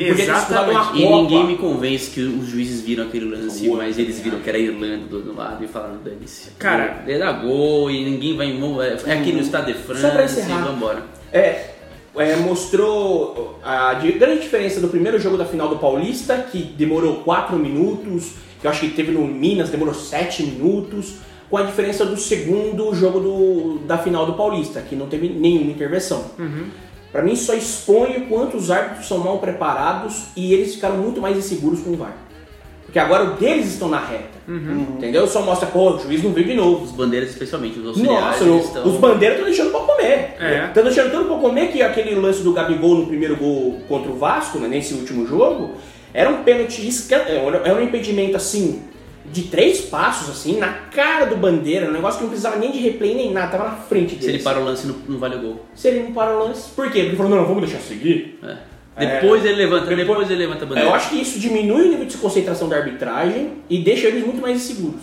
Copa. 0.54 0.92
E 0.94 1.06
ninguém 1.08 1.44
me 1.48 1.58
convence 1.58 2.12
que 2.12 2.22
os 2.22 2.48
juízes 2.50 2.82
viram 2.82 3.06
aquele 3.06 3.26
lance, 3.26 3.68
mas 3.70 3.98
eles 3.98 4.20
viram 4.20 4.40
que 4.40 4.48
era 4.50 4.58
a 4.60 4.62
Irlanda 4.62 5.08
do 5.10 5.16
outro 5.18 5.36
lado 5.36 5.64
e 5.64 5.68
falaram, 5.68 5.98
dane-se. 6.04 6.52
Cara- 6.60 7.04
ele 7.08 7.18
dá 7.20 7.32
gol 7.32 7.90
e 7.90 8.04
ninguém 8.06 8.36
vai. 8.38 8.48
É 9.08 9.14
aqui 9.14 9.32
no 9.32 9.40
Estado 9.42 9.66
de 9.66 9.74
França 9.74 10.02
Só 10.02 10.10
pra 10.12 10.22
e 10.22 10.26
encerrar. 10.26 10.66
vambora. 10.66 11.04
É, 11.34 11.70
é, 12.18 12.36
mostrou 12.38 13.60
a 13.64 13.94
grande 13.96 14.42
diferença 14.42 14.80
do 14.80 14.88
primeiro 14.88 15.20
jogo 15.20 15.36
da 15.38 15.46
final 15.46 15.68
do 15.68 15.78
Paulista, 15.78 16.36
que 16.52 16.60
demorou 16.60 17.16
4 17.26 17.58
minutos, 17.58 18.34
que 18.66 18.68
eu 18.68 18.72
acho 18.72 18.80
que 18.82 18.90
teve 18.90 19.12
no 19.12 19.28
Minas, 19.28 19.70
demorou 19.70 19.94
7 19.94 20.42
minutos, 20.44 21.18
com 21.52 21.58
a 21.58 21.62
diferença 21.62 22.04
do 22.04 22.18
segundo 22.18 22.94
jogo 22.96 23.20
do, 23.20 23.80
da 23.86 23.96
final 24.00 24.26
do 24.26 24.34
Paulista, 24.34 24.82
que 24.82 24.96
não 24.96 25.06
teve 25.06 25.30
nenhuma 25.30 25.70
intervenção. 25.72 26.26
Pra 27.12 27.22
mim, 27.22 27.36
só 27.36 27.54
expõe 27.54 28.18
o 28.18 28.22
quanto 28.28 28.58
os 28.58 28.72
árbitros 28.72 29.08
são 29.08 29.20
mal 29.20 29.38
preparados 29.38 30.24
e 30.36 30.52
eles 30.54 30.74
ficaram 30.76 30.98
muito 30.98 31.22
mais 31.22 31.38
inseguros 31.38 31.80
com 31.82 31.92
o 31.92 31.96
VAR. 31.96 32.18
Porque 32.84 32.98
agora 33.00 33.24
o 33.26 33.34
deles 33.36 33.68
estão 33.74 33.88
na 33.88 34.00
reta. 34.00 34.36
Entendeu? 34.98 35.28
Só 35.28 35.42
mostra, 35.44 35.68
pô, 35.68 35.92
o 35.92 36.00
juiz 36.00 36.24
não 36.24 36.32
veio 36.34 36.48
de 36.48 36.54
novo. 36.56 36.84
Os 36.86 36.92
bandeiras, 36.92 37.30
especialmente, 37.30 37.78
os 37.80 37.88
auxiliares. 37.88 38.42
Nossa, 38.42 38.44
estão- 38.68 38.88
os 38.88 38.96
bandeiras 38.98 39.38
estão 39.38 39.46
deixando 39.50 39.72
pra 39.72 39.80
comer. 39.82 40.36
É. 40.40 40.66
Estão 40.68 40.84
deixando 40.84 41.12
tudo 41.12 41.26
pra 41.26 41.38
comer 41.38 41.68
que 41.72 41.82
aquele 41.82 42.16
lance 42.16 42.42
do 42.42 42.52
Gabigol 42.54 42.96
no 42.96 43.06
primeiro 43.08 43.36
gol 43.38 43.80
contra 43.88 44.12
o 44.12 44.18
Vasco, 44.18 44.58
né, 44.60 44.68
nesse 44.68 44.94
último 44.96 45.26
jogo, 45.28 45.76
era 46.16 46.30
um 46.30 46.44
pênalti, 46.44 46.82
era 47.12 47.76
um 47.76 47.84
impedimento 47.84 48.38
assim, 48.38 48.82
de 49.26 49.44
três 49.44 49.82
passos, 49.82 50.30
assim, 50.30 50.58
na 50.58 50.70
cara 50.70 51.26
do 51.26 51.36
bandeira, 51.36 51.90
um 51.90 51.92
negócio 51.92 52.20
que 52.20 52.24
não 52.24 52.30
precisava 52.30 52.56
nem 52.56 52.72
de 52.72 52.80
replay 52.80 53.14
nem 53.14 53.34
nada, 53.34 53.58
tava 53.58 53.70
na 53.72 53.76
frente 53.76 54.16
dele. 54.16 54.22
Se 54.22 54.30
ele 54.30 54.44
para 54.44 54.60
o 54.62 54.64
lance, 54.64 54.88
não, 54.88 54.96
não 55.10 55.20
vale 55.20 55.36
o 55.36 55.42
gol. 55.42 55.66
Se 55.76 55.90
ele 55.90 56.04
não 56.04 56.14
para 56.14 56.34
o 56.34 56.40
lance. 56.40 56.70
Por 56.70 56.86
quê? 56.86 57.00
Porque 57.00 57.00
ele 57.00 57.18
falou, 57.18 57.32
não, 57.32 57.38
não, 57.40 57.46
vamos 57.46 57.70
deixar 57.70 57.84
seguir. 57.84 58.40
É. 58.42 59.18
Depois 59.18 59.44
ele 59.44 59.56
levanta, 59.56 59.94
depois, 59.94 60.32
ele 60.32 60.40
levanta 60.40 60.64
a 60.64 60.68
bandeira. 60.68 60.90
Eu 60.90 60.96
acho 60.96 61.10
que 61.10 61.22
isso 61.22 61.38
diminui 61.38 61.82
o 61.82 61.90
nível 61.90 62.06
de 62.06 62.16
concentração 62.16 62.70
da 62.70 62.78
arbitragem 62.78 63.52
e 63.70 63.80
deixa 63.80 64.08
eles 64.08 64.24
muito 64.24 64.42
mais 64.42 64.56
inseguros. 64.56 65.02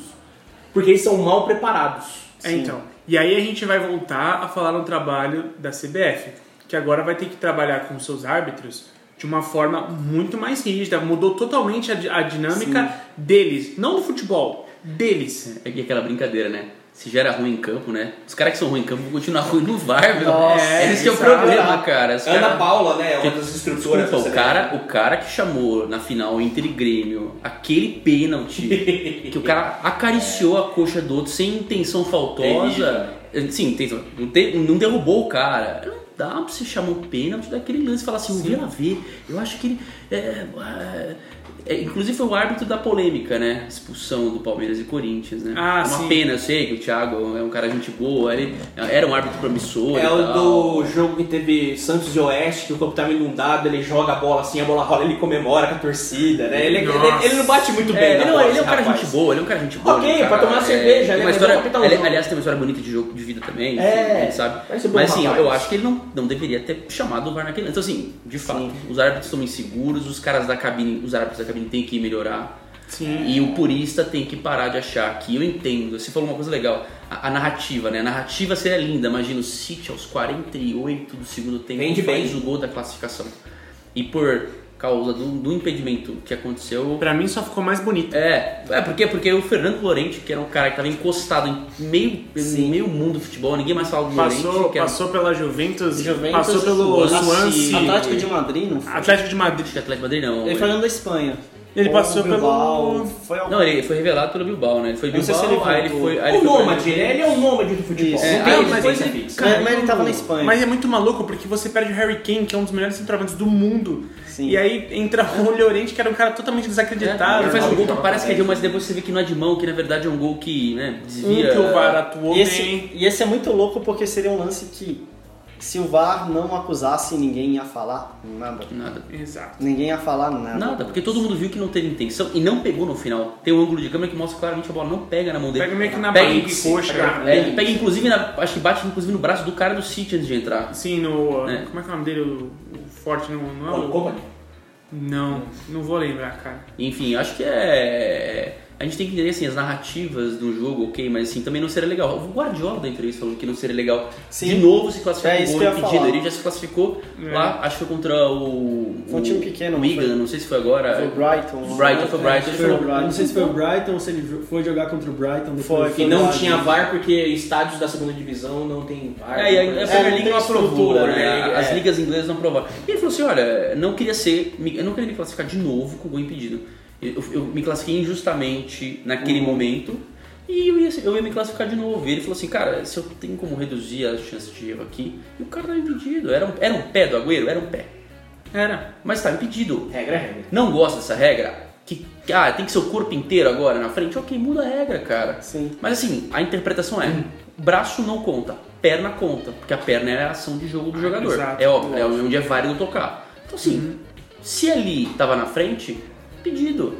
Porque 0.72 0.92
eles 0.92 1.02
são 1.02 1.18
mal 1.18 1.44
preparados. 1.44 2.06
É, 2.42 2.52
então. 2.52 2.80
E 3.06 3.18
aí 3.18 3.36
a 3.36 3.40
gente 3.40 3.66
vai 3.66 3.78
voltar 3.78 4.42
a 4.42 4.48
falar 4.48 4.72
no 4.72 4.82
trabalho 4.82 5.50
da 5.58 5.68
CBF, 5.68 6.30
que 6.66 6.74
agora 6.74 7.02
vai 7.02 7.14
ter 7.16 7.26
que 7.26 7.36
trabalhar 7.36 7.80
com 7.80 7.98
seus 8.00 8.24
árbitros 8.24 8.86
de 9.22 9.26
uma 9.26 9.40
forma 9.40 9.82
muito 9.82 10.36
mais 10.36 10.64
rígida. 10.66 10.98
Mudou 10.98 11.34
totalmente 11.34 11.92
a, 11.92 12.16
a 12.16 12.22
dinâmica 12.22 12.92
deles, 13.16 13.74
não 13.78 13.94
do 13.94 14.02
futebol, 14.02 14.68
deles. 14.82 15.60
É 15.64 15.70
que 15.70 15.80
aquela 15.80 16.00
brincadeira, 16.00 16.48
né? 16.48 16.64
Se 16.92 17.08
já 17.08 17.20
era 17.20 17.30
ruim 17.30 17.52
em 17.54 17.56
campo, 17.56 17.90
né? 17.92 18.14
Os 18.26 18.34
caras 18.34 18.52
que 18.54 18.58
são 18.58 18.68
ruins 18.68 18.82
em 18.82 18.86
campo 18.86 19.02
vão 19.04 19.12
continuar 19.12 19.42
ruim 19.48 19.62
no 19.62 19.78
VAR, 19.78 20.18
meu. 20.18 20.28
Nossa, 20.28 20.62
é, 20.64 20.92
esse 20.92 21.04
que 21.04 21.08
é 21.08 21.12
o 21.12 21.16
problema, 21.16 21.78
cara. 21.78 22.16
Os 22.16 22.26
Ana 22.26 22.40
cara- 22.40 22.56
Paula, 22.56 22.96
né? 22.96 23.18
Uma 23.20 23.30
das 23.30 23.54
instrutoras. 23.54 24.10
Desculpa, 24.10 24.28
o 24.28 24.32
cara, 24.32 24.74
o 24.74 24.80
cara 24.80 25.16
que 25.18 25.30
chamou 25.30 25.88
na 25.88 26.00
final 26.00 26.38
entre 26.40 26.66
Grêmio 26.68 27.36
aquele 27.44 28.00
pênalti 28.04 28.62
que 29.32 29.38
o 29.38 29.40
cara 29.42 29.78
acariciou 29.84 30.58
a 30.58 30.68
coxa 30.70 31.00
do 31.00 31.14
outro 31.14 31.30
sem 31.32 31.48
intenção 31.58 32.04
faltosa. 32.04 33.10
Sim, 33.50 33.68
intenção. 33.68 34.00
Não, 34.18 34.26
te- 34.28 34.52
não 34.56 34.76
derrubou 34.76 35.24
o 35.24 35.28
cara. 35.28 36.01
Dá 36.16 36.30
pra 36.30 36.48
você 36.48 36.64
chamar 36.64 36.90
um 36.90 37.02
pênalti 37.02 37.48
daquele 37.48 37.86
lance 37.86 38.02
e 38.02 38.06
falar 38.06 38.18
assim, 38.18 38.32
o 38.32 38.42
Vila 38.42 38.66
vê. 38.66 38.98
Eu 39.28 39.38
acho 39.38 39.58
que 39.58 39.66
ele. 39.66 39.80
é, 40.10 41.16
é, 41.66 41.74
é, 41.74 41.82
inclusive 41.82 42.16
foi 42.16 42.26
o 42.26 42.34
árbitro 42.34 42.64
da 42.66 42.76
polêmica, 42.76 43.38
né? 43.38 43.64
Expulsão 43.68 44.30
do 44.30 44.40
Palmeiras 44.40 44.78
e 44.78 44.84
Corinthians, 44.84 45.42
né? 45.42 45.54
Ah, 45.56 45.82
é 45.84 45.88
uma 45.88 45.98
sim. 45.98 46.08
pena, 46.08 46.32
eu 46.32 46.38
sei 46.38 46.66
que 46.66 46.74
o 46.74 46.78
Thiago 46.78 47.36
é 47.36 47.42
um 47.42 47.48
cara 47.48 47.68
gente 47.70 47.90
boa, 47.90 48.32
ele 48.34 48.54
era 48.76 49.06
um 49.06 49.14
árbitro 49.14 49.38
promissor. 49.38 49.98
É 49.98 50.10
o 50.10 50.32
do 50.32 50.86
jogo 50.86 51.16
que 51.16 51.24
teve 51.24 51.76
Santos 51.76 52.14
e 52.14 52.20
Oeste, 52.20 52.66
que 52.66 52.72
o 52.72 52.78
campo 52.78 52.92
tava 52.92 53.12
inundado, 53.12 53.68
ele 53.68 53.82
joga 53.82 54.12
a 54.12 54.16
bola 54.16 54.40
assim, 54.42 54.60
a 54.60 54.64
bola 54.64 54.82
rola, 54.82 55.04
ele 55.04 55.16
comemora 55.16 55.66
com 55.68 55.74
a 55.74 55.78
torcida, 55.78 56.48
né? 56.48 56.66
Ele, 56.66 56.78
ele, 56.78 56.86
Nossa. 56.86 57.24
ele 57.24 57.34
não 57.34 57.44
bate 57.44 57.72
muito 57.72 57.92
bem. 57.92 58.02
É, 58.02 58.14
ele, 58.16 58.24
não, 58.24 58.32
bola, 58.32 58.42
ele 58.44 58.50
é 58.50 58.52
um 58.52 58.56
esse 58.56 58.64
cara 58.64 58.82
rapaz. 58.82 59.00
gente 59.00 59.10
boa, 59.12 59.34
ele 59.34 59.40
é 59.40 59.42
um 59.42 59.46
cara 59.46 59.60
gente 59.60 59.78
boa. 59.78 59.96
Ok, 59.96 60.10
é 60.10 60.14
um 60.14 60.18
pra 60.18 60.28
cara- 60.28 60.42
tomar 60.46 60.58
é, 60.58 60.64
cerveja, 60.64 61.12
né? 61.12 61.18
Uma 61.18 61.24
Mas 61.24 61.36
história, 61.36 62.06
aliás, 62.06 62.26
tem 62.26 62.34
uma 62.34 62.40
história 62.40 62.58
bonita 62.58 62.80
de 62.80 62.90
jogo 62.90 63.12
de 63.12 63.22
vida 63.22 63.40
também, 63.44 63.78
É, 63.78 64.30
sabe. 64.30 64.62
Mas 64.92 65.10
assim, 65.10 65.26
eu 65.26 65.50
acho 65.50 65.68
que 65.68 65.74
ele 65.76 65.84
não, 65.84 66.00
não 66.14 66.26
deveria 66.26 66.60
ter 66.60 66.86
chamado 66.88 67.30
o 67.30 67.34
VAR 67.34 67.44
naquele 67.44 67.68
Então 67.68 67.80
assim, 67.80 68.14
de 68.24 68.38
fato, 68.38 68.70
os 68.88 68.98
árbitros 68.98 69.26
estão 69.26 69.42
inseguros, 69.42 70.06
os 70.08 70.18
caras 70.18 70.46
da 70.46 70.56
cabine, 70.56 71.02
os 71.04 71.14
árbitros 71.14 71.38
da 71.38 71.44
cabine 71.44 71.51
têm 71.60 71.84
que 71.84 71.98
melhorar. 71.98 72.60
Sim. 72.88 73.26
E 73.26 73.40
o 73.40 73.54
purista 73.54 74.04
tem 74.04 74.26
que 74.26 74.36
parar 74.36 74.68
de 74.68 74.76
achar 74.76 75.18
que 75.18 75.34
eu 75.34 75.42
entendo. 75.42 75.98
Você 75.98 76.10
falou 76.10 76.28
uma 76.28 76.34
coisa 76.34 76.50
legal, 76.50 76.86
a, 77.10 77.28
a 77.28 77.30
narrativa, 77.30 77.90
né? 77.90 78.00
A 78.00 78.02
narrativa 78.02 78.54
seria 78.54 78.76
linda. 78.78 79.08
Imagina 79.08 79.40
o 79.40 79.42
City 79.42 79.90
aos 79.90 80.04
48 80.04 81.16
do 81.16 81.24
segundo 81.24 81.58
tempo 81.60 81.80
Rende 81.80 82.02
faz 82.02 82.30
bem. 82.30 82.38
o 82.38 82.42
gol 82.42 82.58
da 82.58 82.68
classificação. 82.68 83.26
E 83.94 84.02
por 84.02 84.48
causa 84.82 85.12
do, 85.12 85.24
do 85.26 85.52
impedimento 85.52 86.16
que 86.24 86.34
aconteceu, 86.34 86.96
Pra 86.98 87.14
mim 87.14 87.26
só 87.28 87.42
ficou 87.42 87.62
mais 87.62 87.80
bonito. 87.80 88.14
é, 88.14 88.64
é 88.70 88.80
porque, 88.80 89.06
porque 89.06 89.32
o 89.32 89.40
Fernando 89.42 89.80
Lorente, 89.80 90.20
que 90.20 90.32
era 90.32 90.40
um 90.40 90.46
cara 90.46 90.66
que 90.66 90.72
estava 90.72 90.88
encostado 90.88 91.48
em 91.48 91.66
meio, 91.84 92.24
em 92.36 92.68
meio 92.70 92.88
mundo 92.88 93.14
do 93.14 93.20
futebol, 93.20 93.56
ninguém 93.56 93.74
mais 93.74 93.88
falava 93.88 94.10
do 94.10 94.16
Passou, 94.16 94.52
Lorente. 94.52 94.72
Que 94.72 94.78
era, 94.78 94.86
passou 94.86 95.08
pela 95.08 95.32
Juventus, 95.32 96.00
Juventus, 96.02 96.32
passou 96.36 96.60
pelo 96.62 97.08
Swansea. 97.08 97.78
Atlético 97.78 98.16
de 98.16 98.26
Madrid, 98.26 98.70
não 98.70 98.80
foi? 98.80 98.92
Atlético 98.92 99.28
de 99.28 99.34
Madrid. 99.34 99.60
acho 99.64 99.72
que 99.72 99.78
Atlético 99.78 100.08
de 100.08 100.14
Madrid 100.14 100.22
não. 100.36 100.46
Ele 100.46 100.58
foi 100.58 100.68
no 100.68 100.80
da 100.80 100.86
Espanha. 100.86 101.36
Ele 101.74 101.88
Ou 101.88 101.94
passou 101.94 102.22
Bilbao, 102.22 102.92
pelo- 102.92 103.06
Foi 103.06 103.38
algum... 103.38 103.50
Não, 103.50 103.62
ele 103.62 103.82
foi 103.82 103.96
revelado 103.96 104.30
pelo 104.32 104.44
Bilbao, 104.44 104.82
né? 104.82 104.90
Ele 104.90 104.98
foi 104.98 105.08
Eu 105.08 105.14
não 105.14 105.22
sei 105.22 105.34
se 105.34 105.46
Bilbao, 105.46 105.70
ele 105.70 105.74
aí 105.80 105.86
ele 105.86 106.00
foi. 106.00 106.20
Aí 106.20 106.28
ele 106.28 106.36
O 106.36 106.40
foi 106.50 106.58
nômade, 106.58 106.90
ele 106.90 107.00
ele 107.00 107.22
é 107.22 107.26
um 107.28 107.40
nômade 107.40 107.74
do 107.74 107.82
futebol. 107.82 108.14
Isso. 108.14 108.24
Não 108.26 108.30
É, 108.30 108.42
tem 108.42 108.52
aí 108.52 108.64
presença 108.66 109.04
ele-. 109.04 109.26
Mas, 109.40 109.62
mas 109.64 109.72
ele 109.78 109.86
tava 109.86 110.02
na 110.02 110.10
Espanha. 110.10 110.44
Mas 110.44 110.62
é 110.62 110.66
muito 110.66 110.86
maluco 110.86 111.24
porque 111.24 111.48
você 111.48 111.70
perde 111.70 111.90
o 111.92 111.96
Harry 111.96 112.16
Kane, 112.16 112.44
que 112.44 112.54
é 112.54 112.58
um 112.58 112.64
dos 112.64 112.72
melhores 112.74 112.96
centroavantes 112.96 113.34
do 113.36 113.46
mundo. 113.46 114.04
Sim. 114.32 114.48
E 114.48 114.56
aí 114.56 114.88
entra 114.92 115.24
o 115.40 115.50
Llorente, 115.56 115.92
que 115.92 116.00
era 116.00 116.08
um 116.08 116.14
cara 116.14 116.30
totalmente 116.30 116.64
É, 116.64 116.68
desacreditado. 116.68 117.42
ele 117.44 117.50
faz 117.50 117.64
um 117.66 117.74
gol 117.74 117.86
que 117.86 118.02
parece 118.02 118.24
que 118.26 118.32
é 118.32 118.34
de 118.34 118.42
um, 118.42 118.46
mas 118.46 118.60
depois 118.60 118.82
você 118.82 118.94
vê 118.94 119.00
que 119.02 119.12
não 119.12 119.20
é 119.20 119.24
de 119.24 119.34
mão, 119.34 119.56
que 119.56 119.66
na 119.66 119.72
verdade 119.72 120.06
é 120.06 120.10
um 120.10 120.16
gol 120.16 120.36
que 120.38 120.74
né, 120.74 121.00
Um 121.02 121.06
desvia. 121.06 121.50
que 121.52 121.58
o 121.58 121.72
VAR 121.72 121.96
atuou 121.96 122.34
E 122.34 122.40
esse, 122.40 122.62
bem. 122.62 122.90
e 122.94 123.04
esse 123.04 123.22
é 123.22 123.26
muito 123.26 123.52
louco 123.52 123.80
porque 123.80 124.06
seria 124.06 124.30
um 124.30 124.38
lance 124.38 124.64
que, 124.72 125.06
se 125.62 125.78
o 125.78 125.86
VAR 125.86 126.28
não 126.28 126.56
acusasse, 126.56 127.14
ninguém 127.14 127.54
ia 127.54 127.64
falar 127.64 128.20
nada. 128.24 128.66
Nada. 128.72 129.00
Exato. 129.12 129.62
Ninguém 129.62 129.86
ia 129.86 129.96
falar 129.96 130.28
nada. 130.32 130.58
Nada, 130.58 130.84
porque 130.84 131.00
todo 131.00 131.20
mundo 131.20 131.36
viu 131.36 131.48
que 131.48 131.58
não 131.58 131.68
teve 131.68 131.86
intenção 131.86 132.32
e 132.34 132.40
não 132.40 132.60
pegou 132.60 132.84
no 132.84 132.96
final. 132.96 133.38
Tem 133.44 133.54
um 133.54 133.62
ângulo 133.62 133.80
de 133.80 133.88
câmera 133.88 134.10
que 134.10 134.16
mostra 134.18 134.40
claramente 134.40 134.68
a 134.68 134.72
bola 134.72 134.90
não 134.90 135.06
pega 135.06 135.32
na 135.32 135.38
mão 135.38 135.52
dele. 135.52 135.64
Pega 135.64 135.76
meio 135.76 135.92
que 135.92 135.98
na 135.98 136.12
Pega 136.12 136.26
barriga 136.26 136.50
e 136.50 136.62
coxa. 136.62 136.92
É, 137.24 137.48
e 137.48 137.54
pega 137.54 137.70
inclusive 137.70 138.08
na, 138.08 138.34
acho 138.38 138.54
que 138.54 138.60
bate 138.60 138.84
inclusive 138.84 139.12
no 139.12 139.20
braço 139.20 139.44
do 139.44 139.52
cara 139.52 139.72
do 139.72 139.82
City 139.82 140.16
antes 140.16 140.26
de 140.26 140.34
entrar. 140.34 140.74
Sim, 140.74 141.00
no. 141.00 141.48
É. 141.48 141.62
Como 141.62 141.78
é 141.78 141.82
que 141.82 141.88
é 141.88 141.92
o 141.92 141.96
nome 141.96 142.04
dele? 142.04 142.20
O, 142.22 142.50
o 142.76 142.88
Forte 142.88 143.30
não, 143.30 143.42
não 143.54 144.08
é. 144.08 144.12
Não, 144.90 145.42
não 145.68 145.82
vou 145.82 145.96
lembrar, 145.96 146.38
cara. 146.42 146.66
Enfim, 146.76 147.14
acho 147.14 147.36
que 147.36 147.44
é. 147.44 148.58
A 148.82 148.84
gente 148.84 148.96
tem 148.96 149.06
que 149.06 149.12
entender 149.12 149.30
assim, 149.30 149.46
as 149.46 149.54
narrativas 149.54 150.38
do 150.38 150.52
jogo, 150.58 150.86
ok, 150.88 151.08
mas 151.08 151.30
assim, 151.30 151.40
também 151.40 151.62
não 151.62 151.68
seria 151.68 151.88
legal. 151.88 152.16
O 152.18 152.36
Guardiola 152.36 152.80
da 152.80 152.88
entrevista 152.88 153.20
falou 153.20 153.36
que 153.36 153.46
não 153.46 153.54
seria 153.54 153.76
legal 153.76 154.10
Sim. 154.28 154.46
de 154.48 154.54
novo 154.56 154.90
se 154.90 154.98
classificar 155.02 155.40
É 155.40 155.44
gol 155.46 155.62
impedido. 155.62 156.06
Ele 156.08 156.20
já 156.20 156.30
se 156.32 156.42
classificou 156.42 157.00
É. 157.24 157.30
lá, 157.32 157.60
acho 157.62 157.78
que 157.78 157.84
foi 157.84 157.96
contra 157.96 158.28
o. 158.28 158.96
Foi 159.08 159.20
um 159.20 159.22
time 159.22 159.38
pequeno, 159.38 159.76
O 159.76 159.80
não 159.80 159.86
Wigan, 159.86 160.02
foi? 160.02 160.14
não 160.16 160.26
sei 160.26 160.40
se 160.40 160.48
foi 160.48 160.58
agora. 160.58 160.96
Foi 160.96 161.06
o 161.06 161.10
Brighton. 161.10 161.56
O 161.58 161.76
Brighton, 161.76 162.06
foi 162.08 162.18
o 162.18 162.22
Brighton. 162.22 162.50
Foi 162.50 162.70
o 162.72 162.78
Brighton. 162.78 163.00
Não 163.02 163.10
sei 163.12 163.26
se 163.28 163.32
foi 163.34 163.42
o 163.44 163.52
Brighton 163.52 163.92
ou 163.92 164.00
se 164.00 164.10
ele 164.10 164.42
foi 164.50 164.64
jogar 164.64 164.86
contra 164.86 165.08
o 165.10 165.12
Brighton 165.12 165.54
depois. 165.54 165.64
Foi, 165.66 165.90
Que 165.92 166.04
não 166.04 166.28
tinha 166.32 166.56
VAR 166.56 166.90
porque 166.90 167.12
estádios 167.12 167.78
da 167.78 167.86
segunda 167.86 168.12
divisão 168.12 168.66
não 168.66 168.82
tem 168.82 169.14
VAR. 169.16 169.38
É, 169.38 169.52
e 169.54 169.58
a, 169.58 169.60
a 169.60 169.64
É, 169.64 169.86
Premier 169.86 170.02
não 170.02 170.02
League 170.10 170.22
tem 170.24 170.32
não 170.32 170.38
aprovou, 170.40 170.94
né? 170.94 171.06
né? 171.06 171.54
As 171.56 171.70
É. 171.70 171.74
ligas 171.74 172.00
inglesas 172.00 172.26
não 172.26 172.34
aprovaram. 172.34 172.66
E 172.88 172.90
ele 172.90 172.98
falou 172.98 173.14
assim, 173.14 173.22
olha, 173.22 173.76
não 173.76 173.92
queria 173.94 174.12
ser, 174.12 174.56
eu 174.74 174.82
não 174.82 174.92
queria 174.92 175.08
me 175.08 175.14
classificar 175.14 175.46
de 175.46 175.56
novo 175.56 175.98
com 175.98 176.08
gol 176.08 176.18
impedido. 176.18 176.81
Eu, 177.02 177.24
eu 177.32 177.44
me 177.44 177.62
classifiquei 177.62 178.00
injustamente 178.00 179.02
naquele 179.04 179.40
Uhum. 179.40 179.46
momento 179.46 179.98
e 180.48 180.68
eu 180.68 180.78
ia, 180.78 180.90
eu 181.02 181.16
ia 181.16 181.22
me 181.22 181.30
classificar 181.32 181.68
de 181.68 181.74
novo. 181.76 182.06
E 182.06 182.12
ele 182.12 182.20
falou 182.20 182.36
assim, 182.36 182.46
cara, 182.48 182.84
se 182.84 182.96
eu 182.96 183.02
tenho 183.20 183.36
como 183.36 183.56
reduzir 183.56 184.06
as 184.06 184.20
chances 184.20 184.54
de 184.54 184.70
erro 184.70 184.82
aqui, 184.82 185.18
e 185.38 185.42
o 185.42 185.46
cara 185.46 185.66
tava 185.68 185.78
impedido. 185.78 186.32
Era 186.32 186.46
um, 186.46 186.52
era 186.60 186.74
um 186.74 186.82
pé 186.82 187.08
do 187.08 187.16
Agüero? 187.16 187.48
Era 187.48 187.58
um 187.58 187.66
pé. 187.66 187.86
Era. 188.54 188.94
Mas 189.02 189.22
tá 189.22 189.32
impedido. 189.32 189.88
Regra 189.90 190.14
é 190.14 190.18
regra. 190.18 190.42
Não 190.52 190.70
gosta 190.70 190.98
dessa 190.98 191.14
regra? 191.14 191.70
Que 191.84 192.06
ah, 192.32 192.52
tem 192.52 192.64
que 192.64 192.70
ser 192.70 192.78
o 192.78 192.90
corpo 192.90 193.12
inteiro 193.12 193.48
agora 193.48 193.78
na 193.80 193.88
frente. 193.88 194.16
Ok, 194.16 194.38
muda 194.38 194.62
a 194.62 194.68
regra, 194.68 195.00
cara. 195.00 195.42
Sim. 195.42 195.72
Mas 195.80 195.94
assim, 195.94 196.28
a 196.32 196.40
interpretação 196.40 197.02
é: 197.02 197.24
braço 197.58 198.02
não 198.02 198.22
conta, 198.22 198.56
perna 198.80 199.10
conta, 199.10 199.50
porque 199.50 199.74
a 199.74 199.78
perna 199.78 200.10
é 200.10 200.22
a 200.24 200.30
ação 200.30 200.58
de 200.58 200.68
jogo 200.68 200.92
do 200.92 201.00
jogador. 201.00 201.32
exato, 201.32 201.60
é 201.62 201.66
óbvio, 201.68 201.96
é 201.98 202.06
onde 202.06 202.36
é 202.36 202.40
válido 202.40 202.76
tocar. 202.76 203.28
Então 203.44 203.56
assim, 203.56 203.98
se 204.42 204.70
ali 204.70 205.06
tava 205.18 205.34
na 205.34 205.46
frente, 205.46 205.98
pedido. 206.42 206.94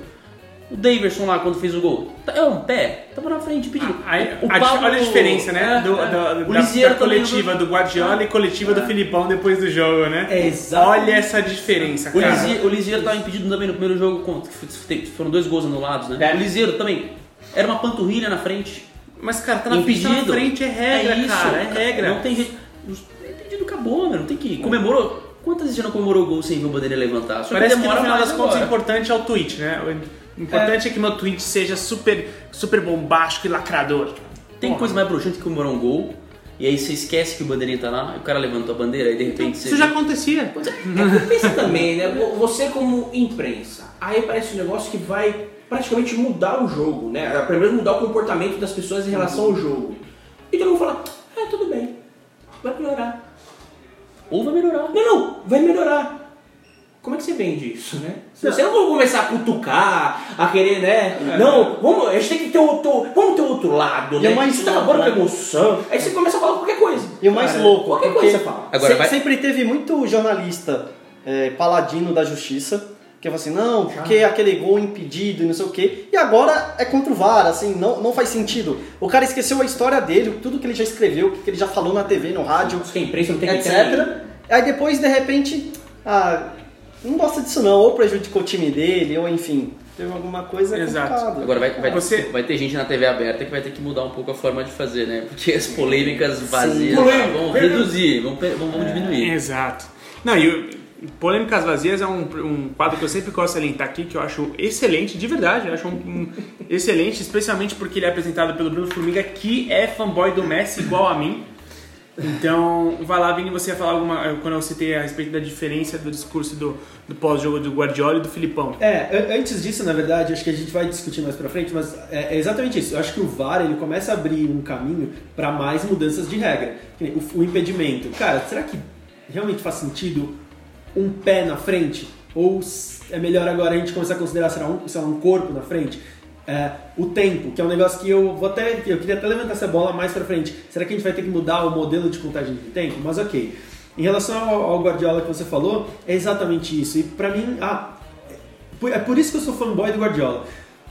O 0.71 0.77
Daverson 0.77 1.27
lá 1.27 1.39
quando 1.41 1.57
fez 1.61 1.75
o 1.75 1.83
gol, 1.83 2.11
tá- 2.25 2.33
é 2.35 2.43
um 2.43 2.61
pé, 2.61 3.09
tava 3.15 3.29
na 3.29 3.39
frente, 3.39 3.69
pedido. 3.69 3.95
Aí, 4.07 4.39
O 4.41 4.47
a- 4.47 4.59
Pablo- 4.59 4.87
olha 4.87 4.97
a 4.97 5.01
diferença, 5.01 5.53
né? 5.53 5.79
É, 5.79 5.81
do, 5.83 6.01
é. 6.01 6.07
do- 6.07 6.51
O 6.51 6.55
da, 6.55 6.89
da 6.89 6.95
coletiva 6.95 7.55
do 7.57 7.67
Guardiola 7.67 8.23
e 8.23 8.27
coletiva 8.27 8.73
do 8.73 8.81
Filipão 8.87 9.29
depois 9.29 9.59
do 9.59 9.69
jogo, 9.71 10.09
né? 10.09 10.29
É, 10.31 10.47
exato. 10.47 10.89
Olha 10.89 11.13
essa 11.13 11.43
diferença, 11.43 12.09
O 12.09 12.19
cara. 12.19 12.33
Lisieiro, 12.33 12.65
o 12.67 12.69
Lisieiro 12.71 13.03
tava 13.03 13.17
impedido 13.17 13.51
também 13.51 13.69
no 13.69 13.75
primeiro 13.75 13.99
jogo, 13.99 14.21
contra, 14.21 14.51
que 14.89 15.07
foram 15.09 15.31
dois 15.31 15.47
gols 15.47 15.67
anulados, 15.67 16.09
né? 16.09 16.17
É. 16.31 16.35
O 16.35 16.39
Lisieiro 16.39 16.73
também, 16.79 17.11
era 17.55 17.69
uma 17.69 17.79
panturrilha 17.79 18.31
na 18.31 18.39
frente. 18.39 18.87
Mas, 19.21 19.41
cara, 19.41 19.59
tá 19.59 19.69
na, 19.69 19.77
impedido. 19.77 20.09
tá 20.09 20.15
na 20.21 20.25
frente, 20.25 20.65
é 20.65 20.69
regra, 20.69 21.15
isso, 21.17 21.29
cara, 21.29 21.59
é 21.59 21.73
regra. 21.73 22.09
Não 22.15 22.21
tem 22.23 22.35
jeito. 22.35 22.55
É 23.25 23.31
impedido, 23.31 23.65
acabou, 23.65 24.05
mano. 24.09 24.21
Não 24.21 24.27
tem 24.27 24.39
que. 24.39 24.57
Comemorou. 24.57 25.32
Quantas 25.45 25.63
vezes 25.65 25.77
já 25.77 25.83
não 25.83 25.91
comemorou 25.91 26.23
o 26.25 26.27
gol 26.27 26.43
sem 26.43 26.59
ver 26.59 26.67
o 26.67 26.69
bandeira 26.69 26.95
levantar? 26.97 27.43
Só 27.43 27.49
que 27.49 27.55
Parece 27.55 27.71
que 27.75 27.77
no 27.77 27.83
demora 27.83 28.01
final 28.03 28.19
das 28.19 28.33
contas 28.33 28.61
o 28.61 28.65
importante 28.65 29.11
é 29.11 29.15
o 29.15 29.21
tweet, 29.21 29.57
né? 29.61 29.83
O 30.39 30.41
importante 30.43 30.89
é, 30.89 30.91
que 30.91 30.99
meu 31.01 31.17
tweet 31.17 31.43
seja 31.43 31.77
super, 31.77 32.29
super 32.53 32.81
bombástico 32.81 33.47
e 33.47 33.51
lacrador. 33.51 34.15
Tem 34.61 34.71
Porra. 34.71 34.79
coisa 34.79 34.95
mais 34.95 35.09
broxante 35.09 35.39
que 35.39 35.43
comemorar 35.43 35.73
um 35.73 35.79
gol. 35.79 36.15
E 36.61 36.67
aí 36.67 36.79
você 36.79 36.93
esquece 36.93 37.37
que 37.37 37.43
o 37.43 37.47
bandeirinha 37.47 37.79
tá 37.79 37.91
lá, 37.91 38.13
e 38.15 38.19
o 38.19 38.23
cara 38.23 38.39
levantou 38.39 38.73
a 38.75 38.79
bandeira, 38.79 39.11
e 39.11 39.17
de 39.17 39.25
repente 39.25 39.59
você. 39.59 39.69
Isso 39.69 39.77
já 39.77 39.87
acontecia. 39.87 40.43
É 40.43 41.19
que 41.19 41.27
pensa 41.27 41.49
também, 41.57 41.97
né? 41.97 42.09
Vo- 42.09 42.37
Você 42.37 42.67
como 42.67 43.11
imprensa, 43.13 43.93
aí 44.01 44.23
parece 44.23 44.55
um 44.55 44.59
negócio 44.59 44.91
que 44.91 44.97
vai 44.99 45.49
praticamente 45.69 46.15
mudar 46.15 46.63
o 46.63 46.69
jogo, 46.69 47.11
né? 47.11 47.31
Primeiro 47.49 47.75
mudar 47.75 47.93
o 47.97 48.07
comportamento 48.07 48.61
das 48.61 48.71
pessoas 48.71 49.09
em 49.09 49.11
relação 49.11 49.47
ao 49.47 49.57
jogo. 49.57 49.97
E 50.53 50.59
todo 50.59 50.69
mundo 50.69 50.79
fala, 50.79 51.03
ah, 51.37 51.47
tudo 51.51 51.65
bem, 51.67 51.97
vai 52.63 52.75
melhorar. 52.79 53.32
Ou 54.33 54.45
vai 54.45 54.55
melhorar. 54.55 54.89
Não, 54.93 55.05
não, 55.05 55.37
vai 55.47 55.61
melhorar. 55.61 56.19
Como 57.03 57.17
é 57.17 57.19
que 57.19 57.25
você 57.25 57.33
vende 57.33 57.73
isso, 57.75 57.97
né? 57.97 58.15
Se 58.33 58.47
você 58.47 58.63
não 58.63 58.71
vai 58.73 58.87
começar 58.87 59.21
a 59.23 59.25
cutucar, 59.25 60.35
a 60.39 60.47
querer, 60.47 60.81
né? 60.81 61.19
Não, 61.37 61.79
vamos, 61.83 62.09
a 62.09 62.13
gente 62.13 62.29
tem 62.29 62.39
que 62.39 62.51
ter 62.51 62.59
outro, 62.59 63.09
vamos 63.13 63.35
ter 63.35 63.43
outro 63.43 63.73
lado, 63.73 64.17
E 64.19 64.21
né? 64.21 64.31
é 64.31 64.35
mais 64.37 64.55
Isso 64.55 64.65
tá 64.65 64.71
acabando 64.71 64.99
com 64.99 65.03
a 65.03 65.07
né? 65.09 65.17
emoção. 65.17 65.81
Aí 65.91 66.01
você 66.01 66.11
começa 66.11 66.37
a 66.37 66.41
falar 66.41 66.53
qualquer 66.59 66.79
coisa. 66.79 67.05
E 67.21 67.29
o 67.29 67.33
mais 67.33 67.51
Cara, 67.53 67.65
louco, 67.65 67.87
Qualquer 67.87 68.13
coisa 68.13 68.39
você 68.39 68.45
fala. 68.45 68.69
Agora 68.73 68.93
se- 68.93 68.99
vai- 68.99 69.09
sempre 69.09 69.37
teve 69.39 69.65
muito 69.65 70.07
jornalista 70.07 70.91
é, 71.27 71.51
paladino 71.51 72.13
da 72.15 72.23
justiça 72.25 72.93
que 73.23 73.29
fala 73.31 73.37
assim, 73.41 73.51
não, 73.51 73.87
porque 73.87 74.17
aquele 74.17 74.57
gol 74.57 74.81
impedido 74.81 75.45
e 75.45 75.47
não 75.47 75.55
sei 75.55 75.65
o 75.65 75.69
quê. 75.71 76.07
E 76.13 76.17
agora 76.17 76.75
é 76.77 76.85
contra 76.85 77.13
o 77.13 77.15
VAR, 77.15 77.47
assim, 77.47 77.73
não, 77.77 78.03
não 78.03 78.13
faz 78.13 78.29
sentido. 78.31 78.81
O 79.01 79.07
cara 79.09 79.25
esqueceu 79.25 79.63
a 79.63 79.65
história 79.65 80.01
dele, 80.01 80.41
tudo 80.43 80.59
que 80.59 80.67
ele 80.67 80.75
já 80.75 80.83
escreveu, 80.83 81.29
o 81.29 81.31
que 81.39 81.49
ele 81.49 81.57
já 81.57 81.69
falou 81.69 81.95
na 81.95 82.03
TV, 82.03 82.31
no 82.31 82.43
rádio, 82.43 82.81
que 82.81 82.99
a 82.99 83.03
imprensa 83.03 83.33
não 83.33 83.39
tem 83.39 83.49
etc. 83.51 84.19
Aí 84.51 84.63
depois, 84.65 84.99
de 84.99 85.07
repente, 85.07 85.73
ah, 86.05 86.49
não 87.05 87.17
gosta 87.17 87.41
disso 87.43 87.63
não, 87.63 87.79
ou 87.79 87.93
prejudicou 87.93 88.43
o 88.43 88.45
time 88.45 88.73
dele, 88.73 89.17
ou 89.17 89.29
enfim, 89.29 89.73
teve 89.97 90.13
alguma 90.13 90.43
coisa 90.43 90.77
Exato. 90.77 91.11
complicado. 91.15 91.43
Agora 91.45 91.61
vai, 91.61 91.71
vai, 91.81 91.91
Você- 91.93 92.23
vai 92.33 92.43
ter 92.43 92.57
gente 92.59 92.75
na 92.75 92.85
TV 92.85 93.07
aberta 93.07 93.45
que 93.45 93.51
vai 93.53 93.61
ter 93.61 93.71
que 93.71 93.81
mudar 93.81 94.03
um 94.03 94.11
pouco 94.11 94.33
a 94.33 94.35
forma 94.35 94.65
de 94.65 94.73
fazer, 94.73 95.07
né? 95.07 95.27
Porque 95.29 95.53
as 95.53 95.69
polêmicas 95.69 96.41
vazias 96.41 96.97
Polêmica, 96.97 97.29
vão 97.39 97.53
reduzir, 97.53 98.19
vão, 98.21 98.35
vão, 98.35 98.69
vão 98.73 98.85
diminuir. 98.85 99.31
Exato. 99.33 99.85
Não, 100.25 100.37
e 100.37 100.49
o- 100.49 100.82
Polêmicas 101.19 101.65
Vazias 101.65 102.01
é 102.01 102.07
um, 102.07 102.21
um 102.45 102.69
quadro 102.77 102.97
que 102.99 103.05
eu 103.05 103.09
sempre 103.09 103.31
gosto 103.31 103.55
de 103.55 103.61
salientar 103.61 103.89
aqui, 103.89 104.05
que 104.05 104.17
eu 104.17 104.21
acho 104.21 104.51
excelente, 104.59 105.19
de 105.19 105.27
verdade, 105.27 105.69
eu 105.69 105.75
acho 105.75 105.89
um, 105.89 105.93
um 105.93 106.29
excelente, 106.71 107.21
especialmente 107.23 107.75
porque 107.75 107.99
ele 107.99 108.07
é 108.07 108.09
apresentado 108.09 108.57
pelo 108.57 108.71
Bruno 108.71 108.87
Formiga, 108.89 109.23
que 109.23 109.71
é 109.73 109.87
fanboy 109.89 110.33
do 110.33 110.43
Messi 110.45 110.81
igual 110.81 111.09
a 111.09 111.15
mim. 111.19 111.45
Então, 112.19 112.99
vai 113.03 113.19
lá, 113.19 113.33
Vini, 113.33 113.49
você 113.49 113.71
ia 113.71 113.77
falar 113.77 113.93
alguma. 113.93 114.37
Quando 114.43 114.53
eu 114.53 114.61
citei 114.61 114.95
a 114.95 115.01
respeito 115.01 115.33
da 115.33 115.39
diferença 115.39 115.97
do 115.97 116.11
discurso 116.11 116.55
do, 116.57 116.77
do 117.09 117.15
pós-jogo 117.15 117.59
do 117.59 117.71
Guardiola 117.73 118.19
e 118.19 118.21
do 118.21 118.29
Filipão. 118.29 118.77
É, 118.81 119.09
an- 119.35 119.39
antes 119.41 119.63
disso, 119.63 119.83
na 119.83 119.95
verdade, 119.95 120.31
acho 120.31 120.45
que 120.45 120.51
a 120.51 120.53
gente 120.53 120.71
vai 120.71 120.85
discutir 120.87 121.23
mais 121.23 121.35
pra 121.37 121.49
frente, 121.49 121.73
mas 121.73 121.97
é, 122.11 122.35
é 122.35 122.39
exatamente 122.39 122.79
isso. 122.79 122.95
Eu 122.95 123.01
acho 123.01 123.15
que 123.15 123.21
o 123.21 123.27
VAR 123.27 123.63
ele 123.65 123.77
começa 123.77 124.13
a 124.13 124.15
abrir 124.15 124.45
um 124.45 124.61
caminho 124.61 125.11
pra 125.35 125.51
mais 125.53 125.85
mudanças 125.85 126.29
de 126.29 126.37
regra. 126.37 126.77
O, 127.01 127.39
o 127.41 127.43
impedimento. 127.45 128.09
Cara, 128.11 128.41
será 128.41 128.63
que 128.63 128.79
realmente 129.33 129.63
faz 129.63 129.77
sentido 129.77 130.35
um 130.97 131.11
pé 131.11 131.45
na 131.45 131.57
frente? 131.57 132.09
Ou 132.35 132.61
é 133.11 133.19
melhor 133.19 133.47
agora 133.47 133.75
a 133.75 133.79
gente 133.79 133.93
começar 133.93 134.15
a 134.15 134.19
considerar, 134.19 134.51
será 134.51 134.67
um, 134.67 134.87
sei 134.89 135.01
lá, 135.01 135.07
um 135.07 135.21
corpo 135.21 135.53
na 135.53 135.61
frente? 135.61 136.01
É, 136.47 136.73
o 136.97 137.07
tempo, 137.07 137.53
que 137.53 137.61
é 137.61 137.65
um 137.65 137.69
negócio 137.69 138.01
que 138.01 138.11
eu 138.11 138.35
vou 138.35 138.49
até. 138.49 138.83
Eu 138.87 138.99
queria 138.99 139.15
até 139.15 139.27
levantar 139.27 139.53
essa 139.53 139.69
bola 139.69 139.93
mais 139.93 140.13
pra 140.13 140.25
frente. 140.25 140.55
Será 140.71 140.85
que 140.85 140.93
a 140.93 140.97
gente 140.97 141.05
vai 141.05 141.13
ter 141.13 141.23
que 141.23 141.29
mudar 141.29 141.65
o 141.65 141.71
modelo 141.71 142.11
de 142.11 142.19
contagem 142.19 142.55
de 142.55 142.71
tempo? 142.71 142.97
Mas 143.03 143.19
ok. 143.19 143.57
Em 143.97 144.03
relação 144.03 144.37
ao, 144.49 144.63
ao 144.63 144.83
Guardiola 144.83 145.21
que 145.21 145.29
você 145.29 145.45
falou, 145.45 145.89
é 146.07 146.15
exatamente 146.15 146.81
isso. 146.81 146.99
E 146.99 147.03
pra 147.03 147.29
mim, 147.29 147.59
ah, 147.61 147.97
É 148.85 148.99
por 148.99 149.19
isso 149.19 149.31
que 149.31 149.37
eu 149.37 149.43
sou 149.43 149.55
fanboy 149.55 149.93
do 149.93 149.99
Guardiola. 149.99 150.45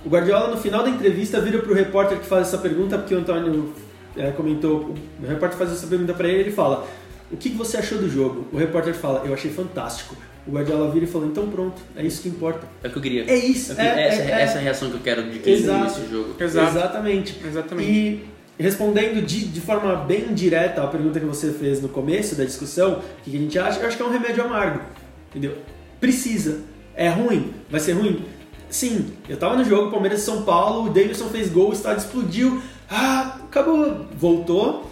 O 0.06 0.10
Guardiola, 0.10 0.50
no 0.50 0.58
final 0.58 0.84
da 0.84 0.90
entrevista, 0.90 1.42
vira 1.42 1.60
pro 1.60 1.74
repórter 1.74 2.20
que 2.20 2.26
faz 2.26 2.48
essa 2.48 2.58
pergunta, 2.58 2.98
porque 2.98 3.14
o 3.14 3.20
Antônio 3.20 3.74
é, 4.16 4.32
comentou, 4.32 4.96
o 5.22 5.28
repórter 5.28 5.58
faz 5.58 5.72
essa 5.72 5.88
pergunta 5.88 6.14
pra 6.14 6.28
ele 6.28 6.42
ele 6.42 6.52
fala: 6.52 6.88
O 7.32 7.38
que 7.38 7.50
você 7.50 7.78
achou 7.78 7.98
do 7.98 8.10
jogo? 8.10 8.48
O 8.52 8.58
repórter 8.58 8.94
fala: 8.94 9.24
Eu 9.26 9.34
achei 9.34 9.52
fantástico. 9.52 10.16
O 10.48 10.52
Guardiola 10.52 10.92
vira 10.92 11.06
e 11.06 11.08
fala: 11.08 11.26
Então 11.28 11.48
pronto, 11.50 11.82
é 11.96 12.04
isso 12.04 12.22
que 12.22 12.30
importa. 12.30 12.68
É 12.84 12.88
o 12.88 12.92
que 12.92 12.98
eu 12.98 13.02
queria. 13.02 13.30
É 13.32 13.36
isso, 13.36 13.76
queria- 13.76 13.92
é- 13.92 14.08
essa, 14.08 14.22
é- 14.22 14.26
é. 14.32 14.42
essa 14.42 14.54
é 14.56 14.58
a 14.58 14.62
reação 14.62 14.90
que 14.90 14.96
eu 14.96 15.02
quero 15.02 15.30
de 15.30 15.40
quem 15.40 15.54
Exato. 15.54 15.94
viu 15.96 16.04
esse 16.04 16.12
jogo. 16.12 16.36
Exato. 16.44 16.78
Exatamente. 16.78 17.42
Exatamente. 17.46 17.90
E 17.90 18.26
respondendo 18.60 19.26
de, 19.26 19.46
de 19.46 19.62
forma 19.62 19.96
bem 19.96 20.34
direta 20.34 20.84
à 20.84 20.88
pergunta 20.88 21.20
que 21.20 21.26
você 21.26 21.52
fez 21.52 21.82
no 21.82 21.90
começo 21.90 22.36
da 22.36 22.44
discussão, 22.44 23.00
o 23.00 23.24
que 23.24 23.36
a 23.36 23.40
gente 23.40 23.58
acha? 23.60 23.80
Eu 23.80 23.88
acho 23.88 23.98
que 23.98 24.04
é 24.04 24.06
um 24.06 24.12
remédio 24.12 24.44
amargo. 24.44 24.82
Entendeu? 25.30 25.58
Precisa. 26.00 26.60
É 26.96 27.08
ruim? 27.08 27.54
Vai 27.70 27.80
ser 27.80 27.94
ruim? 27.94 28.26
Sim. 28.70 29.14
Eu 29.30 29.38
tava 29.38 29.56
no 29.56 29.64
jogo, 29.64 29.90
Palmeiras 29.92 30.22
e 30.22 30.26
São 30.26 30.44
Paulo, 30.44 30.90
o 30.90 30.94
Davidson 30.94 31.28
fez 31.30 31.50
gol, 31.50 31.70
o 31.70 31.74
estádio 31.74 32.00
explodiu. 32.06 32.62
Ah, 32.90 33.40
acabou. 33.44 34.06
Voltou, 34.18 34.91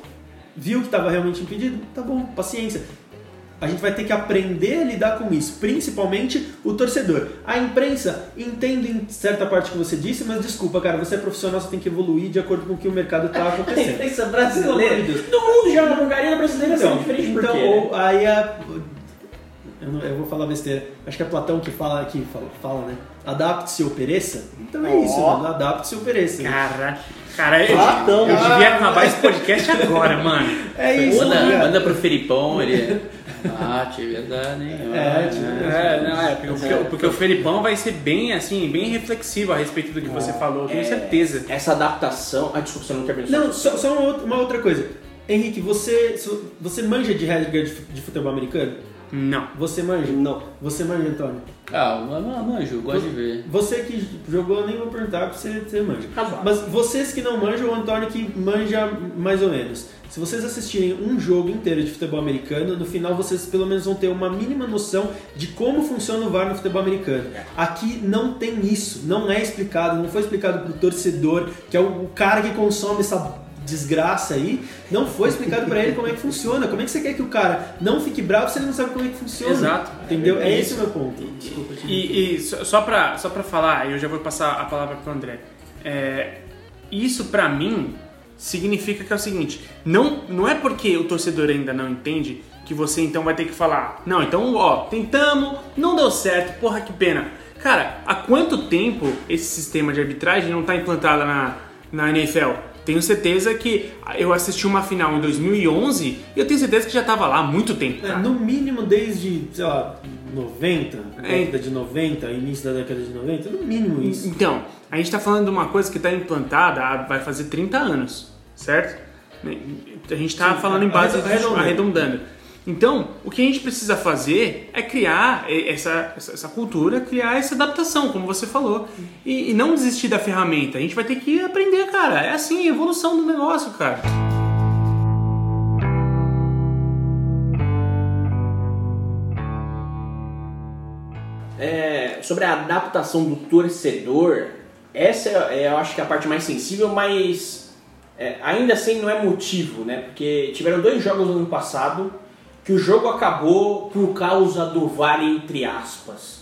viu 0.59 0.79
que 0.81 0.85
estava 0.87 1.09
realmente 1.09 1.41
impedido. 1.41 1.77
Tá 1.95 2.01
bom, 2.01 2.23
paciência. 2.35 2.81
A 3.61 3.67
gente 3.67 3.81
vai 3.81 3.93
ter 3.93 4.05
que 4.05 4.13
aprender 4.13 4.79
a 4.79 4.83
lidar 4.85 5.17
com 5.19 5.33
isso, 5.33 5.57
principalmente 5.59 6.47
o 6.63 6.73
torcedor. 6.75 7.27
A 7.45 7.57
imprensa, 7.57 8.29
entendo 8.37 8.87
em 8.87 9.05
certa 9.09 9.45
parte 9.45 9.71
que 9.71 9.77
você 9.77 9.97
disse, 9.97 10.23
mas 10.23 10.41
desculpa, 10.41 10.79
cara, 10.79 10.97
você 10.97 11.15
é 11.15 11.17
profissional, 11.17 11.59
você 11.59 11.67
tem 11.67 11.77
que 11.79 11.89
evoluir 11.89 12.29
de 12.29 12.39
acordo 12.39 12.65
com 12.65 12.73
o 12.75 12.77
que 12.77 12.87
o 12.87 12.91
mercado 12.91 13.27
está 13.27 13.43
A 13.43 13.47
acontecendo. 13.49 13.95
imprensa 13.95 14.23
amor 14.23 14.35
de 14.35 14.61
brasileira. 14.61 15.23
Todo 15.29 15.41
mundo 15.41 15.73
já 15.73 15.85
na 15.89 15.95
Bulgária 15.95 16.35
brasileira 16.37 16.75
Então, 16.75 16.93
é 16.93 16.97
diferente 16.99 17.29
então 17.31 17.53
né? 17.53 17.89
aí 17.93 18.25
a. 18.27 18.59
Eu, 19.81 19.89
não- 19.93 20.01
eu 20.01 20.15
vou 20.17 20.27
falar 20.27 20.45
besteira. 20.45 20.85
Acho 21.05 21.17
que 21.17 21.23
é 21.23 21.25
Platão 21.25 21.59
que 21.59 21.71
fala, 21.71 22.05
que 22.05 22.21
fala, 22.31 22.45
fala 22.61 22.85
né? 22.87 22.95
Adapte-se 23.29 23.83
ou 23.83 23.89
pereça. 23.91 24.45
Então 24.61 24.85
é 24.85 24.95
isso, 24.97 25.19
Ó. 25.19 25.37
mano. 25.37 25.47
Adapte-se 25.55 25.95
ou 25.95 26.01
pereça. 26.01 26.43
Cara, 26.43 26.99
cara, 27.35 27.63
eu, 27.65 27.75
Platão. 27.75 28.29
eu 28.29 28.35
devia 28.35 28.75
acabar 28.75 29.05
esse 29.05 29.17
podcast 29.17 29.71
agora, 29.71 30.17
mano. 30.23 30.47
É 30.77 30.95
isso, 30.95 31.19
Manda, 31.19 31.35
cara. 31.35 31.57
manda 31.59 31.81
pro 31.81 31.95
Felipão, 31.95 32.61
ele. 32.61 33.01
Ah, 33.57 33.89
tinha 33.95 34.09
verdade, 34.09 34.63
hein? 34.63 34.77
É, 34.93 35.27
tipo, 35.29 35.45
É, 35.73 36.09
não, 36.09 36.21
é, 36.21 36.35
porque, 36.35 36.47
porque- 36.67 36.83
porque 36.89 37.05
o 37.05 37.13
Felipão 37.13 37.61
vai 37.61 37.73
ser 37.75 37.91
bem, 37.93 38.33
assim, 38.33 38.69
bem 38.69 38.89
reflexivo 38.89 39.53
a 39.53 39.55
respeito 39.55 39.93
do 39.93 40.01
que 40.01 40.09
você 40.09 40.33
falou, 40.33 40.63
eu 40.63 40.67
tenho 40.69 40.83
certeza. 40.85 41.45
Essa 41.47 41.71
adaptação. 41.71 42.51
Ah, 42.53 42.59
desculpa, 42.59 42.87
você 42.87 42.93
não 42.93 43.03
terminou. 43.05 43.31
Não, 43.31 43.53
só, 43.53 43.77
só 43.77 43.93
uma, 43.93 44.35
outra, 44.37 44.59
coisa. 44.59 44.87
Henrique, 45.29 45.61
você, 45.61 46.19
você 46.59 46.81
manja 46.81 47.13
de 47.13 47.23
regra 47.25 47.49
de 47.63 48.01
futebol 48.01 48.31
americano? 48.31 48.73
Não. 49.11 49.47
Você 49.57 49.83
manja? 49.83 50.11
Não. 50.11 50.41
Você 50.61 50.83
manja, 50.83 51.09
Antônio? 51.09 51.41
Ah, 51.71 52.03
mas 52.09 52.47
manjo, 52.47 52.75
eu 52.75 52.81
gosto 52.81 53.01
de 53.01 53.09
ver. 53.09 53.45
Você 53.47 53.81
que 53.83 54.07
jogou, 54.27 54.61
eu 54.61 54.67
nem 54.67 54.77
vou 54.77 54.87
perguntar 54.87 55.27
porque 55.27 55.37
você, 55.37 55.59
você 55.59 55.81
manja. 55.81 56.07
Razoável. 56.15 56.43
Mas 56.43 56.61
vocês 56.61 57.13
que 57.13 57.21
não 57.21 57.37
manjam, 57.37 57.69
o 57.69 57.75
Antônio 57.75 58.09
que 58.09 58.27
manja 58.37 58.91
mais 59.15 59.43
ou 59.43 59.49
menos. 59.49 59.87
Se 60.09 60.19
vocês 60.19 60.43
assistirem 60.43 60.93
um 60.93 61.19
jogo 61.19 61.49
inteiro 61.49 61.83
de 61.83 61.91
futebol 61.91 62.19
americano, 62.19 62.75
no 62.75 62.83
final 62.83 63.15
vocês 63.15 63.45
pelo 63.45 63.67
menos 63.67 63.85
vão 63.85 63.93
ter 63.93 64.07
uma 64.07 64.27
mínima 64.27 64.65
noção 64.65 65.11
de 65.35 65.45
como 65.47 65.83
funciona 65.83 66.25
o 66.25 66.31
VAR 66.31 66.49
no 66.49 66.55
futebol 66.55 66.81
americano. 66.81 67.25
Aqui 67.55 67.99
não 68.01 68.33
tem 68.33 68.59
isso, 68.65 69.01
não 69.05 69.29
é 69.29 69.39
explicado, 69.39 70.01
não 70.01 70.09
foi 70.09 70.21
explicado 70.21 70.63
pro 70.63 70.73
torcedor, 70.73 71.49
que 71.69 71.77
é 71.77 71.79
o 71.79 71.99
o 71.99 72.07
cara 72.07 72.41
que 72.41 72.53
consome 72.53 73.01
essa 73.01 73.17
desgraça 73.69 74.33
aí, 74.33 74.63
não 74.89 75.07
foi 75.07 75.29
explicado 75.29 75.65
pra 75.67 75.83
ele 75.83 75.93
como 75.95 76.07
é 76.07 76.11
que 76.11 76.19
funciona. 76.19 76.67
Como 76.67 76.81
é 76.81 76.85
que 76.85 76.91
você 76.91 77.01
quer 77.01 77.13
que 77.13 77.21
o 77.21 77.27
cara 77.27 77.75
não 77.79 78.01
fique 78.01 78.21
bravo 78.21 78.49
se 78.51 78.59
ele 78.59 78.65
não 78.65 78.73
sabe 78.73 78.91
como 78.91 79.05
é 79.05 79.09
que 79.09 79.15
funciona? 79.17 79.53
Exato. 79.53 79.91
Entendeu? 80.03 80.39
É, 80.41 80.49
É 80.49 80.59
esse 80.59 80.73
o 80.73 80.77
meu 80.77 80.87
ponto. 80.87 81.23
Desculpa. 81.39 81.73
E, 81.85 82.35
e 82.35 82.39
só, 82.39 82.81
pra, 82.81 83.17
só 83.17 83.29
pra 83.29 83.43
falar, 83.43 83.89
eu 83.89 83.97
já 83.97 84.07
vou 84.07 84.19
passar 84.19 84.53
a 84.53 84.65
palavra 84.65 84.95
pro 84.97 85.11
André. 85.11 85.39
É, 85.83 86.39
isso 86.91 87.25
pra 87.25 87.47
mim 87.47 87.95
significa 88.37 89.03
que 89.03 89.13
é 89.13 89.15
o 89.15 89.19
seguinte: 89.19 89.61
não, 89.85 90.23
não 90.27 90.47
é 90.47 90.55
porque 90.55 90.97
o 90.97 91.03
torcedor 91.05 91.49
ainda 91.49 91.73
não 91.73 91.89
entende 91.89 92.43
que 92.65 92.73
você 92.73 93.01
então 93.01 93.23
vai 93.23 93.33
ter 93.35 93.45
que 93.45 93.51
falar, 93.51 94.03
não, 94.05 94.21
então 94.21 94.53
ó, 94.55 94.85
tentamos, 94.85 95.57
não 95.75 95.95
deu 95.95 96.11
certo, 96.11 96.59
porra 96.59 96.81
que 96.81 96.93
pena. 96.93 97.27
Cara, 97.63 97.97
há 98.05 98.13
quanto 98.15 98.69
tempo 98.69 99.11
esse 99.27 99.45
sistema 99.45 99.91
de 99.91 99.99
arbitragem 99.99 100.51
não 100.51 100.61
está 100.61 100.75
implantado 100.75 101.25
na, 101.25 101.57
na 101.91 102.09
NFL? 102.11 102.51
Tenho 102.89 103.03
certeza 103.03 103.53
que 103.53 103.91
eu 104.17 104.33
assisti 104.33 104.65
uma 104.65 104.81
final 104.81 105.15
em 105.15 105.21
2011 105.21 106.17
e 106.35 106.39
eu 106.39 106.47
tenho 106.47 106.59
certeza 106.59 106.87
que 106.87 106.91
já 106.91 107.01
estava 107.01 107.27
lá 107.27 107.37
há 107.37 107.43
muito 107.43 107.75
tempo. 107.75 108.03
É, 108.03 108.15
no 108.17 108.33
mínimo 108.33 108.81
desde, 108.81 109.43
sei 109.53 109.63
lá, 109.63 109.95
90, 110.33 110.97
É. 111.21 111.21
década 111.21 111.59
de 111.59 111.69
90, 111.69 112.31
início 112.31 112.65
da 112.65 112.79
década 112.79 112.99
de 112.99 113.11
90, 113.13 113.49
no 113.51 113.61
mínimo 113.61 114.01
isso. 114.01 114.27
Então, 114.27 114.63
a 114.89 114.95
gente 114.97 115.05
está 115.05 115.19
falando 115.19 115.43
de 115.43 115.51
uma 115.51 115.67
coisa 115.67 115.91
que 115.91 115.97
está 115.97 116.11
implantada 116.11 116.81
há, 116.81 117.03
vai 117.03 117.19
fazer 117.19 117.43
30 117.43 117.77
anos, 117.77 118.33
certo? 118.55 118.99
A 119.45 120.15
gente 120.15 120.29
está 120.31 120.55
falando 120.55 120.81
em 120.81 120.89
base 120.89 121.15
arredondando. 121.15 121.55
arredondando. 121.59 122.19
Então, 122.67 123.09
o 123.23 123.31
que 123.31 123.41
a 123.41 123.45
gente 123.45 123.61
precisa 123.61 123.95
fazer 123.95 124.69
é 124.73 124.81
criar 124.81 125.45
essa, 125.49 126.13
essa, 126.15 126.47
cultura, 126.49 127.01
criar 127.01 127.37
essa 127.37 127.55
adaptação, 127.55 128.11
como 128.11 128.27
você 128.27 128.45
falou, 128.45 128.87
e, 129.25 129.51
e 129.51 129.53
não 129.53 129.73
desistir 129.73 130.07
da 130.07 130.19
ferramenta. 130.19 130.77
A 130.77 130.81
gente 130.81 130.93
vai 130.93 131.03
ter 131.03 131.15
que 131.15 131.41
aprender, 131.41 131.87
cara. 131.87 132.21
É 132.21 132.33
assim, 132.33 132.67
evolução 132.67 133.15
do 133.15 133.25
negócio, 133.25 133.71
cara. 133.71 134.01
É, 141.57 142.19
sobre 142.21 142.43
a 142.43 142.53
adaptação 142.53 143.23
do 143.23 143.35
torcedor, 143.35 144.47
essa 144.93 145.29
é, 145.29 145.67
eu 145.67 145.77
acho 145.77 145.95
que 145.95 146.01
é 146.01 146.03
a 146.03 146.07
parte 146.07 146.27
mais 146.27 146.43
sensível, 146.43 146.89
mas 146.89 147.73
é, 148.17 148.35
ainda 148.41 148.73
assim 148.73 149.01
não 149.01 149.09
é 149.09 149.23
motivo, 149.23 149.83
né? 149.83 150.03
Porque 150.05 150.51
tiveram 150.53 150.81
dois 150.81 151.01
jogos 151.01 151.25
no 151.25 151.33
ano 151.33 151.45
passado 151.47 152.13
que 152.69 152.73
o 152.73 152.77
jogo 152.77 153.07
acabou 153.07 153.89
por 153.89 154.13
causa 154.13 154.67
do 154.67 154.87
VAR, 154.87 155.23
entre 155.23 155.65
aspas. 155.65 156.41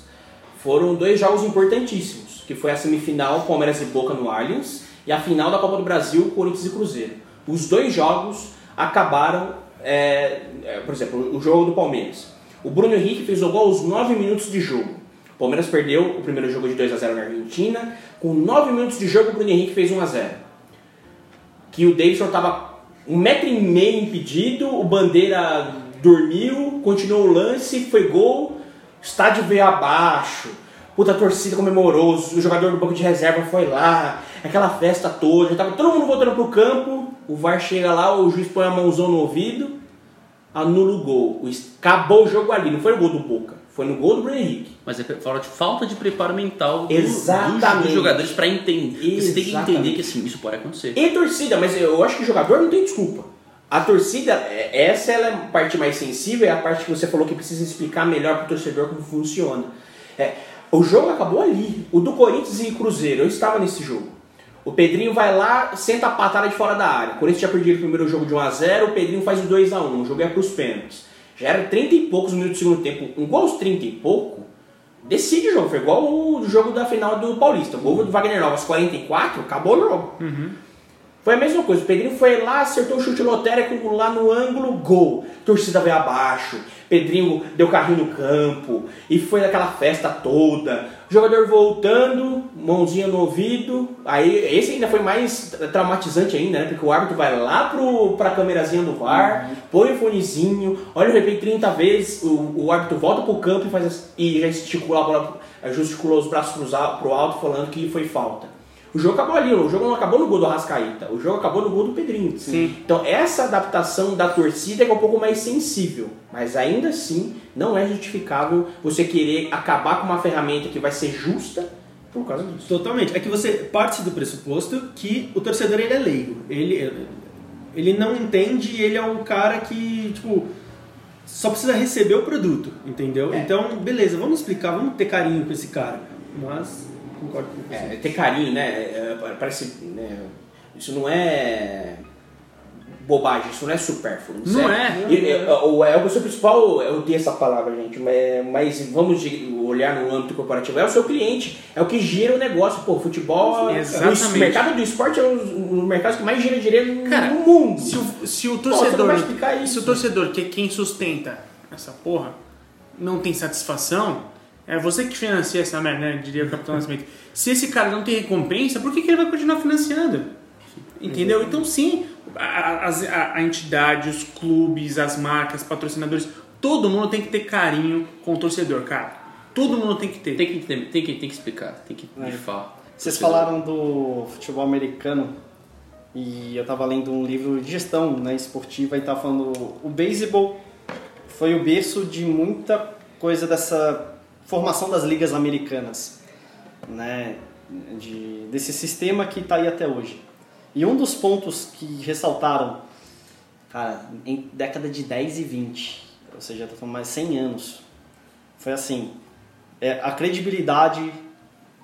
Foram 0.57 0.93
dois 0.93 1.17
jogos 1.17 1.41
importantíssimos, 1.41 2.43
que 2.45 2.53
foi 2.53 2.69
a 2.69 2.75
semifinal 2.75 3.45
Palmeiras 3.47 3.81
e 3.81 3.85
Boca 3.85 4.13
no 4.13 4.29
Allianz 4.29 4.87
e 5.07 5.11
a 5.13 5.21
final 5.21 5.49
da 5.49 5.57
Copa 5.57 5.77
do 5.77 5.83
Brasil, 5.83 6.29
Corinthians 6.35 6.65
e 6.65 6.69
Cruzeiro. 6.71 7.13
Os 7.47 7.69
dois 7.69 7.93
jogos 7.93 8.49
acabaram, 8.75 9.53
é, 9.81 10.41
é, 10.65 10.81
por 10.85 10.93
exemplo, 10.93 11.33
o 11.33 11.39
jogo 11.39 11.63
do 11.63 11.71
Palmeiras. 11.71 12.27
O 12.61 12.69
Bruno 12.69 12.93
Henrique 12.93 13.23
fez 13.23 13.41
o 13.41 13.47
gol 13.49 13.67
aos 13.67 13.83
9 13.83 14.13
minutos 14.13 14.51
de 14.51 14.59
jogo. 14.59 14.97
O 15.33 15.39
Palmeiras 15.39 15.67
perdeu 15.67 16.17
o 16.17 16.21
primeiro 16.23 16.51
jogo 16.51 16.67
de 16.67 16.73
2 16.73 16.91
a 16.91 16.97
0 16.97 17.15
na 17.15 17.21
Argentina. 17.21 17.97
Com 18.19 18.33
9 18.33 18.73
minutos 18.73 18.99
de 18.99 19.07
jogo, 19.07 19.29
o 19.29 19.33
Bruno 19.33 19.49
Henrique 19.49 19.73
fez 19.73 19.91
1 19.91 20.01
a 20.01 20.05
0 20.05 20.29
Que 21.71 21.85
o 21.85 21.95
Davidson 21.95 22.25
estava 22.25 22.75
um 23.07 23.15
metro 23.15 23.47
e 23.47 23.61
meio 23.61 24.03
impedido, 24.03 24.67
o 24.67 24.83
Bandeira 24.83 25.86
dormiu, 26.01 26.81
continuou 26.83 27.27
o 27.27 27.31
lance, 27.33 27.85
foi 27.85 28.07
gol, 28.09 28.59
estádio 29.01 29.43
veio 29.43 29.63
abaixo. 29.65 30.49
Puta, 30.95 31.11
a 31.11 31.15
torcida 31.15 31.55
comemorou, 31.55 32.15
o 32.15 32.41
jogador 32.41 32.71
do 32.71 32.77
banco 32.77 32.93
de 32.93 33.03
reserva 33.03 33.43
foi 33.43 33.67
lá, 33.67 34.23
aquela 34.43 34.67
festa 34.69 35.09
toda, 35.09 35.51
já 35.51 35.55
tava 35.55 35.71
todo 35.73 35.91
mundo 35.93 36.07
voltando 36.07 36.31
pro 36.33 36.47
campo, 36.47 37.13
o 37.27 37.35
VAR 37.35 37.59
chega 37.59 37.93
lá, 37.93 38.19
o 38.19 38.31
juiz 38.31 38.47
põe 38.47 38.65
a 38.65 38.71
mãozão 38.71 39.07
no 39.09 39.17
ouvido, 39.17 39.77
anula 40.53 40.93
o 40.93 41.03
gol. 41.03 41.41
O 41.43 41.49
Acabou 41.79 42.25
o 42.25 42.27
jogo 42.27 42.51
ali, 42.51 42.71
não 42.71 42.79
foi 42.79 42.93
no 42.93 42.97
gol 42.97 43.09
do 43.09 43.19
Boca, 43.19 43.53
foi 43.69 43.85
no 43.85 43.95
gol 43.97 44.15
do 44.15 44.21
Bruno 44.23 44.37
Henrique. 44.39 44.71
Mas 44.83 44.99
é 44.99 45.03
fala 45.03 45.39
de 45.39 45.45
falta 45.45 45.85
de 45.85 45.93
preparo 45.93 46.33
mental 46.33 46.87
do- 46.87 46.93
Exatamente. 46.93 47.83
dos 47.85 47.93
jogadores 47.93 48.31
pra 48.31 48.47
entender. 48.47 49.21
Você 49.21 49.33
tem 49.33 49.43
que 49.43 49.49
Exatamente. 49.51 49.71
entender 49.79 49.93
que 49.93 50.01
assim, 50.01 50.25
isso 50.25 50.39
pode 50.39 50.55
acontecer. 50.55 50.93
E 50.97 51.09
torcida, 51.11 51.57
mas 51.57 51.79
eu 51.79 52.03
acho 52.03 52.17
que 52.17 52.23
o 52.23 52.25
jogador 52.25 52.59
não 52.59 52.69
tem 52.69 52.83
desculpa. 52.83 53.25
A 53.69 53.81
torcida, 53.81 54.31
é- 54.33 54.85
essa 54.89 55.11
é 55.11 55.27
a 55.33 55.37
parte 55.37 55.77
mais 55.77 55.95
sensível, 55.97 56.47
é 56.47 56.51
a 56.51 56.57
parte 56.57 56.85
que 56.85 56.89
você 56.91 57.05
falou 57.07 57.27
que 57.27 57.35
precisa 57.35 57.63
explicar 57.63 58.05
melhor 58.05 58.39
pro 58.39 58.47
torcedor 58.49 58.87
como 58.89 59.01
funciona. 59.01 59.65
É, 60.17 60.33
o 60.71 60.83
jogo 60.83 61.09
acabou 61.09 61.41
ali. 61.41 61.85
O 61.91 61.99
do 61.99 62.13
Corinthians 62.13 62.61
e 62.61 62.71
Cruzeiro, 62.71 63.23
eu 63.23 63.27
estava 63.27 63.59
nesse 63.59 63.83
jogo. 63.83 64.07
O 64.63 64.71
Pedrinho 64.71 65.13
vai 65.13 65.35
lá, 65.35 65.75
senta 65.75 66.07
a 66.07 66.11
patada 66.11 66.47
de 66.47 66.55
fora 66.55 66.75
da 66.75 66.87
área. 66.87 67.13
O 67.15 67.19
Corinthians 67.19 67.41
já 67.41 67.47
perdia 67.49 67.75
o 67.75 67.77
primeiro 67.77 68.07
jogo 68.07 68.25
de 68.25 68.33
1x0, 68.33 68.85
o 68.85 68.91
Pedrinho 68.91 69.21
faz 69.21 69.39
o 69.39 69.47
2x1. 69.47 70.01
O 70.01 70.05
jogo 70.05 70.21
é 70.21 70.27
pros 70.27 70.47
pênaltis. 70.49 71.05
Já 71.37 71.49
era 71.49 71.63
30 71.65 71.95
e 71.95 71.99
poucos 72.07 72.33
minutos 72.33 72.57
do 72.59 72.59
segundo 72.59 72.81
tempo. 72.81 73.21
Um 73.21 73.25
gol 73.25 73.41
aos 73.43 73.53
30 73.57 73.85
e 73.85 73.91
pouco, 73.91 74.41
decide 75.03 75.49
o 75.49 75.53
jogo. 75.53 75.69
Foi 75.69 75.79
igual 75.79 76.03
o 76.03 76.45
jogo 76.47 76.71
da 76.71 76.85
final 76.85 77.19
do 77.19 77.35
Paulista. 77.35 77.77
O 77.77 77.79
gol 77.81 78.03
do 78.03 78.11
Wagner 78.11 78.39
Nova 78.39 78.53
aos 78.53 78.63
44, 78.63 79.41
acabou 79.41 79.77
o 79.77 79.81
jogo. 79.89 80.13
Foi 81.27 81.33
a 81.33 81.37
mesma 81.37 81.61
coisa. 81.63 81.81
O 81.81 81.85
Pedrinho 81.85 82.17
foi 82.17 82.41
lá, 82.41 82.61
acertou 82.61 82.95
o 82.95 83.01
chute 83.01 83.21
lotérico 83.21 83.93
lá 83.93 84.09
no 84.11 84.31
ângulo, 84.31 84.71
gol. 84.77 85.25
Torcida 85.45 85.81
veio 85.81 85.97
abaixo. 85.97 86.55
Pedrinho 86.87 87.43
deu 87.57 87.67
carrinho 87.67 88.05
no 88.05 88.15
campo. 88.15 88.85
E 89.09 89.19
foi 89.19 89.43
aquela 89.43 89.67
festa 89.67 90.07
toda. 90.07 90.87
O 91.11 91.13
jogador 91.13 91.45
voltando, 91.49 92.43
mãozinha 92.55 93.07
no 93.07 93.19
ouvido. 93.19 93.89
Aí 94.05 94.37
esse 94.57 94.71
ainda 94.71 94.87
foi 94.87 95.01
mais 95.01 95.53
traumatizante 95.73 96.37
ainda, 96.37 96.59
né? 96.59 96.65
Porque 96.69 96.85
o 96.85 96.93
árbitro 96.93 97.17
vai 97.17 97.37
lá 97.37 97.71
pro, 97.71 98.13
pra 98.15 98.29
câmerazinha 98.29 98.83
do 98.83 98.93
VAR, 98.93 99.51
põe 99.69 99.91
o 99.91 99.97
fonezinho, 99.97 100.79
olha 100.95 101.09
o 101.09 101.13
replay 101.13 101.35
30 101.39 101.69
vezes, 101.71 102.23
o, 102.23 102.53
o 102.55 102.71
árbitro 102.71 102.97
volta 102.99 103.23
pro 103.23 103.35
campo 103.35 103.67
e 103.67 103.69
faz 103.69 104.13
e 104.17 104.39
já 104.39 104.47
esticula 104.47 105.01
a 105.01 105.03
bola, 105.03 105.37
gesticulou 105.73 106.19
os 106.19 106.27
braços 106.29 106.53
pros 106.53 106.73
al- 106.73 106.99
pro 106.99 107.11
alto 107.11 107.41
falando 107.41 107.69
que 107.69 107.89
foi 107.89 108.05
falta. 108.07 108.55
O 108.97 108.99
jogo 108.99 109.13
acabou 109.13 109.35
ali, 109.37 109.53
o 109.53 109.69
jogo 109.69 109.85
não 109.85 109.93
acabou 109.93 110.17
no 110.17 110.25
gol 110.25 110.39
do 110.39 110.47
Arrascaíta, 110.47 111.07
o 111.11 111.21
jogo 111.21 111.37
acabou 111.37 111.61
no 111.61 111.69
gol 111.69 111.89
do 111.89 111.93
Pedrinho. 111.93 112.35
Sim. 112.39 112.75
Então 112.83 113.05
essa 113.05 113.43
adaptação 113.43 114.15
da 114.15 114.27
torcida 114.27 114.83
é 114.83 114.91
um 114.91 114.97
pouco 114.97 115.19
mais 115.19 115.37
sensível, 115.37 116.09
mas 116.33 116.55
ainda 116.55 116.89
assim 116.89 117.35
não 117.55 117.77
é 117.77 117.87
justificável 117.87 118.65
você 118.83 119.03
querer 119.03 119.49
acabar 119.51 120.01
com 120.01 120.07
uma 120.07 120.19
ferramenta 120.19 120.69
que 120.69 120.79
vai 120.79 120.91
ser 120.91 121.11
justa 121.11 121.69
por 122.11 122.25
causa 122.25 122.43
disso. 122.43 122.67
Totalmente. 122.67 123.15
É 123.15 123.19
que 123.19 123.29
você 123.29 123.51
parte 123.51 124.01
do 124.01 124.09
pressuposto 124.09 124.89
que 124.95 125.29
o 125.35 125.41
torcedor 125.41 125.79
ele 125.79 125.93
é 125.93 125.99
leigo. 125.99 126.37
Ele, 126.49 126.91
ele 127.75 127.93
não 127.93 128.15
entende 128.15 128.77
e 128.77 128.81
ele 128.81 128.97
é 128.97 129.03
um 129.03 129.23
cara 129.23 129.59
que, 129.59 130.11
tipo, 130.15 130.47
só 131.23 131.51
precisa 131.51 131.73
receber 131.73 132.15
o 132.15 132.23
produto, 132.23 132.71
entendeu? 132.83 133.31
É. 133.31 133.41
Então, 133.41 133.77
beleza, 133.77 134.17
vamos 134.17 134.39
explicar, 134.39 134.71
vamos 134.71 134.95
ter 134.95 135.05
carinho 135.05 135.45
com 135.45 135.53
esse 135.53 135.67
cara. 135.67 136.01
Mas, 136.41 136.87
concordo 137.19 137.49
com 137.49 137.61
você. 137.67 137.75
É, 137.75 137.99
ter 138.01 138.13
carinho, 138.13 138.53
né? 138.53 138.67
é, 138.67 139.17
parece. 139.39 139.65
né, 139.85 140.17
isso 140.75 140.91
não 140.93 141.09
é 141.09 141.95
bobagem, 143.07 143.49
isso 143.51 143.65
não 143.65 143.73
é 143.73 143.77
supérfluo. 143.77 144.41
Não 144.45 144.69
é. 144.69 145.05
E, 145.09 145.31
é, 145.31 145.51
o 145.63 145.83
é 145.83 146.03
o 146.03 146.09
seu 146.09 146.21
principal, 146.21 146.81
eu 146.81 146.97
odeio 146.97 147.15
essa 147.15 147.31
palavra, 147.31 147.73
gente, 147.75 147.97
mas, 147.99 148.45
mas 148.45 148.89
vamos 148.91 149.21
de- 149.21 149.57
olhar 149.63 149.95
no 149.95 150.13
âmbito 150.13 150.33
corporativo, 150.33 150.77
é 150.79 150.85
o 150.85 150.89
seu 150.89 151.03
cliente, 151.05 151.57
é 151.75 151.81
o 151.81 151.85
que 151.85 151.99
gira 151.99 152.35
o 152.35 152.37
negócio. 152.37 152.83
Pô, 152.83 152.99
futebol, 152.99 153.69
Exatamente. 153.69 154.23
o 154.25 154.37
mercado 154.37 154.75
do 154.75 154.81
esporte 154.81 155.19
é 155.19 155.23
um 155.23 155.37
dos 155.37 155.83
mercados 155.85 156.17
que 156.17 156.23
mais 156.23 156.41
gira 156.43 156.59
dinheiro 156.59 157.09
Cara, 157.09 157.27
no 157.33 157.39
mundo. 157.41 157.79
Se 157.81 157.97
o, 157.97 158.27
se 158.27 158.47
o 158.49 158.57
Pô, 158.57 158.69
torcedor, 158.69 159.15
isso. 159.63 159.73
se 159.73 159.79
o 159.79 159.83
torcedor, 159.83 160.31
que 160.31 160.41
é 160.41 160.45
quem 160.45 160.69
sustenta 160.69 161.39
essa 161.71 161.91
porra, 162.03 162.33
não 162.99 163.19
tem 163.19 163.33
satisfação, 163.33 164.23
é 164.67 164.77
você 164.77 165.05
que 165.05 165.17
financia 165.17 165.61
essa 165.61 165.79
merda, 165.81 165.99
né? 166.01 166.17
Diria 166.23 166.43
o 166.45 166.49
Capitão 166.49 166.75
Nascimento. 166.75 167.05
Se 167.33 167.49
esse 167.51 167.69
cara 167.69 167.89
não 167.89 168.03
tem 168.03 168.15
recompensa, 168.15 168.79
por 168.79 168.93
que, 168.93 169.01
que 169.01 169.07
ele 169.09 169.17
vai 169.17 169.31
continuar 169.31 169.57
financiando? 169.61 170.25
Entendeu? 170.99 171.43
Então, 171.43 171.63
sim, 171.63 172.05
a, 172.35 172.85
as- 172.85 173.03
a- 173.07 173.33
a 173.35 173.41
entidade, 173.41 174.09
os 174.09 174.23
clubes, 174.23 174.97
as 174.99 175.17
marcas, 175.17 175.63
patrocinadores, 175.63 176.27
todo 176.59 176.89
mundo 176.89 177.07
tem 177.09 177.21
que 177.21 177.29
ter 177.29 177.41
carinho 177.45 178.07
com 178.25 178.33
o 178.33 178.37
torcedor, 178.37 178.81
cara. 178.83 179.25
Todo 179.53 179.77
mundo 179.77 179.95
tem 179.95 180.09
que 180.09 180.19
ter. 180.19 180.35
Tem 180.35 180.47
que, 180.47 180.53
entender- 180.57 180.85
tem 180.91 181.03
que, 181.03 181.13
tem 181.15 181.29
que 181.29 181.35
explicar, 181.35 181.73
tem 181.87 181.95
que 181.95 182.09
É. 182.21 182.31
falar. 182.31 182.77
Vocês 182.97 183.17
falaram 183.17 183.59
do 183.61 184.25
futebol 184.31 184.63
americano 184.63 185.35
e 186.15 186.57
eu 186.57 186.65
tava 186.65 186.83
lendo 186.85 187.11
um 187.11 187.23
livro 187.25 187.61
de 187.61 187.71
gestão 187.71 188.17
né, 188.17 188.33
esportiva 188.35 188.97
e 188.97 189.01
tava 189.01 189.21
falando 189.21 189.51
o 189.83 189.89
beisebol 189.89 190.59
foi 191.27 191.53
o 191.53 191.63
berço 191.63 192.05
de 192.05 192.25
muita 192.25 192.93
coisa 193.19 193.45
dessa 193.45 194.15
formação 194.47 194.89
das 194.89 195.03
ligas 195.03 195.33
americanas, 195.33 196.19
né, 196.87 197.35
de, 197.99 198.47
desse 198.49 198.71
sistema 198.71 199.27
que 199.27 199.41
está 199.41 199.55
aí 199.55 199.67
até 199.67 199.85
hoje. 199.85 200.21
E 200.73 200.85
um 200.85 200.95
dos 200.95 201.13
pontos 201.13 201.69
que 201.73 201.85
ressaltaram, 202.01 202.81
cara, 203.69 204.05
em 204.25 204.49
década 204.53 204.89
de 204.89 205.03
10 205.03 205.39
e 205.39 205.43
20, 205.43 206.07
ou 206.33 206.41
seja, 206.41 206.65
tô 206.65 206.75
falando 206.75 206.93
mais 206.93 207.09
100 207.09 207.39
anos, 207.39 207.81
foi 208.57 208.71
assim, 208.71 209.13
é, 209.81 209.99
a 210.01 210.11
credibilidade 210.13 211.11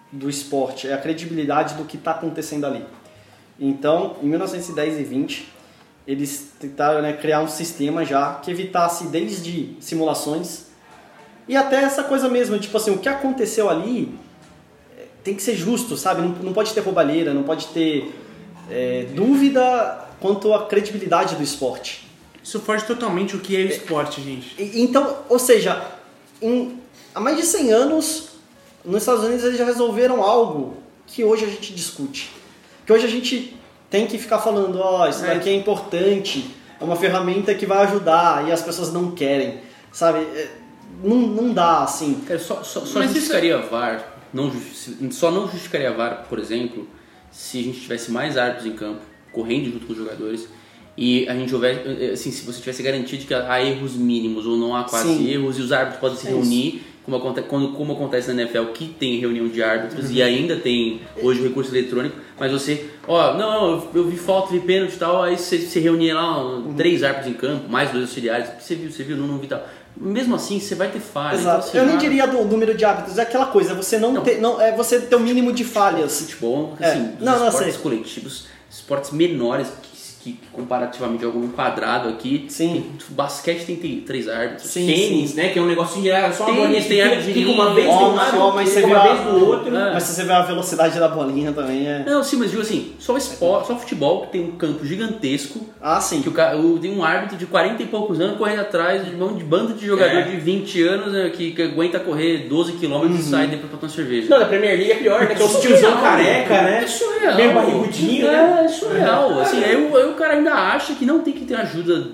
do 0.09 0.29
esporte, 0.29 0.87
é 0.87 0.93
a 0.93 0.97
credibilidade 0.97 1.75
do 1.75 1.83
que 1.83 1.97
está 1.97 2.11
acontecendo 2.11 2.65
ali. 2.65 2.85
Então, 3.59 4.15
em 4.21 4.27
1910 4.27 4.99
e 4.99 5.03
20, 5.03 5.53
eles 6.07 6.53
tentaram 6.59 7.01
né, 7.01 7.11
criar 7.11 7.41
um 7.41 7.47
sistema 7.47 8.05
já 8.05 8.35
que 8.35 8.51
evitasse 8.51 9.07
desde 9.07 9.75
simulações 9.81 10.72
e 11.47 11.55
até 11.55 11.77
essa 11.83 12.03
coisa 12.03 12.29
mesmo, 12.29 12.57
tipo 12.59 12.75
assim, 12.77 12.91
o 12.91 12.97
que 12.97 13.09
aconteceu 13.09 13.69
ali 13.69 14.13
é, 14.97 15.03
tem 15.23 15.33
que 15.35 15.41
ser 15.43 15.55
justo, 15.55 15.97
sabe? 15.97 16.21
Não, 16.21 16.29
não 16.29 16.53
pode 16.53 16.73
ter 16.73 16.79
roubalheira, 16.81 17.33
não 17.33 17.43
pode 17.43 17.67
ter 17.67 18.13
é, 18.69 19.07
dúvida 19.13 20.07
quanto 20.19 20.53
à 20.53 20.65
credibilidade 20.65 21.35
do 21.35 21.43
esporte. 21.43 22.07
Isso 22.43 22.59
foge 22.59 22.85
totalmente 22.85 23.35
o 23.35 23.39
que 23.39 23.55
é 23.55 23.65
o 23.65 23.67
esporte, 23.67 24.21
gente. 24.21 24.55
Então, 24.81 25.17
ou 25.29 25.39
seja, 25.39 25.81
em, 26.41 26.79
há 27.15 27.19
mais 27.19 27.37
de 27.37 27.43
100 27.43 27.71
anos, 27.71 28.29
nos 28.83 29.01
Estados 29.03 29.23
Unidos 29.23 29.43
eles 29.45 29.57
já 29.57 29.65
resolveram 29.65 30.21
algo 30.21 30.77
que 31.07 31.23
hoje 31.23 31.45
a 31.45 31.47
gente 31.47 31.73
discute. 31.73 32.31
Que 32.85 32.91
hoje 32.91 33.05
a 33.05 33.09
gente 33.09 33.57
tem 33.89 34.07
que 34.07 34.17
ficar 34.17 34.39
falando, 34.39 34.79
ó, 34.79 35.07
isso 35.07 35.23
É. 35.23 35.35
daqui 35.35 35.49
é 35.49 35.53
importante, 35.53 36.49
é 36.79 36.83
uma 36.83 36.95
ferramenta 36.95 37.53
que 37.53 37.65
vai 37.65 37.85
ajudar 37.85 38.47
e 38.47 38.51
as 38.51 38.61
pessoas 38.61 38.91
não 38.91 39.11
querem, 39.11 39.59
sabe? 39.91 40.25
É, 41.03 41.07
Não, 41.07 41.17
não 41.17 41.53
dá, 41.53 41.83
assim. 41.83 42.21
Cara, 42.27 42.39
só, 42.39 42.63
só, 42.63 42.81
só 42.85 42.99
Mas 42.99 43.09
isso- 43.11 43.19
justificaria 43.19 43.57
a 43.57 43.61
VAR, 43.61 44.15
não 44.33 44.51
justi- 44.51 44.95
só 45.11 45.29
não 45.31 45.43
justificaria 45.43 45.89
a 45.89 45.93
VAR, 45.93 46.25
por 46.29 46.39
exemplo, 46.39 46.87
se 47.31 47.59
a 47.59 47.63
gente 47.63 47.79
tivesse 47.81 48.11
mais 48.11 48.37
árbitros 48.37 48.65
em 48.67 48.75
campo, 48.75 49.01
correndo 49.31 49.71
junto 49.71 49.85
com 49.85 49.93
os 49.93 49.97
jogadores, 49.97 50.47
e 50.95 51.27
a 51.27 51.33
gente 51.33 51.53
houver, 51.53 52.11
assim, 52.13 52.29
se 52.31 52.45
você 52.45 52.59
tivesse 52.59 52.83
garantido 52.83 53.25
que 53.25 53.33
há 53.33 53.63
erros 53.63 53.95
mínimos 53.95 54.45
ou 54.45 54.55
não 54.57 54.75
há 54.75 54.83
quase 54.83 55.07
Sim. 55.07 55.27
erros, 55.29 55.57
e 55.57 55.61
os 55.61 55.71
árbitros 55.71 55.99
podem 55.99 56.17
se 56.17 56.27
É 56.27 56.29
isso. 56.29 56.39
reunir, 56.39 56.83
como, 57.03 57.17
aconte, 57.17 57.41
quando, 57.41 57.73
como 57.73 57.93
acontece 57.93 58.31
na 58.31 58.43
NFL, 58.43 58.65
que 58.73 58.85
tem 58.87 59.19
reunião 59.19 59.47
de 59.49 59.61
árbitros, 59.63 60.05
Uhum. 60.05 60.15
e 60.15 60.21
ainda 60.21 60.55
tem 60.57 61.01
hoje 61.21 61.41
o 61.41 61.43
recurso 61.43 61.75
eletrônico, 61.75 62.15
mas 62.39 62.51
você, 62.51 62.85
ó, 63.07 63.33
não, 63.35 63.71
eu, 63.71 63.89
eu 63.95 64.07
vi 64.07 64.15
falta, 64.17 64.51
vi 64.53 64.59
pênalti 64.59 64.93
e 64.93 64.97
tal, 64.99 65.21
aí 65.23 65.35
você 65.37 65.57
se 65.57 65.79
reunia 65.79 66.13
lá, 66.15 66.37
ó, 66.37 66.57
Uhum. 66.59 66.75
três 66.75 67.03
árbitros 67.03 67.31
em 67.31 67.33
campo, 67.35 67.67
mais 67.69 67.89
dois 67.91 68.03
auxiliares, 68.05 68.47
você 68.59 68.75
viu, 68.75 68.91
você 68.91 69.03
viu, 69.03 69.17
não, 69.17 69.27
não 69.27 69.37
vi 69.39 69.47
tal. 69.47 69.67
Mesmo 69.95 70.35
assim, 70.35 70.59
você 70.59 70.73
vai 70.75 70.89
ter 70.89 70.99
falha. 70.99 71.35
então, 71.39 71.51
Exato. 71.51 71.67
assim, 71.69 71.77
Eu 71.77 71.85
nem 71.85 71.95
ah, 71.95 71.99
diria 71.99 72.27
do 72.27 72.43
número 72.45 72.73
de 72.75 72.83
árbitros, 72.83 73.17
é 73.17 73.21
aquela 73.21 73.45
coisa, 73.47 73.73
você 73.75 73.97
não, 73.99 74.11
Não. 74.13 74.23
ter, 74.23 74.39
não 74.41 74.59
é 74.59 74.71
você 74.75 74.99
ter 74.99 75.15
o 75.15 75.19
mínimo 75.19 75.53
de 75.53 75.63
falhas. 75.63 76.19
futebol, 76.21 76.73
É. 76.79 76.87
assim, 76.91 77.03
dos 77.11 77.19
Não, 77.25 77.39
não, 77.39 77.47
esportes 77.47 77.73
sei. 77.75 77.83
coletivos, 77.83 78.45
esportes 78.69 79.11
menores 79.11 79.67
que, 80.23 80.39
comparativamente 80.51 81.23
jogam 81.23 81.41
um 81.41 81.49
quadrado 81.49 82.09
aqui. 82.09 82.45
Sim. 82.49 82.85
Basquete 83.09 83.65
tem, 83.65 83.75
tem 83.75 83.99
três 84.01 84.27
árbitros. 84.29 84.67
Sim, 84.69 84.85
Tênis, 84.87 85.33
né? 85.35 85.49
Que 85.49 85.59
é 85.59 85.61
um 85.61 85.65
negocinho, 85.67 86.11
é 86.11 86.31
só 86.31 86.45
uma 86.45 86.55
bolinha 86.55 86.79
tem 86.79 86.89
tem 86.89 87.01
área 87.01 87.21
de 87.21 87.33
fica 87.33 87.49
uma 87.51 87.73
vez 87.73 87.87
de 87.87 87.93
ó, 87.93 88.07
lado, 88.13 88.53
mas 88.55 88.69
você 88.69 88.79
vê 88.81 88.85
uma 88.87 88.99
a- 88.99 89.13
vez 89.13 89.19
do 89.27 89.45
outro. 89.47 89.75
É. 89.75 89.93
Mas 89.93 90.03
se 90.03 90.13
você 90.15 90.23
vê 90.23 90.31
a 90.33 90.41
velocidade 90.41 90.99
da 90.99 91.07
bolinha 91.07 91.51
também 91.51 91.87
é. 91.87 92.03
Não, 92.05 92.23
sim, 92.23 92.37
mas 92.37 92.49
digo 92.51 92.61
assim, 92.61 92.93
só 92.99 93.17
esporte, 93.17 93.67
só 93.67 93.75
futebol 93.77 94.21
que 94.21 94.31
tem 94.33 94.41
um 94.41 94.51
campo 94.51 94.85
gigantesco, 94.85 95.59
Ah, 95.81 95.99
sim. 95.99 96.21
que 96.21 96.29
o, 96.29 96.79
tem 96.79 96.95
um 96.97 97.03
árbitro 97.03 97.37
de 97.37 97.45
40 97.45 97.83
e 97.83 97.85
poucos 97.87 98.19
anos 98.19 98.37
correndo 98.37 98.59
atrás 98.61 99.05
de 99.05 99.15
um 99.21 99.35
de 99.35 99.43
bando 99.43 99.73
de 99.73 99.85
jogador 99.85 100.17
É. 100.19 100.21
de 100.23 100.37
20 100.37 100.81
anos 100.83 101.11
né, 101.13 101.29
que, 101.35 101.51
que 101.51 101.61
aguenta 101.61 101.99
correr 101.99 102.47
12 102.47 102.73
km 102.73 102.93
Uhum. 102.93 103.15
e 103.15 103.21
sai 103.21 103.47
depois 103.47 103.69
pra 103.69 103.79
tomar 103.79 103.91
cerveja. 103.91 104.27
Não, 104.29 104.39
da 104.39 104.45
Premier 104.45 104.77
League 104.77 104.91
é 104.91 104.95
pior, 104.95 105.19
né? 105.21 105.35
Que 105.35 105.41
é 105.41 105.45
o 105.45 105.47
Surreal, 105.49 105.79
tiozão 105.79 105.97
careca, 106.01 106.61
né? 106.61 106.83
É 106.83 106.87
surreal. 106.87 107.35
Meio 107.35 107.53
barrigudinho, 107.53 108.27
é, 108.27 108.31
né? 108.31 108.61
É 108.65 108.67
surreal. 108.67 109.39
Assim, 109.39 109.61
o- 109.61 109.97
aí 109.97 110.12
o 110.13 110.15
cara 110.15 110.33
ainda 110.35 110.53
acha 110.53 110.93
que 110.95 111.05
não 111.05 111.19
tem 111.19 111.33
que 111.33 111.45
ter 111.45 111.55
ajuda 111.55 112.07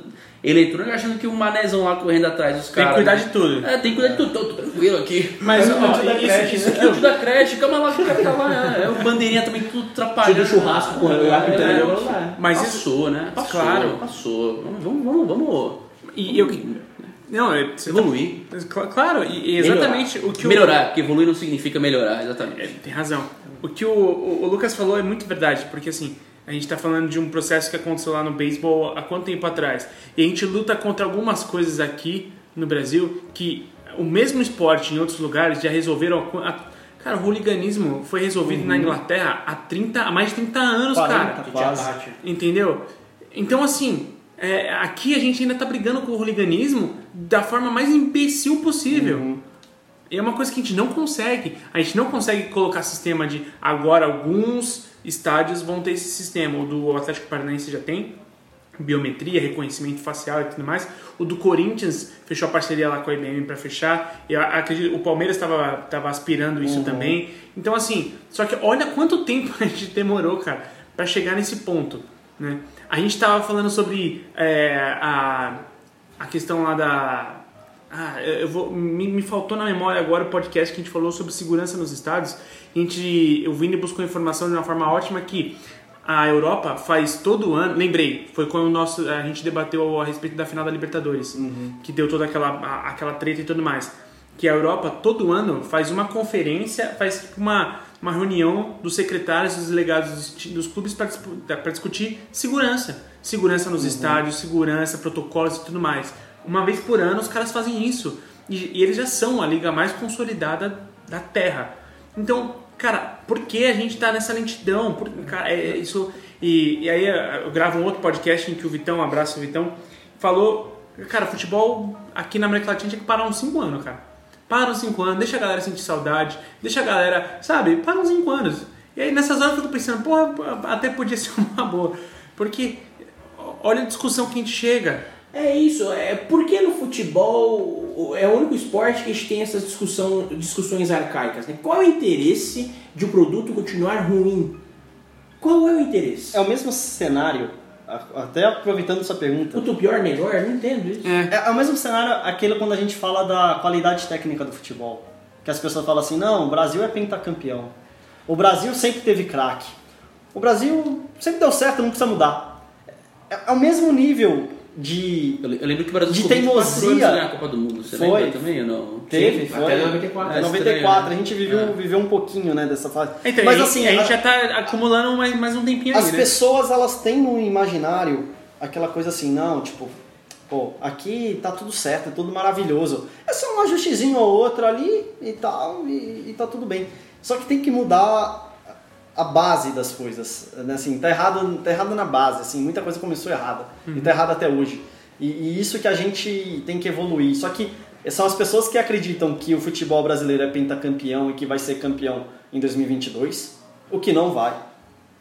eletrônica, 0.43 0.95
achando 0.95 1.19
que 1.19 1.27
o 1.27 1.33
manezão 1.33 1.83
lá 1.83 1.97
correndo 1.97 2.25
atrás 2.25 2.55
dos 2.55 2.67
Tem 2.69 2.83
caras. 2.83 2.89
que 2.91 2.95
cuidar 3.03 3.15
né? 3.17 3.23
de 3.23 3.29
tudo. 3.29 3.65
É, 3.67 3.77
tem 3.77 3.91
que 3.93 3.99
cuidar 3.99 4.15
de 4.15 4.17
tudo. 4.17 4.31
Tô, 4.33 4.45
tô 4.45 4.53
tranquilo 4.53 4.97
aqui. 4.97 5.37
Mas, 5.41 5.69
ó, 5.69 5.73
da 5.73 6.13
isso- 6.13 6.19
creche, 6.25 6.55
isso- 6.55 6.69
É 6.69 6.87
o 6.87 6.91
tio 6.93 7.01
da 7.01 7.13
creche, 7.15 7.55
calma 7.57 7.79
lá 7.79 7.91
que 7.91 8.01
o 8.01 8.05
cara 8.05 8.23
tá 8.23 8.31
lá. 8.31 8.75
É, 8.77 8.83
é 8.83 8.89
o 8.89 8.95
bandeirinha 9.03 9.41
também 9.41 9.61
tudo 9.63 9.89
atrapalhando. 9.91 10.41
do 10.41 10.47
churrasco 10.47 10.99
com 10.99 11.07
o 11.07 11.31
árbitro 11.33 11.61
É, 11.61 11.65
entendeu? 11.67 11.87
Não 11.87 12.05
dá. 12.05 12.33
Mas 12.39 12.61
isso. 12.61 12.89
Passou, 12.89 13.11
né? 13.11 13.31
Passou, 13.35 13.61
Claro. 13.61 13.89
Passou. 13.99 14.63
Vamos, 14.63 15.03
vamos, 15.03 15.27
vamos, 15.27 15.73
E 16.15 16.39
eu. 16.39 16.49
Não, 17.29 17.53
é- 17.53 17.63
tá- 17.65 17.89
evoluir. 17.89 18.41
Cla- 18.69 18.87
Claro, 18.87 19.23
e 19.23 19.57
exatamente 19.57 20.17
o 20.19 20.31
que 20.31 20.45
o. 20.45 20.49
Melhorar, 20.49 20.85
porque 20.85 21.01
evoluir 21.01 21.27
não 21.27 21.35
significa 21.35 21.79
melhorar, 21.79 22.23
exatamente. 22.23 22.61
É, 22.61 22.67
tem 22.81 22.91
razão. 22.93 23.23
O 23.61 23.67
que 23.67 23.83
o, 23.85 23.89
o- 23.91 24.43
o 24.43 24.47
Lucas 24.47 24.73
falou 24.73 24.97
é 24.97 25.03
muito 25.03 25.25
verdade, 25.27 25.65
porque 25.69 25.89
assim, 25.89 26.15
a 26.49 26.51
gente 26.51 26.67
tá 26.67 26.75
falando 26.75 27.07
de 27.07 27.19
um 27.19 27.29
processo 27.29 27.69
que 27.69 27.75
aconteceu 27.75 28.11
lá 28.13 28.23
no 28.23 28.31
beisebol 28.31 28.97
há 28.97 29.03
quanto 29.03 29.25
tempo 29.25 29.45
atrás? 29.45 29.87
E 30.17 30.23
a 30.23 30.27
gente 30.27 30.43
luta 30.47 30.75
contra 30.75 31.05
algumas 31.05 31.43
coisas 31.43 31.79
aqui 31.79 32.31
no 32.55 32.65
Brasil 32.65 33.21
que 33.35 33.67
o 33.99 34.03
mesmo 34.03 34.41
esporte 34.41 34.93
em 34.95 34.97
outros 34.99 35.19
lugares 35.19 35.61
já 35.61 35.69
resolveram. 35.69 36.27
a- 36.43 36.59
cara, 37.03 37.17
o 37.17 37.23
hooliganismo 37.25 38.03
foi 38.03 38.21
resolvido 38.21 38.65
na 38.65 38.75
Inglaterra 38.75 39.43
há, 39.45 39.53
30, 39.55 40.01
há 40.01 40.11
mais 40.11 40.29
de 40.29 40.35
30 40.35 40.59
anos, 40.59 40.97
40, 40.97 41.25
cara. 41.25 41.51
quase. 41.51 41.83
Entendeu? 42.23 42.81
Então, 43.33 43.63
assim, 43.63 44.07
é, 44.35 44.73
aqui 44.73 45.13
a 45.15 45.19
gente 45.19 45.43
ainda 45.43 45.53
tá 45.53 45.65
brigando 45.65 46.01
com 46.01 46.13
o 46.13 46.15
hooliganismo 46.15 46.95
da 47.13 47.43
forma 47.43 47.69
mais 47.69 47.89
imbecil 47.89 48.57
possível. 48.61 49.17
E 49.19 49.38
é 50.17 50.21
uma 50.21 50.33
coisa 50.33 50.51
que 50.51 50.59
a 50.59 50.63
gente 50.63 50.75
não 50.75 50.87
consegue. 50.87 51.57
A 51.73 51.79
gente 51.79 51.95
não 51.95 52.05
consegue 52.05 52.49
colocar 52.49 52.83
sistema 52.83 53.27
de 53.27 53.45
agora 53.61 54.05
alguns 54.05 54.89
estádios 55.03 55.61
vão 55.61 55.81
ter 55.81 55.91
esse 55.91 56.09
sistema. 56.09 56.57
O 56.59 56.65
do 56.65 56.97
Atlético 56.97 57.27
Paranaense 57.27 57.71
já 57.71 57.79
tem 57.79 58.15
biometria, 58.79 59.41
reconhecimento 59.41 59.99
facial 59.99 60.41
e 60.41 60.45
tudo 60.45 60.63
mais. 60.63 60.87
O 61.17 61.25
do 61.25 61.35
Corinthians 61.35 62.13
fechou 62.25 62.47
a 62.47 62.51
parceria 62.51 62.87
lá 62.87 62.99
com 62.99 63.11
a 63.11 63.13
IBM 63.13 63.45
para 63.45 63.55
fechar. 63.55 64.23
Eu 64.29 64.41
acredito 64.41 64.95
o 64.95 64.99
Palmeiras 64.99 65.35
estava 65.35 65.77
tava 65.89 66.09
aspirando 66.09 66.63
isso 66.63 66.83
também. 66.83 67.29
Então 67.57 67.75
assim, 67.75 68.13
só 68.29 68.45
que 68.45 68.55
olha 68.61 68.87
quanto 68.87 69.25
tempo 69.25 69.53
a 69.59 69.65
gente 69.65 69.87
demorou, 69.87 70.37
cara, 70.37 70.71
para 70.95 71.05
chegar 71.05 71.35
nesse 71.35 71.57
ponto, 71.57 72.01
né? 72.39 72.59
A 72.89 72.95
gente 72.97 73.13
estava 73.13 73.43
falando 73.43 73.69
sobre 73.69 74.25
é, 74.35 74.75
a 75.01 75.59
a 76.19 76.25
questão 76.25 76.63
lá 76.63 76.73
da 76.73 77.38
ah, 77.91 78.21
eu 78.21 78.47
vou, 78.47 78.71
me, 78.71 79.07
me 79.07 79.21
faltou 79.21 79.57
na 79.57 79.65
memória 79.65 79.99
agora 79.99 80.23
o 80.23 80.27
podcast 80.27 80.73
que 80.73 80.79
a 80.79 80.83
gente 80.83 80.93
falou 80.93 81.11
sobre 81.11 81.33
segurança 81.33 81.75
nos 81.75 81.91
estádios. 81.91 82.37
A 82.75 82.79
gente, 82.79 83.45
o 83.47 83.53
Vini 83.53 83.77
buscou 83.77 84.05
informação 84.05 84.47
de 84.47 84.53
uma 84.53 84.63
forma 84.63 84.91
ótima 84.91 85.19
que 85.21 85.57
a 86.05 86.27
Europa 86.27 86.75
faz 86.75 87.17
todo 87.17 87.55
ano. 87.55 87.75
Lembrei, 87.75 88.29
foi 88.33 88.45
quando 88.45 88.65
o 88.65 88.69
nosso, 88.69 89.09
a 89.09 89.21
gente 89.23 89.43
debateu 89.43 89.99
a 89.99 90.05
respeito 90.05 90.35
da 90.35 90.45
final 90.45 90.63
da 90.63 90.71
Libertadores, 90.71 91.37
que 91.83 91.91
deu 91.91 92.07
toda 92.07 92.25
aquela, 92.25 92.49
aquela 92.85 93.13
treta 93.13 93.41
e 93.41 93.43
tudo 93.43 93.61
mais. 93.61 93.91
Que 94.37 94.47
a 94.47 94.53
Europa 94.53 94.89
todo 94.89 95.31
ano 95.31 95.63
faz 95.63 95.91
uma 95.91 96.05
conferência, 96.05 96.95
faz 96.97 97.21
tipo 97.21 97.41
uma, 97.41 97.81
uma 98.01 98.11
reunião 98.11 98.77
dos 98.81 98.95
secretários, 98.95 99.55
dos 99.55 99.67
delegados 99.67 100.11
dos, 100.11 100.45
dos 100.45 100.67
clubes 100.67 100.93
para 100.93 101.71
discutir 101.71 102.19
segurança. 102.31 103.05
Segurança 103.21 103.69
nos 103.69 103.83
estádios, 103.83 104.35
segurança, 104.35 104.97
protocolos 104.99 105.57
e 105.57 105.65
tudo 105.65 105.79
mais. 105.79 106.13
Uma 106.45 106.65
vez 106.65 106.79
por 106.79 106.99
ano 106.99 107.19
os 107.19 107.27
caras 107.27 107.51
fazem 107.51 107.87
isso. 107.87 108.19
E, 108.47 108.79
e 108.79 108.83
eles 108.83 108.97
já 108.97 109.05
são 109.05 109.41
a 109.41 109.47
liga 109.47 109.71
mais 109.71 109.91
consolidada 109.91 110.79
da 111.07 111.19
Terra. 111.19 111.75
Então, 112.17 112.55
cara, 112.77 113.19
por 113.27 113.41
que 113.41 113.65
a 113.65 113.73
gente 113.73 113.97
tá 113.97 114.11
nessa 114.11 114.33
lentidão? 114.33 114.93
Por, 114.93 115.09
cara, 115.25 115.51
é, 115.51 115.71
é 115.71 115.77
isso. 115.77 116.11
E, 116.41 116.83
e 116.83 116.89
aí 116.89 117.05
eu 117.43 117.51
gravo 117.51 117.79
um 117.79 117.83
outro 117.83 118.01
podcast 118.01 118.49
em 118.49 118.55
que 118.55 118.65
o 118.65 118.69
Vitão, 118.69 118.97
um 118.97 119.03
abraço 119.03 119.39
Vitão, 119.39 119.73
falou: 120.17 120.83
Cara, 121.07 121.25
futebol 121.25 121.97
aqui 122.13 122.39
na 122.39 122.47
América 122.47 122.71
Latina 122.71 122.89
tinha 122.89 122.99
que 122.99 123.05
parar 123.05 123.27
uns 123.27 123.37
5 123.37 123.61
anos, 123.61 123.83
cara. 123.83 124.09
Para 124.47 124.71
uns 124.71 124.79
5 124.79 125.01
anos, 125.03 125.19
deixa 125.19 125.37
a 125.37 125.39
galera 125.39 125.61
sentir 125.61 125.81
saudade, 125.81 126.39
deixa 126.61 126.81
a 126.81 126.83
galera, 126.83 127.37
sabe, 127.41 127.77
para 127.77 127.99
uns 127.99 128.07
5 128.07 128.29
anos. 128.29 128.65
E 128.95 129.01
aí 129.01 129.11
nessas 129.11 129.39
horas 129.41 129.57
eu 129.57 129.63
tô 129.63 129.69
pensando, 129.69 130.03
porra, 130.03 130.33
até 130.63 130.89
podia 130.89 131.15
ser 131.15 131.31
uma 131.37 131.65
boa. 131.65 131.95
Porque 132.35 132.79
olha 133.61 133.83
a 133.83 133.85
discussão 133.85 134.25
que 134.25 134.33
a 134.33 134.37
gente 134.37 134.51
chega. 134.51 135.05
É 135.33 135.55
isso, 135.55 135.91
é 135.91 136.15
porque 136.15 136.59
no 136.61 136.71
futebol 136.71 138.15
é 138.17 138.27
o 138.27 138.37
único 138.37 138.55
esporte 138.55 139.03
que 139.03 139.11
a 139.11 139.13
gente 139.13 139.27
tem 139.27 139.41
essas 139.41 139.63
discussão, 139.63 140.27
discussões 140.31 140.89
arcaicas. 140.89 141.45
Né? 141.45 141.57
Qual 141.61 141.81
é 141.81 141.85
o 141.85 141.87
interesse 141.87 142.71
de 142.95 143.05
o 143.05 143.09
produto 143.09 143.53
continuar 143.53 144.07
ruim? 144.07 144.57
Qual 145.39 145.67
é 145.67 145.73
o 145.73 145.79
interesse? 145.79 146.35
É 146.35 146.39
o 146.39 146.49
mesmo 146.49 146.71
cenário, 146.71 147.51
até 148.15 148.43
aproveitando 148.45 149.03
sua 149.03 149.15
pergunta. 149.15 149.51
Quanto 149.51 149.75
pior, 149.75 150.01
melhor? 150.01 150.33
Não 150.41 150.55
entendo 150.55 150.89
isso. 150.89 151.07
É, 151.07 151.47
é 151.47 151.49
o 151.49 151.55
mesmo 151.55 151.77
cenário 151.77 152.27
aquele 152.27 152.55
quando 152.55 152.73
a 152.73 152.75
gente 152.75 152.95
fala 152.95 153.23
da 153.23 153.59
qualidade 153.59 154.07
técnica 154.07 154.43
do 154.43 154.51
futebol. 154.51 155.07
Que 155.43 155.51
as 155.51 155.59
pessoas 155.59 155.85
falam 155.85 156.03
assim, 156.03 156.17
não, 156.17 156.47
o 156.47 156.49
Brasil 156.49 156.83
é 156.83 156.87
pentacampeão. 156.87 157.69
O 158.27 158.35
Brasil 158.35 158.73
sempre 158.73 159.01
teve 159.01 159.25
craque. 159.25 159.67
O 160.33 160.39
Brasil 160.39 161.03
sempre 161.19 161.39
deu 161.39 161.51
certo, 161.51 161.81
não 161.81 161.89
precisa 161.89 162.09
mudar. 162.09 162.67
É, 163.29 163.37
é 163.47 163.51
o 163.51 163.59
mesmo 163.59 163.91
nível 163.93 164.58
de... 164.77 165.39
Eu, 165.41 165.49
le- 165.49 165.57
eu 165.61 165.67
lembro 165.67 165.83
que 165.83 165.89
o 165.89 165.93
Brasil 165.93 166.13
De 166.13 166.21
ficou 166.21 166.37
24 166.61 166.79
teimosia. 166.81 167.23
a 167.23 167.29
Copa 167.29 167.47
do 167.49 167.57
Mundo. 167.57 167.83
Você 167.83 167.97
Foi. 167.97 168.07
lembra 168.07 168.31
também 168.39 168.61
ou 168.61 168.67
não? 168.67 168.99
Teve, 169.09 169.41
Sim, 169.41 169.47
foi. 169.53 169.63
até 169.63 169.77
94. 169.85 170.29
Até 170.29 170.39
É 170.39 170.41
94, 170.41 170.79
estranho, 170.79 171.09
né? 171.09 171.15
a 171.15 171.17
gente 171.17 171.33
viveu, 171.33 171.73
viveu 171.73 171.99
um 171.99 172.07
pouquinho 172.07 172.53
né, 172.53 172.65
dessa 172.65 172.89
fase. 172.89 173.11
Então, 173.25 173.43
Mas 173.45 173.59
a, 173.59 173.63
assim, 173.63 173.87
a 173.87 173.91
gente 173.91 174.01
a- 174.13 174.15
já 174.15 174.17
tá 174.19 174.35
acumulando 174.59 175.15
mais, 175.17 175.35
mais 175.37 175.55
um 175.55 175.65
tempinho 175.65 175.97
As 175.97 176.05
aí, 176.05 176.11
né? 176.11 176.17
pessoas, 176.17 176.69
elas 176.71 177.01
têm 177.01 177.21
no 177.21 177.39
imaginário 177.39 178.29
aquela 178.61 178.87
coisa 178.87 179.09
assim, 179.09 179.31
não, 179.31 179.61
tipo, 179.61 179.87
pô, 180.49 180.73
aqui 180.81 181.39
tá 181.41 181.51
tudo 181.51 181.71
certo, 181.71 182.09
é 182.09 182.11
tudo 182.11 182.31
maravilhoso. 182.31 183.07
É 183.27 183.33
só 183.33 183.57
um 183.57 183.61
ajustezinho 183.61 184.17
ou 184.17 184.27
outro 184.37 184.65
ali 184.65 185.05
e 185.21 185.33
tal, 185.33 185.85
e, 185.87 186.25
e 186.29 186.35
tá 186.37 186.45
tudo 186.47 186.65
bem. 186.65 186.87
Só 187.21 187.35
que 187.37 187.45
tem 187.45 187.61
que 187.61 187.69
mudar 187.71 188.48
a 189.19 189.23
base 189.25 189.71
das 189.71 189.91
coisas, 189.91 190.53
né? 190.57 190.75
Assim, 190.75 190.97
tá 190.97 191.09
errado, 191.09 191.59
tá 191.61 191.71
errado 191.71 191.93
na 191.93 192.05
base, 192.05 192.39
assim, 192.39 192.61
muita 192.61 192.81
coisa 192.81 192.97
começou 192.97 193.29
errada 193.29 193.65
e 193.85 193.99
tá 193.99 194.11
errado 194.11 194.31
até 194.31 194.47
hoje. 194.47 194.81
E, 195.19 195.27
e 195.27 195.59
isso 195.59 195.77
que 195.79 195.87
a 195.89 195.93
gente 195.93 196.63
tem 196.65 196.79
que 196.79 196.87
evoluir. 196.87 197.35
Só 197.35 197.49
que 197.49 197.69
são 198.07 198.25
as 198.25 198.33
pessoas 198.33 198.69
que 198.69 198.77
acreditam 198.77 199.35
que 199.35 199.53
o 199.53 199.59
futebol 199.59 200.01
brasileiro 200.01 200.43
é 200.43 200.47
pentacampeão 200.47 201.29
e 201.29 201.33
que 201.33 201.45
vai 201.45 201.59
ser 201.59 201.75
campeão 201.75 202.27
em 202.53 202.61
2022, 202.61 203.59
o 203.91 203.99
que 203.99 204.13
não 204.13 204.31
vai. 204.31 204.53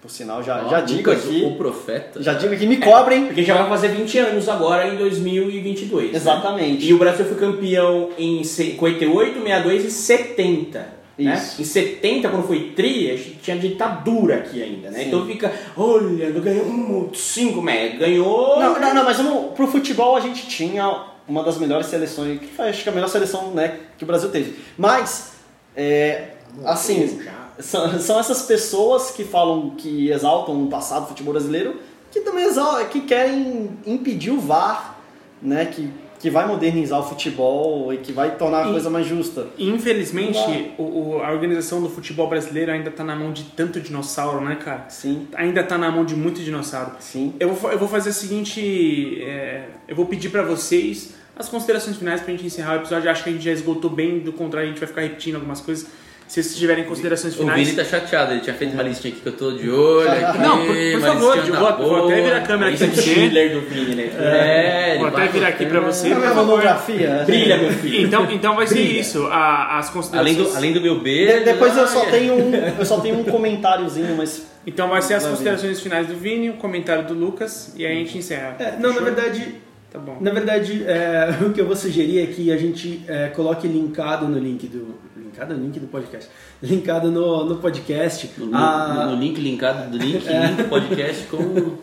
Por 0.01 0.09
sinal, 0.13 0.45
já, 0.45 0.65
Ó, 0.65 0.69
já 0.69 0.81
digo 0.81 1.11
Lucas, 1.11 1.25
aqui. 1.25 1.45
O 1.45 1.57
profeta. 1.57 2.23
Já 2.23 2.35
digo 2.35 2.57
que 2.57 2.67
me 2.69 2.77
cobrem. 2.77 3.27
Porque 3.27 3.43
já 3.43 3.55
vai 3.55 3.69
fazer 3.69 3.89
20 3.89 4.19
anos 4.19 4.49
agora 4.49 4.87
em 4.87 4.97
2022. 4.97 6.13
né? 6.13 6.17
Exatamente. 6.17 6.87
E 6.87 6.95
o 6.95 6.99
Brasil 6.99 7.27
foi 7.27 7.37
campeão 7.37 8.11
em 8.17 8.45
58, 8.45 9.43
62 9.43 9.85
e 9.85 9.91
70. 9.91 10.98
Né? 11.19 11.51
Em 11.59 11.65
70, 11.65 12.29
quando 12.29 12.47
foi 12.47 12.73
tri, 12.77 13.11
a 13.11 13.17
gente 13.17 13.39
tinha 13.43 13.59
ditadura 13.59 14.37
aqui 14.37 14.63
ainda, 14.63 14.89
né? 14.91 15.01
Sim. 15.01 15.09
Então 15.09 15.27
fica, 15.27 15.53
olha, 15.77 16.31
ganhou 16.31 16.65
um, 16.67 17.13
cinco, 17.13 17.61
mas 17.61 17.99
ganhou. 17.99 18.61
Não, 18.61 18.79
não, 18.79 18.95
não, 18.95 19.05
mas 19.05 19.19
no, 19.19 19.49
pro 19.49 19.67
futebol 19.67 20.15
a 20.15 20.21
gente 20.21 20.47
tinha 20.47 21.07
uma 21.27 21.43
das 21.43 21.59
melhores 21.59 21.87
seleções, 21.87 22.39
que 22.39 22.47
foi 22.47 22.69
acho 22.69 22.83
que 22.83 22.89
a 22.89 22.93
melhor 22.93 23.09
seleção 23.09 23.51
né, 23.51 23.81
que 23.99 24.05
o 24.05 24.07
Brasil 24.07 24.31
teve. 24.31 24.59
Mas, 24.77 25.33
é, 25.77 26.29
assim, 26.65 27.21
são, 27.59 27.99
são 28.01 28.19
essas 28.19 28.43
pessoas 28.43 29.11
que 29.11 29.25
falam, 29.25 29.71
que 29.71 30.11
exaltam 30.11 30.63
o 30.63 30.69
passado 30.69 31.03
do 31.03 31.09
futebol 31.09 31.33
brasileiro, 31.33 31.81
que 32.11 32.21
também 32.21 32.45
exal, 32.45 32.85
que 32.87 33.01
querem 33.03 33.71
impedir 33.87 34.31
o 34.31 34.41
VAR, 34.41 34.99
né, 35.43 35.67
que, 35.67 35.91
que 36.19 36.29
vai 36.31 36.47
modernizar 36.47 36.99
o 36.99 37.03
futebol 37.03 37.93
e 37.93 37.99
que 37.99 38.13
vai 38.13 38.37
tornar 38.37 38.65
a 38.65 38.69
E- 38.69 38.73
coisa 38.73 38.91
mais 38.91 39.07
justa. 39.07 39.47
Infelizmente, 39.59 40.73
o, 40.79 41.21
a 41.23 41.31
organização 41.33 41.81
do 41.81 41.89
futebol 41.89 42.29
brasileiro 42.29 42.73
ainda 42.73 42.91
tá 42.91 43.05
na 43.05 43.15
mão 43.17 43.33
de 43.33 43.45
tanto 43.45 43.81
dinossauro, 43.81 44.41
né, 44.45 44.57
cara? 44.57 44.87
Sim, 44.89 45.29
Ainda 45.35 45.63
tá 45.63 45.79
na 45.79 45.91
mão 45.91 46.05
de 46.05 46.15
muito 46.17 46.43
dinossauro. 46.43 46.93
sim. 47.01 47.35
Eu 47.39 47.53
vou, 47.55 47.71
eu 47.71 47.79
vou 47.79 47.89
fazer 47.89 48.11
o 48.11 48.13
seguinte: 48.13 49.23
é, 49.23 49.67
eu 49.87 49.95
vou 49.97 50.07
pedir 50.07 50.31
pra 50.31 50.43
vocês 50.43 51.15
as 51.37 51.49
considerações 51.49 51.97
finais 51.97 52.21
pra 52.21 52.33
gente 52.33 52.45
encerrar 52.45 52.75
o 52.75 52.77
episódio. 52.81 53.09
Acho 53.11 53.23
que 53.23 53.31
a 53.31 53.33
gente 53.33 53.45
já 53.45 53.53
esgotou 53.53 53.91
bem, 53.91 54.19
do 54.19 54.33
contrário, 54.33 54.69
a 54.69 54.73
gente 54.73 54.81
vai 54.81 54.89
ficar 54.89 55.03
repetindo 55.03 55.37
algumas 55.37 55.61
coisas. 55.61 55.87
Se 56.29 56.43
vocês 56.43 56.57
tiverem 56.57 56.85
considerações 56.85 57.35
O 57.35 57.39
finais. 57.39 57.59
Vini 57.67 57.75
tá 57.77 57.83
chateado, 57.85 58.33
ele 58.33 58.41
tinha 58.43 58.55
feito 58.55 58.75
uma 58.75 58.83
listinha 58.83 59.13
aqui 59.15 59.23
que 59.23 59.27
eu 59.29 59.33
tô 59.33 59.51
de 59.53 59.71
olho. 59.71 60.09
Aqui, 60.11 60.39
Não, 60.39 60.59
por- 60.59 60.77
por 60.77 61.01
favor, 61.01 61.37
listinha 61.37 61.59
vou- 61.59 61.77
vou 61.89 62.05
até 62.07 62.21
virar 62.23 62.37
a 62.37 62.41
câmera 62.43 62.71
é 62.71 62.75
aqui 62.75 62.85
o 62.85 62.89
pra 62.91 63.03
você. 63.03 63.49
Do 63.49 63.61
Vini, 63.63 63.95
né? 63.95 64.11
É, 64.21 64.91
ele 64.91 64.99
Vou 64.99 65.09
até 65.09 65.27
virar 65.29 65.49
aqui 65.49 65.65
pra 65.67 65.81
você. 65.81 66.09
É 66.09 66.11
a 66.11 66.15
por 66.15 66.21
minha 66.21 66.31
favor. 66.35 66.47
monografia. 66.47 67.23
Brilha, 67.25 67.57
meu 67.57 67.73
filho. 67.73 67.99
Então, 68.07 68.31
então 68.31 68.55
vai 68.55 68.67
ser 68.67 68.81
isso, 68.81 69.27
a- 69.27 69.79
as 69.79 69.87
Além 69.89 69.93
considerações. 69.95 70.37
do, 70.53 70.57
além 70.57 70.73
do 70.75 70.81
meu 70.83 70.95
De- 70.99 71.05
beijo. 71.05 71.45
depois 71.47 71.75
eu 71.77 71.85
ah, 71.85 71.87
só 71.87 72.03
é. 72.05 72.11
tenho 72.11 72.35
um, 72.35 72.53
eu 72.79 72.85
só 72.85 73.01
tenho 73.01 73.19
um 73.19 73.25
comentáriozinho, 73.25 74.15
mas 74.17 74.47
Então 74.67 74.87
vai 74.91 75.01
ser 75.01 75.15
as 75.15 75.27
considerações 75.27 75.81
finais 75.81 76.07
do 76.09 76.15
Vini, 76.15 76.51
o 76.51 76.55
comentário 76.55 77.07
do 77.07 77.15
Lucas 77.15 77.73
e 77.75 77.87
aí 77.87 77.93
a 77.93 77.99
gente 78.01 78.19
encerra. 78.19 78.55
É, 78.59 78.75
não, 78.79 78.93
na 78.93 79.01
verdade, 79.01 79.55
Tá 79.91 79.99
bom. 79.99 80.19
Na 80.21 80.31
verdade, 80.31 80.85
é, 80.87 81.31
o 81.41 81.51
que 81.51 81.59
eu 81.63 81.67
vou 81.67 81.75
sugerir 81.75 82.23
é 82.23 82.27
que 82.27 82.53
a 82.53 82.59
gente 82.59 83.03
é, 83.09 83.29
coloque 83.29 83.67
linkado 83.67 84.29
no 84.29 84.39
link 84.39 84.67
do. 84.67 84.95
Linkado 85.39 85.55
no 85.55 85.63
link 85.65 85.79
do 85.79 85.87
podcast. 85.87 86.31
Linkado 86.61 87.11
no, 87.13 87.45
no 87.45 87.57
podcast. 87.59 88.31
No, 88.39 88.57
a- 88.57 89.07
no- 89.07 89.17
link 89.21 89.41
linkado 89.41 89.89
do 89.89 89.97
link, 89.97 90.25
link 90.27 90.63
do 90.63 90.69
podcast 90.69 91.27
com. 91.29 91.77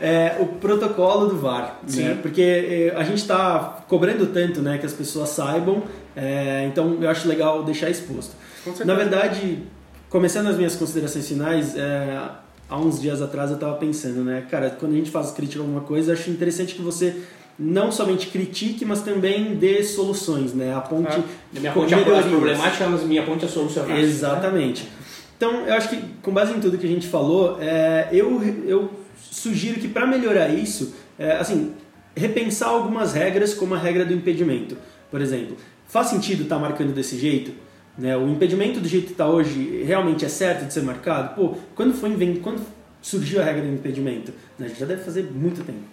é, 0.00 0.36
o 0.40 0.46
protocolo 0.46 1.28
do 1.28 1.36
VAR. 1.36 1.78
Sim. 1.86 2.04
Né? 2.04 2.18
Porque 2.22 2.40
é, 2.40 2.96
a 2.96 3.02
gente 3.04 3.18
está 3.18 3.84
cobrando 3.86 4.26
tanto 4.28 4.62
né, 4.62 4.78
que 4.78 4.86
as 4.86 4.94
pessoas 4.94 5.28
saibam, 5.28 5.82
é, 6.16 6.64
então 6.66 6.96
eu 7.02 7.10
acho 7.10 7.28
legal 7.28 7.62
deixar 7.64 7.90
exposto. 7.90 8.34
Com 8.64 8.70
certeza. 8.74 8.86
Na 8.86 8.94
verdade, 8.94 9.58
começando 10.08 10.46
as 10.46 10.56
minhas 10.56 10.74
considerações 10.74 11.28
finais, 11.28 11.76
é, 11.76 12.18
há 12.66 12.78
uns 12.78 12.98
dias 12.98 13.20
atrás 13.20 13.50
eu 13.50 13.56
estava 13.56 13.74
pensando, 13.76 14.24
né, 14.24 14.46
cara, 14.50 14.70
quando 14.70 14.92
a 14.92 14.96
gente 14.96 15.10
faz 15.10 15.32
crítica 15.32 15.60
a 15.60 15.64
alguma 15.64 15.82
coisa, 15.82 16.12
eu 16.12 16.16
acho 16.16 16.30
interessante 16.30 16.74
que 16.74 16.80
você 16.80 17.14
não 17.58 17.90
somente 17.90 18.26
critique, 18.26 18.84
mas 18.84 19.02
também 19.02 19.54
dê 19.54 19.82
soluções, 19.82 20.52
né, 20.52 20.74
aponte 20.74 21.16
Ah, 21.16 21.22
Minha 21.52 21.72
ponte 21.72 21.94
é 21.94 21.98
a 21.98 22.02
problemática, 22.02 22.86
mas 22.86 23.02
minha 23.04 23.22
ponte 23.22 23.44
é 23.44 23.48
solucionar. 23.48 23.98
Exatamente. 23.98 24.86
Então, 25.36 25.66
eu 25.66 25.74
acho 25.74 25.88
que 25.88 26.02
com 26.22 26.32
base 26.32 26.54
em 26.54 26.60
tudo 26.60 26.78
que 26.78 26.86
a 26.86 26.88
gente 26.88 27.06
falou, 27.06 27.58
é, 27.60 28.08
eu, 28.12 28.42
eu 28.66 28.90
sugiro 29.18 29.80
que 29.80 29.88
para 29.88 30.06
melhorar 30.06 30.48
isso, 30.48 30.94
é, 31.18 31.32
assim, 31.32 31.72
repensar 32.14 32.68
algumas 32.68 33.12
regras, 33.12 33.52
como 33.52 33.74
a 33.74 33.78
regra 33.78 34.04
do 34.04 34.12
impedimento. 34.12 34.76
Por 35.10 35.20
exemplo, 35.20 35.56
faz 35.86 36.08
sentido 36.08 36.44
estar 36.44 36.58
marcando 36.58 36.94
desse 36.94 37.18
jeito? 37.18 37.52
Né? 37.98 38.16
O 38.16 38.28
impedimento 38.28 38.80
do 38.80 38.88
jeito 38.88 39.06
que 39.06 39.12
está 39.12 39.28
hoje 39.28 39.82
realmente 39.84 40.24
é 40.24 40.28
certo 40.28 40.66
de 40.66 40.72
ser 40.72 40.82
marcado? 40.82 41.34
Pô, 41.34 41.54
quando 41.74 41.94
foi 41.94 42.10
invent... 42.10 42.40
quando 42.40 42.60
surgiu 43.02 43.40
a 43.40 43.44
regra 43.44 43.62
do 43.62 43.72
impedimento? 43.72 44.32
Né? 44.58 44.70
Já 44.78 44.86
deve 44.86 45.02
fazer 45.02 45.30
muito 45.32 45.62
tempo. 45.64 45.84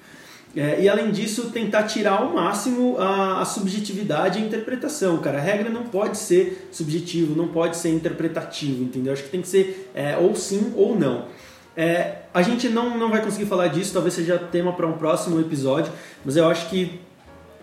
É, 0.55 0.81
e 0.81 0.87
além 0.87 1.09
disso, 1.09 1.49
tentar 1.49 1.83
tirar 1.83 2.21
ao 2.21 2.31
máximo 2.31 2.97
a, 2.99 3.41
a 3.41 3.45
subjetividade 3.45 4.37
e 4.37 4.43
a 4.43 4.45
interpretação, 4.45 5.17
cara. 5.17 5.39
A 5.39 5.41
regra 5.41 5.69
não 5.69 5.83
pode 5.83 6.17
ser 6.17 6.69
subjetivo, 6.71 7.35
não 7.35 7.47
pode 7.47 7.75
ser 7.75 7.89
interpretativo, 7.89 8.83
entendeu? 8.83 9.13
Acho 9.13 9.23
que 9.23 9.29
tem 9.29 9.41
que 9.41 9.47
ser 9.47 9.91
é, 9.95 10.15
ou 10.15 10.35
sim 10.35 10.73
ou 10.75 10.97
não. 10.97 11.25
É, 11.75 12.17
a 12.31 12.43
gente 12.43 12.69
não, 12.69 12.97
não 12.97 13.09
vai 13.09 13.23
conseguir 13.23 13.47
falar 13.47 13.67
disso, 13.69 13.93
talvez 13.93 14.13
seja 14.13 14.37
tema 14.37 14.73
para 14.73 14.85
um 14.85 14.93
próximo 14.93 15.39
episódio, 15.39 15.91
mas 16.23 16.37
eu 16.37 16.47
acho 16.47 16.69
que 16.69 16.99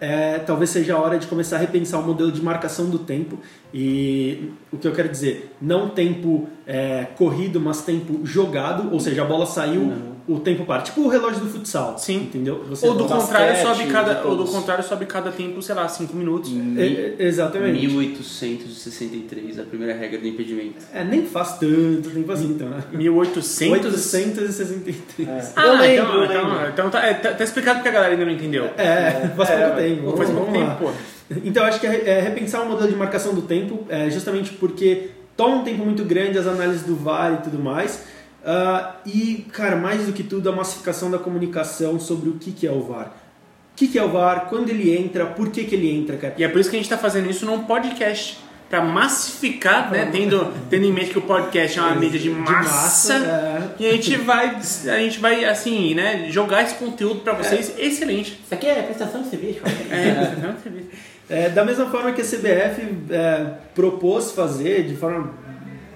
é, 0.01 0.39
talvez 0.39 0.71
seja 0.71 0.95
a 0.95 0.99
hora 0.99 1.19
de 1.19 1.27
começar 1.27 1.57
a 1.57 1.59
repensar 1.59 2.01
o 2.01 2.03
modelo 2.03 2.33
de 2.33 2.43
marcação 2.43 2.89
do 2.89 2.99
tempo. 2.99 3.39
E 3.73 4.51
o 4.73 4.79
que 4.79 4.89
eu 4.89 4.93
quero 4.93 5.09
dizer, 5.09 5.55
não 5.61 5.91
tempo 5.91 6.49
é, 6.67 7.07
corrido, 7.17 7.61
mas 7.61 7.83
tempo 7.83 8.25
jogado, 8.25 8.93
ou 8.93 8.99
seja, 8.99 9.23
a 9.23 9.25
bola 9.25 9.47
saiu, 9.47 9.93
o 10.31 10.41
tempo 10.41 10.65
para. 10.65 10.83
Tipo 10.83 11.03
o 11.03 11.09
relógio 11.09 11.41
do 11.41 11.51
futsal. 11.51 11.99
Sim. 11.99 12.23
Entendeu? 12.23 12.65
Você 12.69 12.87
Ou 12.87 12.95
do 12.95 13.05
basquete, 13.05 13.21
contrário, 13.21 13.63
sobe 13.63 13.85
de 13.85 13.91
cada, 13.91 14.27
ou 14.27 14.37
do 14.37 14.45
contrário, 14.45 14.85
sobe 14.85 15.07
cada 15.07 15.33
tempo, 15.33 15.61
sei 15.61 15.75
lá, 15.75 15.89
5 15.89 16.17
minutos. 16.17 16.51
É, 16.77 17.17
é, 17.19 17.27
exatamente. 17.27 17.87
1863, 17.87 19.59
a 19.59 19.63
primeira 19.65 19.95
regra 19.95 20.19
do 20.19 20.29
impedimento. 20.29 20.77
É, 20.95 21.03
nem 21.03 21.27
faz 21.27 21.59
tanto 21.59 22.11
tempo 22.11 22.31
assim, 22.31 22.53
então, 22.53 22.69
né? 22.69 22.85
1800. 22.93 23.85
863. 23.85 25.53
Ah, 25.57 25.67
eu 25.67 25.79
lembro, 25.79 26.05
então, 26.05 26.15
eu 26.15 26.25
então, 26.25 26.49
lembro. 26.49 26.69
então 26.69 26.91
tá, 26.91 27.05
é, 27.05 27.15
tá, 27.15 27.33
tá 27.33 27.45
explicado 27.45 27.79
porque 27.79 27.89
a 27.89 27.93
galera 27.93 28.13
ainda 28.13 28.25
não 28.25 28.33
entendeu. 28.33 28.71
É, 28.77 29.29
faz 29.37 29.51
pouco 29.51 29.77
tempo. 29.77 30.17
Faz 30.17 30.31
pouco 30.31 30.53
tempo, 30.53 30.77
pô. 30.77 30.91
Então, 31.45 31.65
acho 31.65 31.81
que 31.81 31.87
é, 31.87 32.09
é 32.09 32.21
repensar 32.21 32.63
o 32.63 32.69
modelo 32.69 32.91
de 32.91 32.97
marcação 32.97 33.35
do 33.35 33.43
tempo, 33.43 33.87
é, 33.89 34.11
justamente 34.11 34.53
porque 34.55 35.11
toma 35.37 35.57
um 35.57 35.65
tempo 35.65 35.85
muito 35.85 36.05
grande 36.05 36.39
as 36.39 36.47
análises 36.47 36.83
do 36.83 36.97
VAR 36.97 37.35
e 37.35 37.45
tudo 37.45 37.59
mais. 37.59 38.05
Ah, 38.45 38.97
e, 39.05 39.47
cara, 39.53 39.77
mais 39.77 40.07
do 40.07 40.13
que 40.13 40.23
tudo, 40.23 40.49
a 40.49 40.53
massificação 40.53 41.11
da 41.11 41.19
comunicação 41.19 41.99
sobre 42.01 42.31
o 42.31 42.35
que, 42.35 42.53
que 42.53 42.67
é 42.67 42.73
o 42.73 42.81
VAR. 42.83 43.07
O 43.73 43.77
que, 43.77 43.89
que 43.89 43.99
é 43.99 44.05
o 44.05 44.09
VAR, 44.11 44.47
quando 44.49 44.69
ele 44.69 44.95
entra, 44.97 45.27
por 45.27 45.51
que, 45.51 45.65
que 45.65 45.75
ele 45.75 45.91
entra, 45.91 46.17
cara. 46.17 46.35
E 46.37 46.45
é 46.45 46.49
por 46.49 46.61
isso 46.61 46.69
que 46.71 46.77
a 46.77 46.79
gente 46.79 46.89
tá 46.89 46.99
fazendo 46.99 47.31
isso 47.31 47.45
num 47.47 47.65
podcast. 47.65 48.39
Pra 48.69 48.85
massificar, 48.85 49.91
né? 49.91 50.09
Tendo, 50.13 50.53
tendo 50.71 50.85
em 50.87 50.93
mente 50.93 51.11
que 51.11 51.19
o 51.19 51.23
podcast 51.23 51.77
é 51.77 51.83
uma 51.83 51.97
mídia 51.97 52.21
de 52.21 52.31
massa. 52.31 53.15
é. 53.15 53.83
E 53.83 53.89
a 53.89 53.93
gente 53.95 54.17
vai, 54.19 54.55
a 54.57 54.99
gente 54.99 55.19
vai, 55.19 55.45
assim, 55.45 55.93
né? 55.93 56.29
Jogar 56.31 56.63
esse 56.63 56.77
conteúdo 56.77 57.21
pra 57.23 57.33
vocês. 57.33 57.75
Excelente. 57.77 58.39
Isso 58.45 58.55
aqui 58.55 58.69
é 58.69 58.81
prestação 58.83 59.23
de 59.23 59.29
serviço. 59.29 59.59
É, 59.91 60.37
não, 60.41 60.55
É, 61.29 61.49
da 61.49 61.65
mesma 61.65 61.87
forma 61.87 62.13
que 62.13 62.21
a 62.21 62.25
CBF 62.25 62.95
é, 63.11 63.47
propôs 63.75 64.31
fazer 64.31 64.85
de 64.87 64.95
forma 64.95 65.33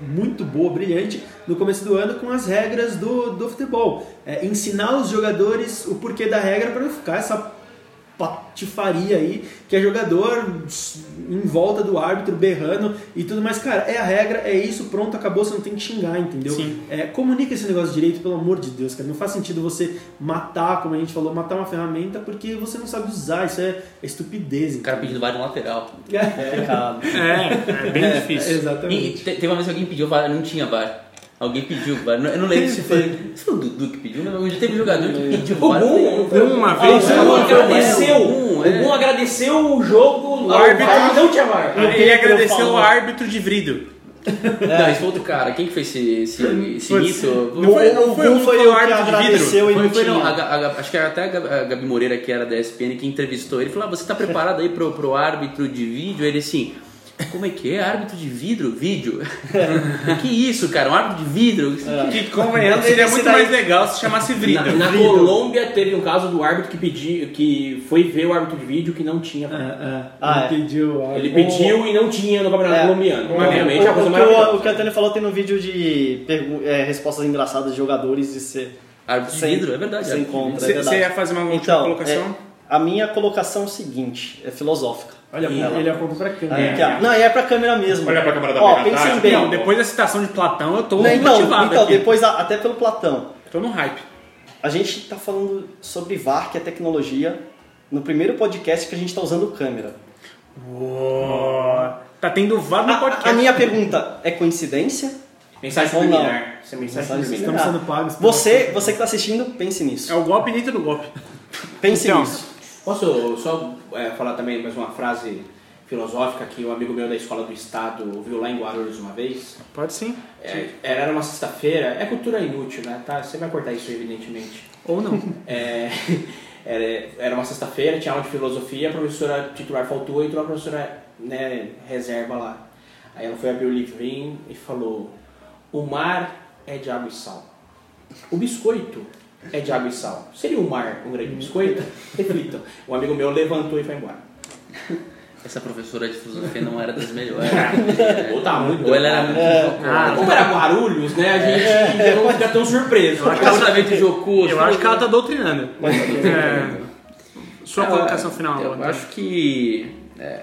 muito 0.01 0.45
boa, 0.45 0.72
brilhante, 0.72 1.22
no 1.47 1.57
começo 1.57 1.84
do 1.84 1.97
ano 1.97 2.14
com 2.14 2.30
as 2.30 2.47
regras 2.47 2.97
do, 2.97 3.30
do 3.32 3.49
futebol. 3.49 4.07
É, 4.26 4.45
ensinar 4.45 4.97
os 4.97 5.11
jogadores 5.11 5.86
o 5.86 5.97
porquê 5.97 6.26
da 6.26 6.38
regra 6.38 6.70
para 6.70 6.82
não 6.82 6.90
ficar 6.90 7.16
essa 7.16 7.53
patifaria 8.55 9.16
aí, 9.16 9.44
que 9.68 9.74
é 9.74 9.80
jogador 9.80 10.46
em 11.28 11.40
volta 11.40 11.82
do 11.82 11.98
árbitro 11.98 12.34
berrando 12.36 12.94
e 13.16 13.24
tudo 13.24 13.42
mais. 13.42 13.59
Cara, 13.59 13.82
é 13.90 13.98
a 13.98 14.05
regra, 14.05 14.42
é 14.44 14.55
isso, 14.57 14.84
pronto, 14.84 15.16
acabou, 15.16 15.44
você 15.44 15.55
não 15.55 15.61
tem 15.61 15.74
que 15.74 15.80
xingar, 15.80 16.18
entendeu? 16.18 16.52
Sim. 16.55 16.80
É, 16.88 17.02
comunica 17.02 17.52
esse 17.55 17.66
negócio 17.66 17.92
direito, 17.92 18.20
pelo 18.20 18.34
amor 18.34 18.61
de 18.61 18.70
Deus, 18.70 18.94
cara. 18.94 19.09
Não 19.09 19.14
faz 19.14 19.32
sentido 19.32 19.61
você 19.61 19.96
matar, 20.20 20.82
como 20.82 20.94
a 20.94 20.98
gente 20.98 21.12
falou, 21.12 21.34
matar 21.34 21.57
uma 21.57 21.66
ferramenta 21.66 22.20
porque 22.20 22.55
você 22.55 22.78
não 22.78 22.86
sabe 22.86 23.11
usar. 23.11 23.46
Isso 23.46 23.61
é, 23.61 23.70
é 23.70 23.82
estupidez. 24.02 24.76
O 24.76 24.80
cara 24.80 24.98
pedindo 24.98 25.18
VAR 25.18 25.32
no 25.34 25.40
lateral. 25.40 25.90
É, 26.12 26.16
É. 26.16 26.64
É, 27.02 27.88
é 27.88 27.90
bem 27.90 28.11
difícil. 28.20 28.52
E 28.52 28.59
exatamente. 28.59 29.12
te- 29.24 29.34
teve 29.34 29.46
uma 29.46 29.57
vez 29.57 29.66
que 29.66 29.70
alguém 29.72 29.86
pediu 29.86 30.09
não 30.09 30.42
tinha 30.42 30.66
VAR. 30.66 31.03
Alguém 31.45 31.62
pediu 31.62 31.97
VAR. 31.97 32.18
Eu 32.24 32.38
não 32.38 32.49
lembro 32.49 32.68
se 32.68 32.82
foi. 32.82 33.12
Se 33.34 33.45
foi 33.45 33.55
o 33.55 33.57
Dudu 33.59 33.88
que 33.90 33.99
pediu, 33.99 34.24
não. 34.24 34.49
Já 34.49 34.57
teve 34.57 34.76
jogador 34.76 35.09
que 35.12 35.28
pediu 35.36 35.57
O. 35.57 35.61
Boom, 35.61 36.55
Uma 36.57 36.74
vez. 36.74 37.05
o 37.11 37.24
Boom 37.24 37.36
agradeceu. 37.36 38.16
O 38.16 38.62
é. 38.64 38.95
Agradeceu 38.95 39.76
o 39.76 39.82
jogo. 39.82 40.47
O 40.47 40.53
árbitro- 40.53 41.14
não 41.14 41.28
tinha 41.28 41.45
VAR. 41.45 41.74
Ele 41.95 42.12
agradeceu 42.12 42.66
o 42.66 42.76
árbitro 42.76 43.28
de 43.28 43.38
vidro. 43.38 43.95
Não, 44.26 44.88
esse 44.88 44.99
foi 45.01 45.07
outro 45.07 45.22
cara. 45.22 45.51
Quem 45.53 45.66
que 45.66 45.72
fez 45.74 45.88
esse, 45.88 46.22
esse, 46.22 46.42
esse 46.76 46.95
mito? 46.95 47.53
Não 47.57 47.72
foi, 47.74 47.92
não 47.92 48.12
O 48.12 48.14
foi, 48.16 48.24
não 48.24 48.40
foi 48.40 48.57
foi 48.57 48.66
o 48.66 48.72
árbitro 48.72 49.05
de 49.05 49.11
vidro. 49.11 49.16
agradeceu 49.18 49.64
Foi, 49.66 49.74
não 49.74 49.90
foi, 49.90 50.05
não, 50.05 50.22
a, 50.22 50.28
a 50.30 50.66
acho 50.80 50.90
que 50.90 50.97
até 50.97 51.24
a 51.24 51.26
Gabi, 51.26 51.49
a 51.49 51.64
Gabi 51.64 51.84
Moreira, 51.86 52.16
que 52.16 52.32
era 52.32 52.47
da 52.47 52.57
ESPN, 52.59 52.97
que 52.97 53.07
entrevistou 53.07 53.61
ele. 53.61 53.68
Falou: 53.68 53.86
ah, 53.86 53.90
você 53.90 54.07
tá 54.07 54.14
preparado 54.14 54.61
aí 54.62 54.70
pro, 54.70 54.92
pro 54.92 55.14
árbitro 55.14 55.68
de 55.68 55.84
vídeo? 55.84 56.24
Ele 56.24 56.38
assim. 56.38 56.74
Como 57.32 57.44
é 57.46 57.48
que 57.50 57.74
é? 57.74 57.82
Árbitro 57.82 58.16
de 58.16 58.28
vidro? 58.28 58.70
Vídeo? 58.72 59.20
que 60.20 60.28
isso, 60.28 60.68
cara? 60.68 60.90
Um 60.90 60.94
árbitro 60.94 61.24
de 61.24 61.30
vidro? 61.30 61.76
Que 62.10 62.24
convenhamos, 62.30 62.84
seria 62.84 63.08
muito 63.08 63.24
mais 63.24 63.50
legal 63.50 63.86
se 63.88 64.00
chamasse 64.00 64.32
Na, 64.32 64.38
vidro. 64.38 64.76
na 64.76 64.92
Colômbia 64.92 65.66
teve 65.66 65.94
um 65.94 66.00
caso 66.00 66.28
do 66.28 66.42
árbitro 66.42 66.70
que 66.70 66.76
pediu, 66.76 67.28
que 67.28 67.84
foi 67.88 68.04
ver 68.04 68.26
o 68.26 68.32
árbitro 68.32 68.56
de 68.58 68.64
vídeo 68.66 68.94
que 68.94 69.02
não 69.02 69.20
tinha. 69.20 69.48
É, 69.48 69.50
é, 69.52 70.02
Ah, 70.20 70.46
ele 70.50 70.62
é. 70.62 70.62
pediu. 70.62 71.02
Ele 71.14 71.28
pediu 71.30 71.86
e 71.86 71.92
não 71.92 72.08
tinha 72.08 72.42
no 72.42 72.50
campeonato 72.50 72.80
É. 72.80 72.86
colombiano. 72.86 73.34
O, 73.34 73.42
Obviamente 73.42 73.86
é 73.86 73.90
uma 73.90 73.94
coisa 73.94 74.10
o, 74.10 74.12
que 74.12 74.20
o, 74.20 74.56
o 74.56 74.60
que 74.60 74.68
o 74.68 74.70
Antônio 74.70 74.92
falou 74.92 75.10
tem 75.10 75.22
no 75.22 75.30
vídeo 75.30 75.60
de 75.60 76.24
pergu- 76.26 76.62
é, 76.64 76.84
respostas 76.84 77.24
engraçadas 77.24 77.72
de 77.72 77.76
jogadores 77.76 78.34
e 78.36 78.40
você, 78.40 78.68
Árbitro 79.06 79.34
de 79.34 79.40
Sem- 79.40 79.54
vidro? 79.58 79.74
É 79.74 79.78
verdade. 79.78 80.06
você 80.06 80.12
árbitro 80.12 80.32
de 80.32 80.38
encontra. 80.38 80.60
Você 80.60 80.64
é 80.72 80.74
verdade. 80.74 80.96
você 80.96 81.02
ia 81.02 81.10
fazer 81.10 81.32
uma 81.34 81.42
última 81.42 81.60
Então, 81.62 81.82
colocação? 81.82 82.36
A 82.68 82.78
minha 82.78 83.06
colocação 83.08 83.62
é 83.62 83.64
o 83.66 83.68
seguinte, 83.68 84.42
é 84.46 84.50
filosófica. 84.50 85.13
Olha, 85.32 85.48
E- 85.48 85.60
ele 85.80 85.90
apontou 85.90 86.16
pra 86.16 86.30
câmera. 86.30 86.96
Aí. 86.96 87.02
Não, 87.02 87.12
e 87.12 87.22
é 87.22 87.28
pra 87.28 87.42
câmera 87.42 87.76
mesmo. 87.76 88.08
Olha 88.08 88.22
pra 88.22 88.32
câmera 88.32 88.52
da 88.54 88.62
Ó, 88.62 88.82
pensem 88.84 89.18
bem. 89.18 89.32
Não, 89.32 89.50
depois 89.50 89.76
da 89.76 89.84
citação 89.84 90.20
de 90.22 90.28
Platão, 90.28 90.76
eu 90.76 90.82
tô 90.84 90.96
Não, 91.02 91.10
então, 91.10 91.32
motivado 91.36 91.66
então 91.66 91.82
aqui. 91.84 91.92
depois 91.98 92.22
a- 92.22 92.38
até 92.40 92.56
pelo 92.56 92.74
Platão. 92.74 93.30
Tô 93.50 93.58
no 93.60 93.70
hype. 93.70 94.00
A 94.62 94.68
gente 94.68 95.00
está 95.00 95.16
falando 95.16 95.68
sobre 95.80 96.16
VAR, 96.16 96.50
que 96.50 96.56
é 96.58 96.60
tecnologia, 96.60 97.40
no 97.90 98.00
primeiro 98.00 98.34
podcast 98.34 98.88
que 98.88 98.94
a 98.94 98.98
gente 98.98 99.08
está 99.08 99.20
usando 99.20 99.48
câmera. 99.48 99.94
Uou. 100.72 101.92
Tá 102.20 102.30
tendo 102.30 102.60
VAR 102.60 102.86
no 102.86 102.92
A, 102.92 102.96
podcast. 102.98 103.28
a 103.28 103.32
minha 103.32 103.52
pergunta 103.52 104.20
é 104.22 104.30
coincidência? 104.30 105.12
Mensagem 105.62 105.94
Ou 105.96 106.04
não? 106.04 106.12
subliminar. 106.18 106.54
Isso 106.64 106.74
é 106.74 106.78
mensagem 106.78 107.06
subliminar. 107.24 107.38
Estamos 107.56 107.62
sendo 107.62 107.86
pagos. 107.86 108.14
Você, 108.20 108.70
você 108.72 108.86
que 108.92 108.92
está 108.92 109.04
assistindo, 109.04 109.44
pense 109.56 109.82
nisso. 109.84 110.12
É 110.12 110.14
o 110.14 110.22
golpe 110.24 110.52
dentro 110.52 110.72
do 110.72 110.80
golpe. 110.80 111.06
Pense 111.80 112.06
Então. 112.08 112.20
nisso. 112.20 112.46
Posso 112.84 113.36
só 113.38 113.74
é, 113.95 114.11
falar 114.11 114.34
também 114.34 114.62
mais 114.62 114.76
uma 114.76 114.90
frase 114.90 115.42
filosófica 115.86 116.47
que 116.47 116.64
um 116.64 116.72
amigo 116.72 116.92
meu 116.92 117.09
da 117.09 117.14
escola 117.14 117.45
do 117.45 117.53
estado 117.53 118.11
ouviu 118.16 118.40
lá 118.40 118.51
em 118.51 118.59
Guarulhos 118.59 118.99
uma 118.99 119.12
vez? 119.12 119.59
Pode 119.72 119.92
sim. 119.92 120.16
É, 120.42 120.70
era 120.82 121.12
uma 121.12 121.22
sexta-feira, 121.22 121.97
é 122.01 122.07
cultura 122.07 122.40
inútil, 122.40 122.82
né? 122.84 123.03
Tá? 123.05 123.22
Você 123.22 123.36
vai 123.36 123.51
cortar 123.51 123.72
isso 123.72 123.90
evidentemente. 123.90 124.64
Ou 124.84 125.01
não. 125.01 125.20
É, 125.47 125.90
era, 126.64 127.09
era 127.18 127.34
uma 127.34 127.45
sexta-feira, 127.45 128.01
tinha 128.01 128.12
aula 128.12 128.24
de 128.24 128.30
filosofia, 128.30 128.88
a 128.88 128.92
professora 128.92 129.53
titular 129.55 129.86
faltou 129.86 130.22
e 130.22 130.26
entrou 130.26 130.42
a 130.42 130.47
professora 130.47 131.05
né, 131.18 131.70
reserva 131.86 132.36
lá. 132.36 132.68
Aí 133.14 133.26
ela 133.26 133.36
foi 133.36 133.51
abrir 133.51 133.66
o 133.66 133.72
livrinho 133.72 134.38
e 134.49 134.55
falou: 134.55 135.11
O 135.72 135.82
mar 135.82 136.61
é 136.66 136.78
de 136.78 136.90
água 136.90 137.09
e 137.09 137.12
sal. 137.12 137.45
O 138.30 138.36
biscoito 138.36 139.07
é 139.53 139.61
de 139.61 139.72
água 139.72 139.88
e 139.88 139.92
sal. 139.92 140.30
Seria 140.34 140.59
o 140.59 140.68
mar 140.68 141.03
um 141.07 141.12
grande 141.12 141.34
biscoito? 141.34 141.82
Reflitam. 142.16 142.61
Um 142.88 142.95
amigo 142.95 143.14
meu 143.14 143.30
levantou 143.30 143.78
e 143.78 143.84
foi 143.84 143.95
embora. 143.97 144.16
Essa 145.45 145.61
professora 145.61 146.09
de 146.09 146.14
filosofia 146.14 146.62
não 146.62 146.80
era 146.80 146.92
das 146.92 147.11
melhores. 147.11 147.51
Ou 148.32 148.40
tá 148.40 148.61
muito 148.61 148.86
Ou 148.86 148.95
ela 148.95 149.07
era 149.09 149.22
muito 149.24 149.76
jocosa. 149.82 150.16
Como 150.16 150.32
era 150.32 150.42
Guarulhos, 150.51 151.16
né? 151.16 151.30
A 151.32 151.38
gente 151.38 152.03
já 152.11 152.16
não 152.16 152.32
fica 152.32 152.49
tão 152.49 152.64
surpreso. 152.64 153.28
Absolutamente 153.28 153.97
jocoso. 153.97 154.49
Eu 154.49 154.61
acho 154.61 154.78
que 154.78 154.86
ela 154.86 154.97
tá 154.97 155.07
doutrinando. 155.07 155.68
É. 155.82 156.80
Sua 157.64 157.84
Eu- 157.84 157.90
colocação 157.90 158.30
final. 158.30 158.59
Eu 158.61 158.72
Antônio. 158.72 158.88
acho 158.90 159.07
que. 159.09 159.95
é, 160.18 160.40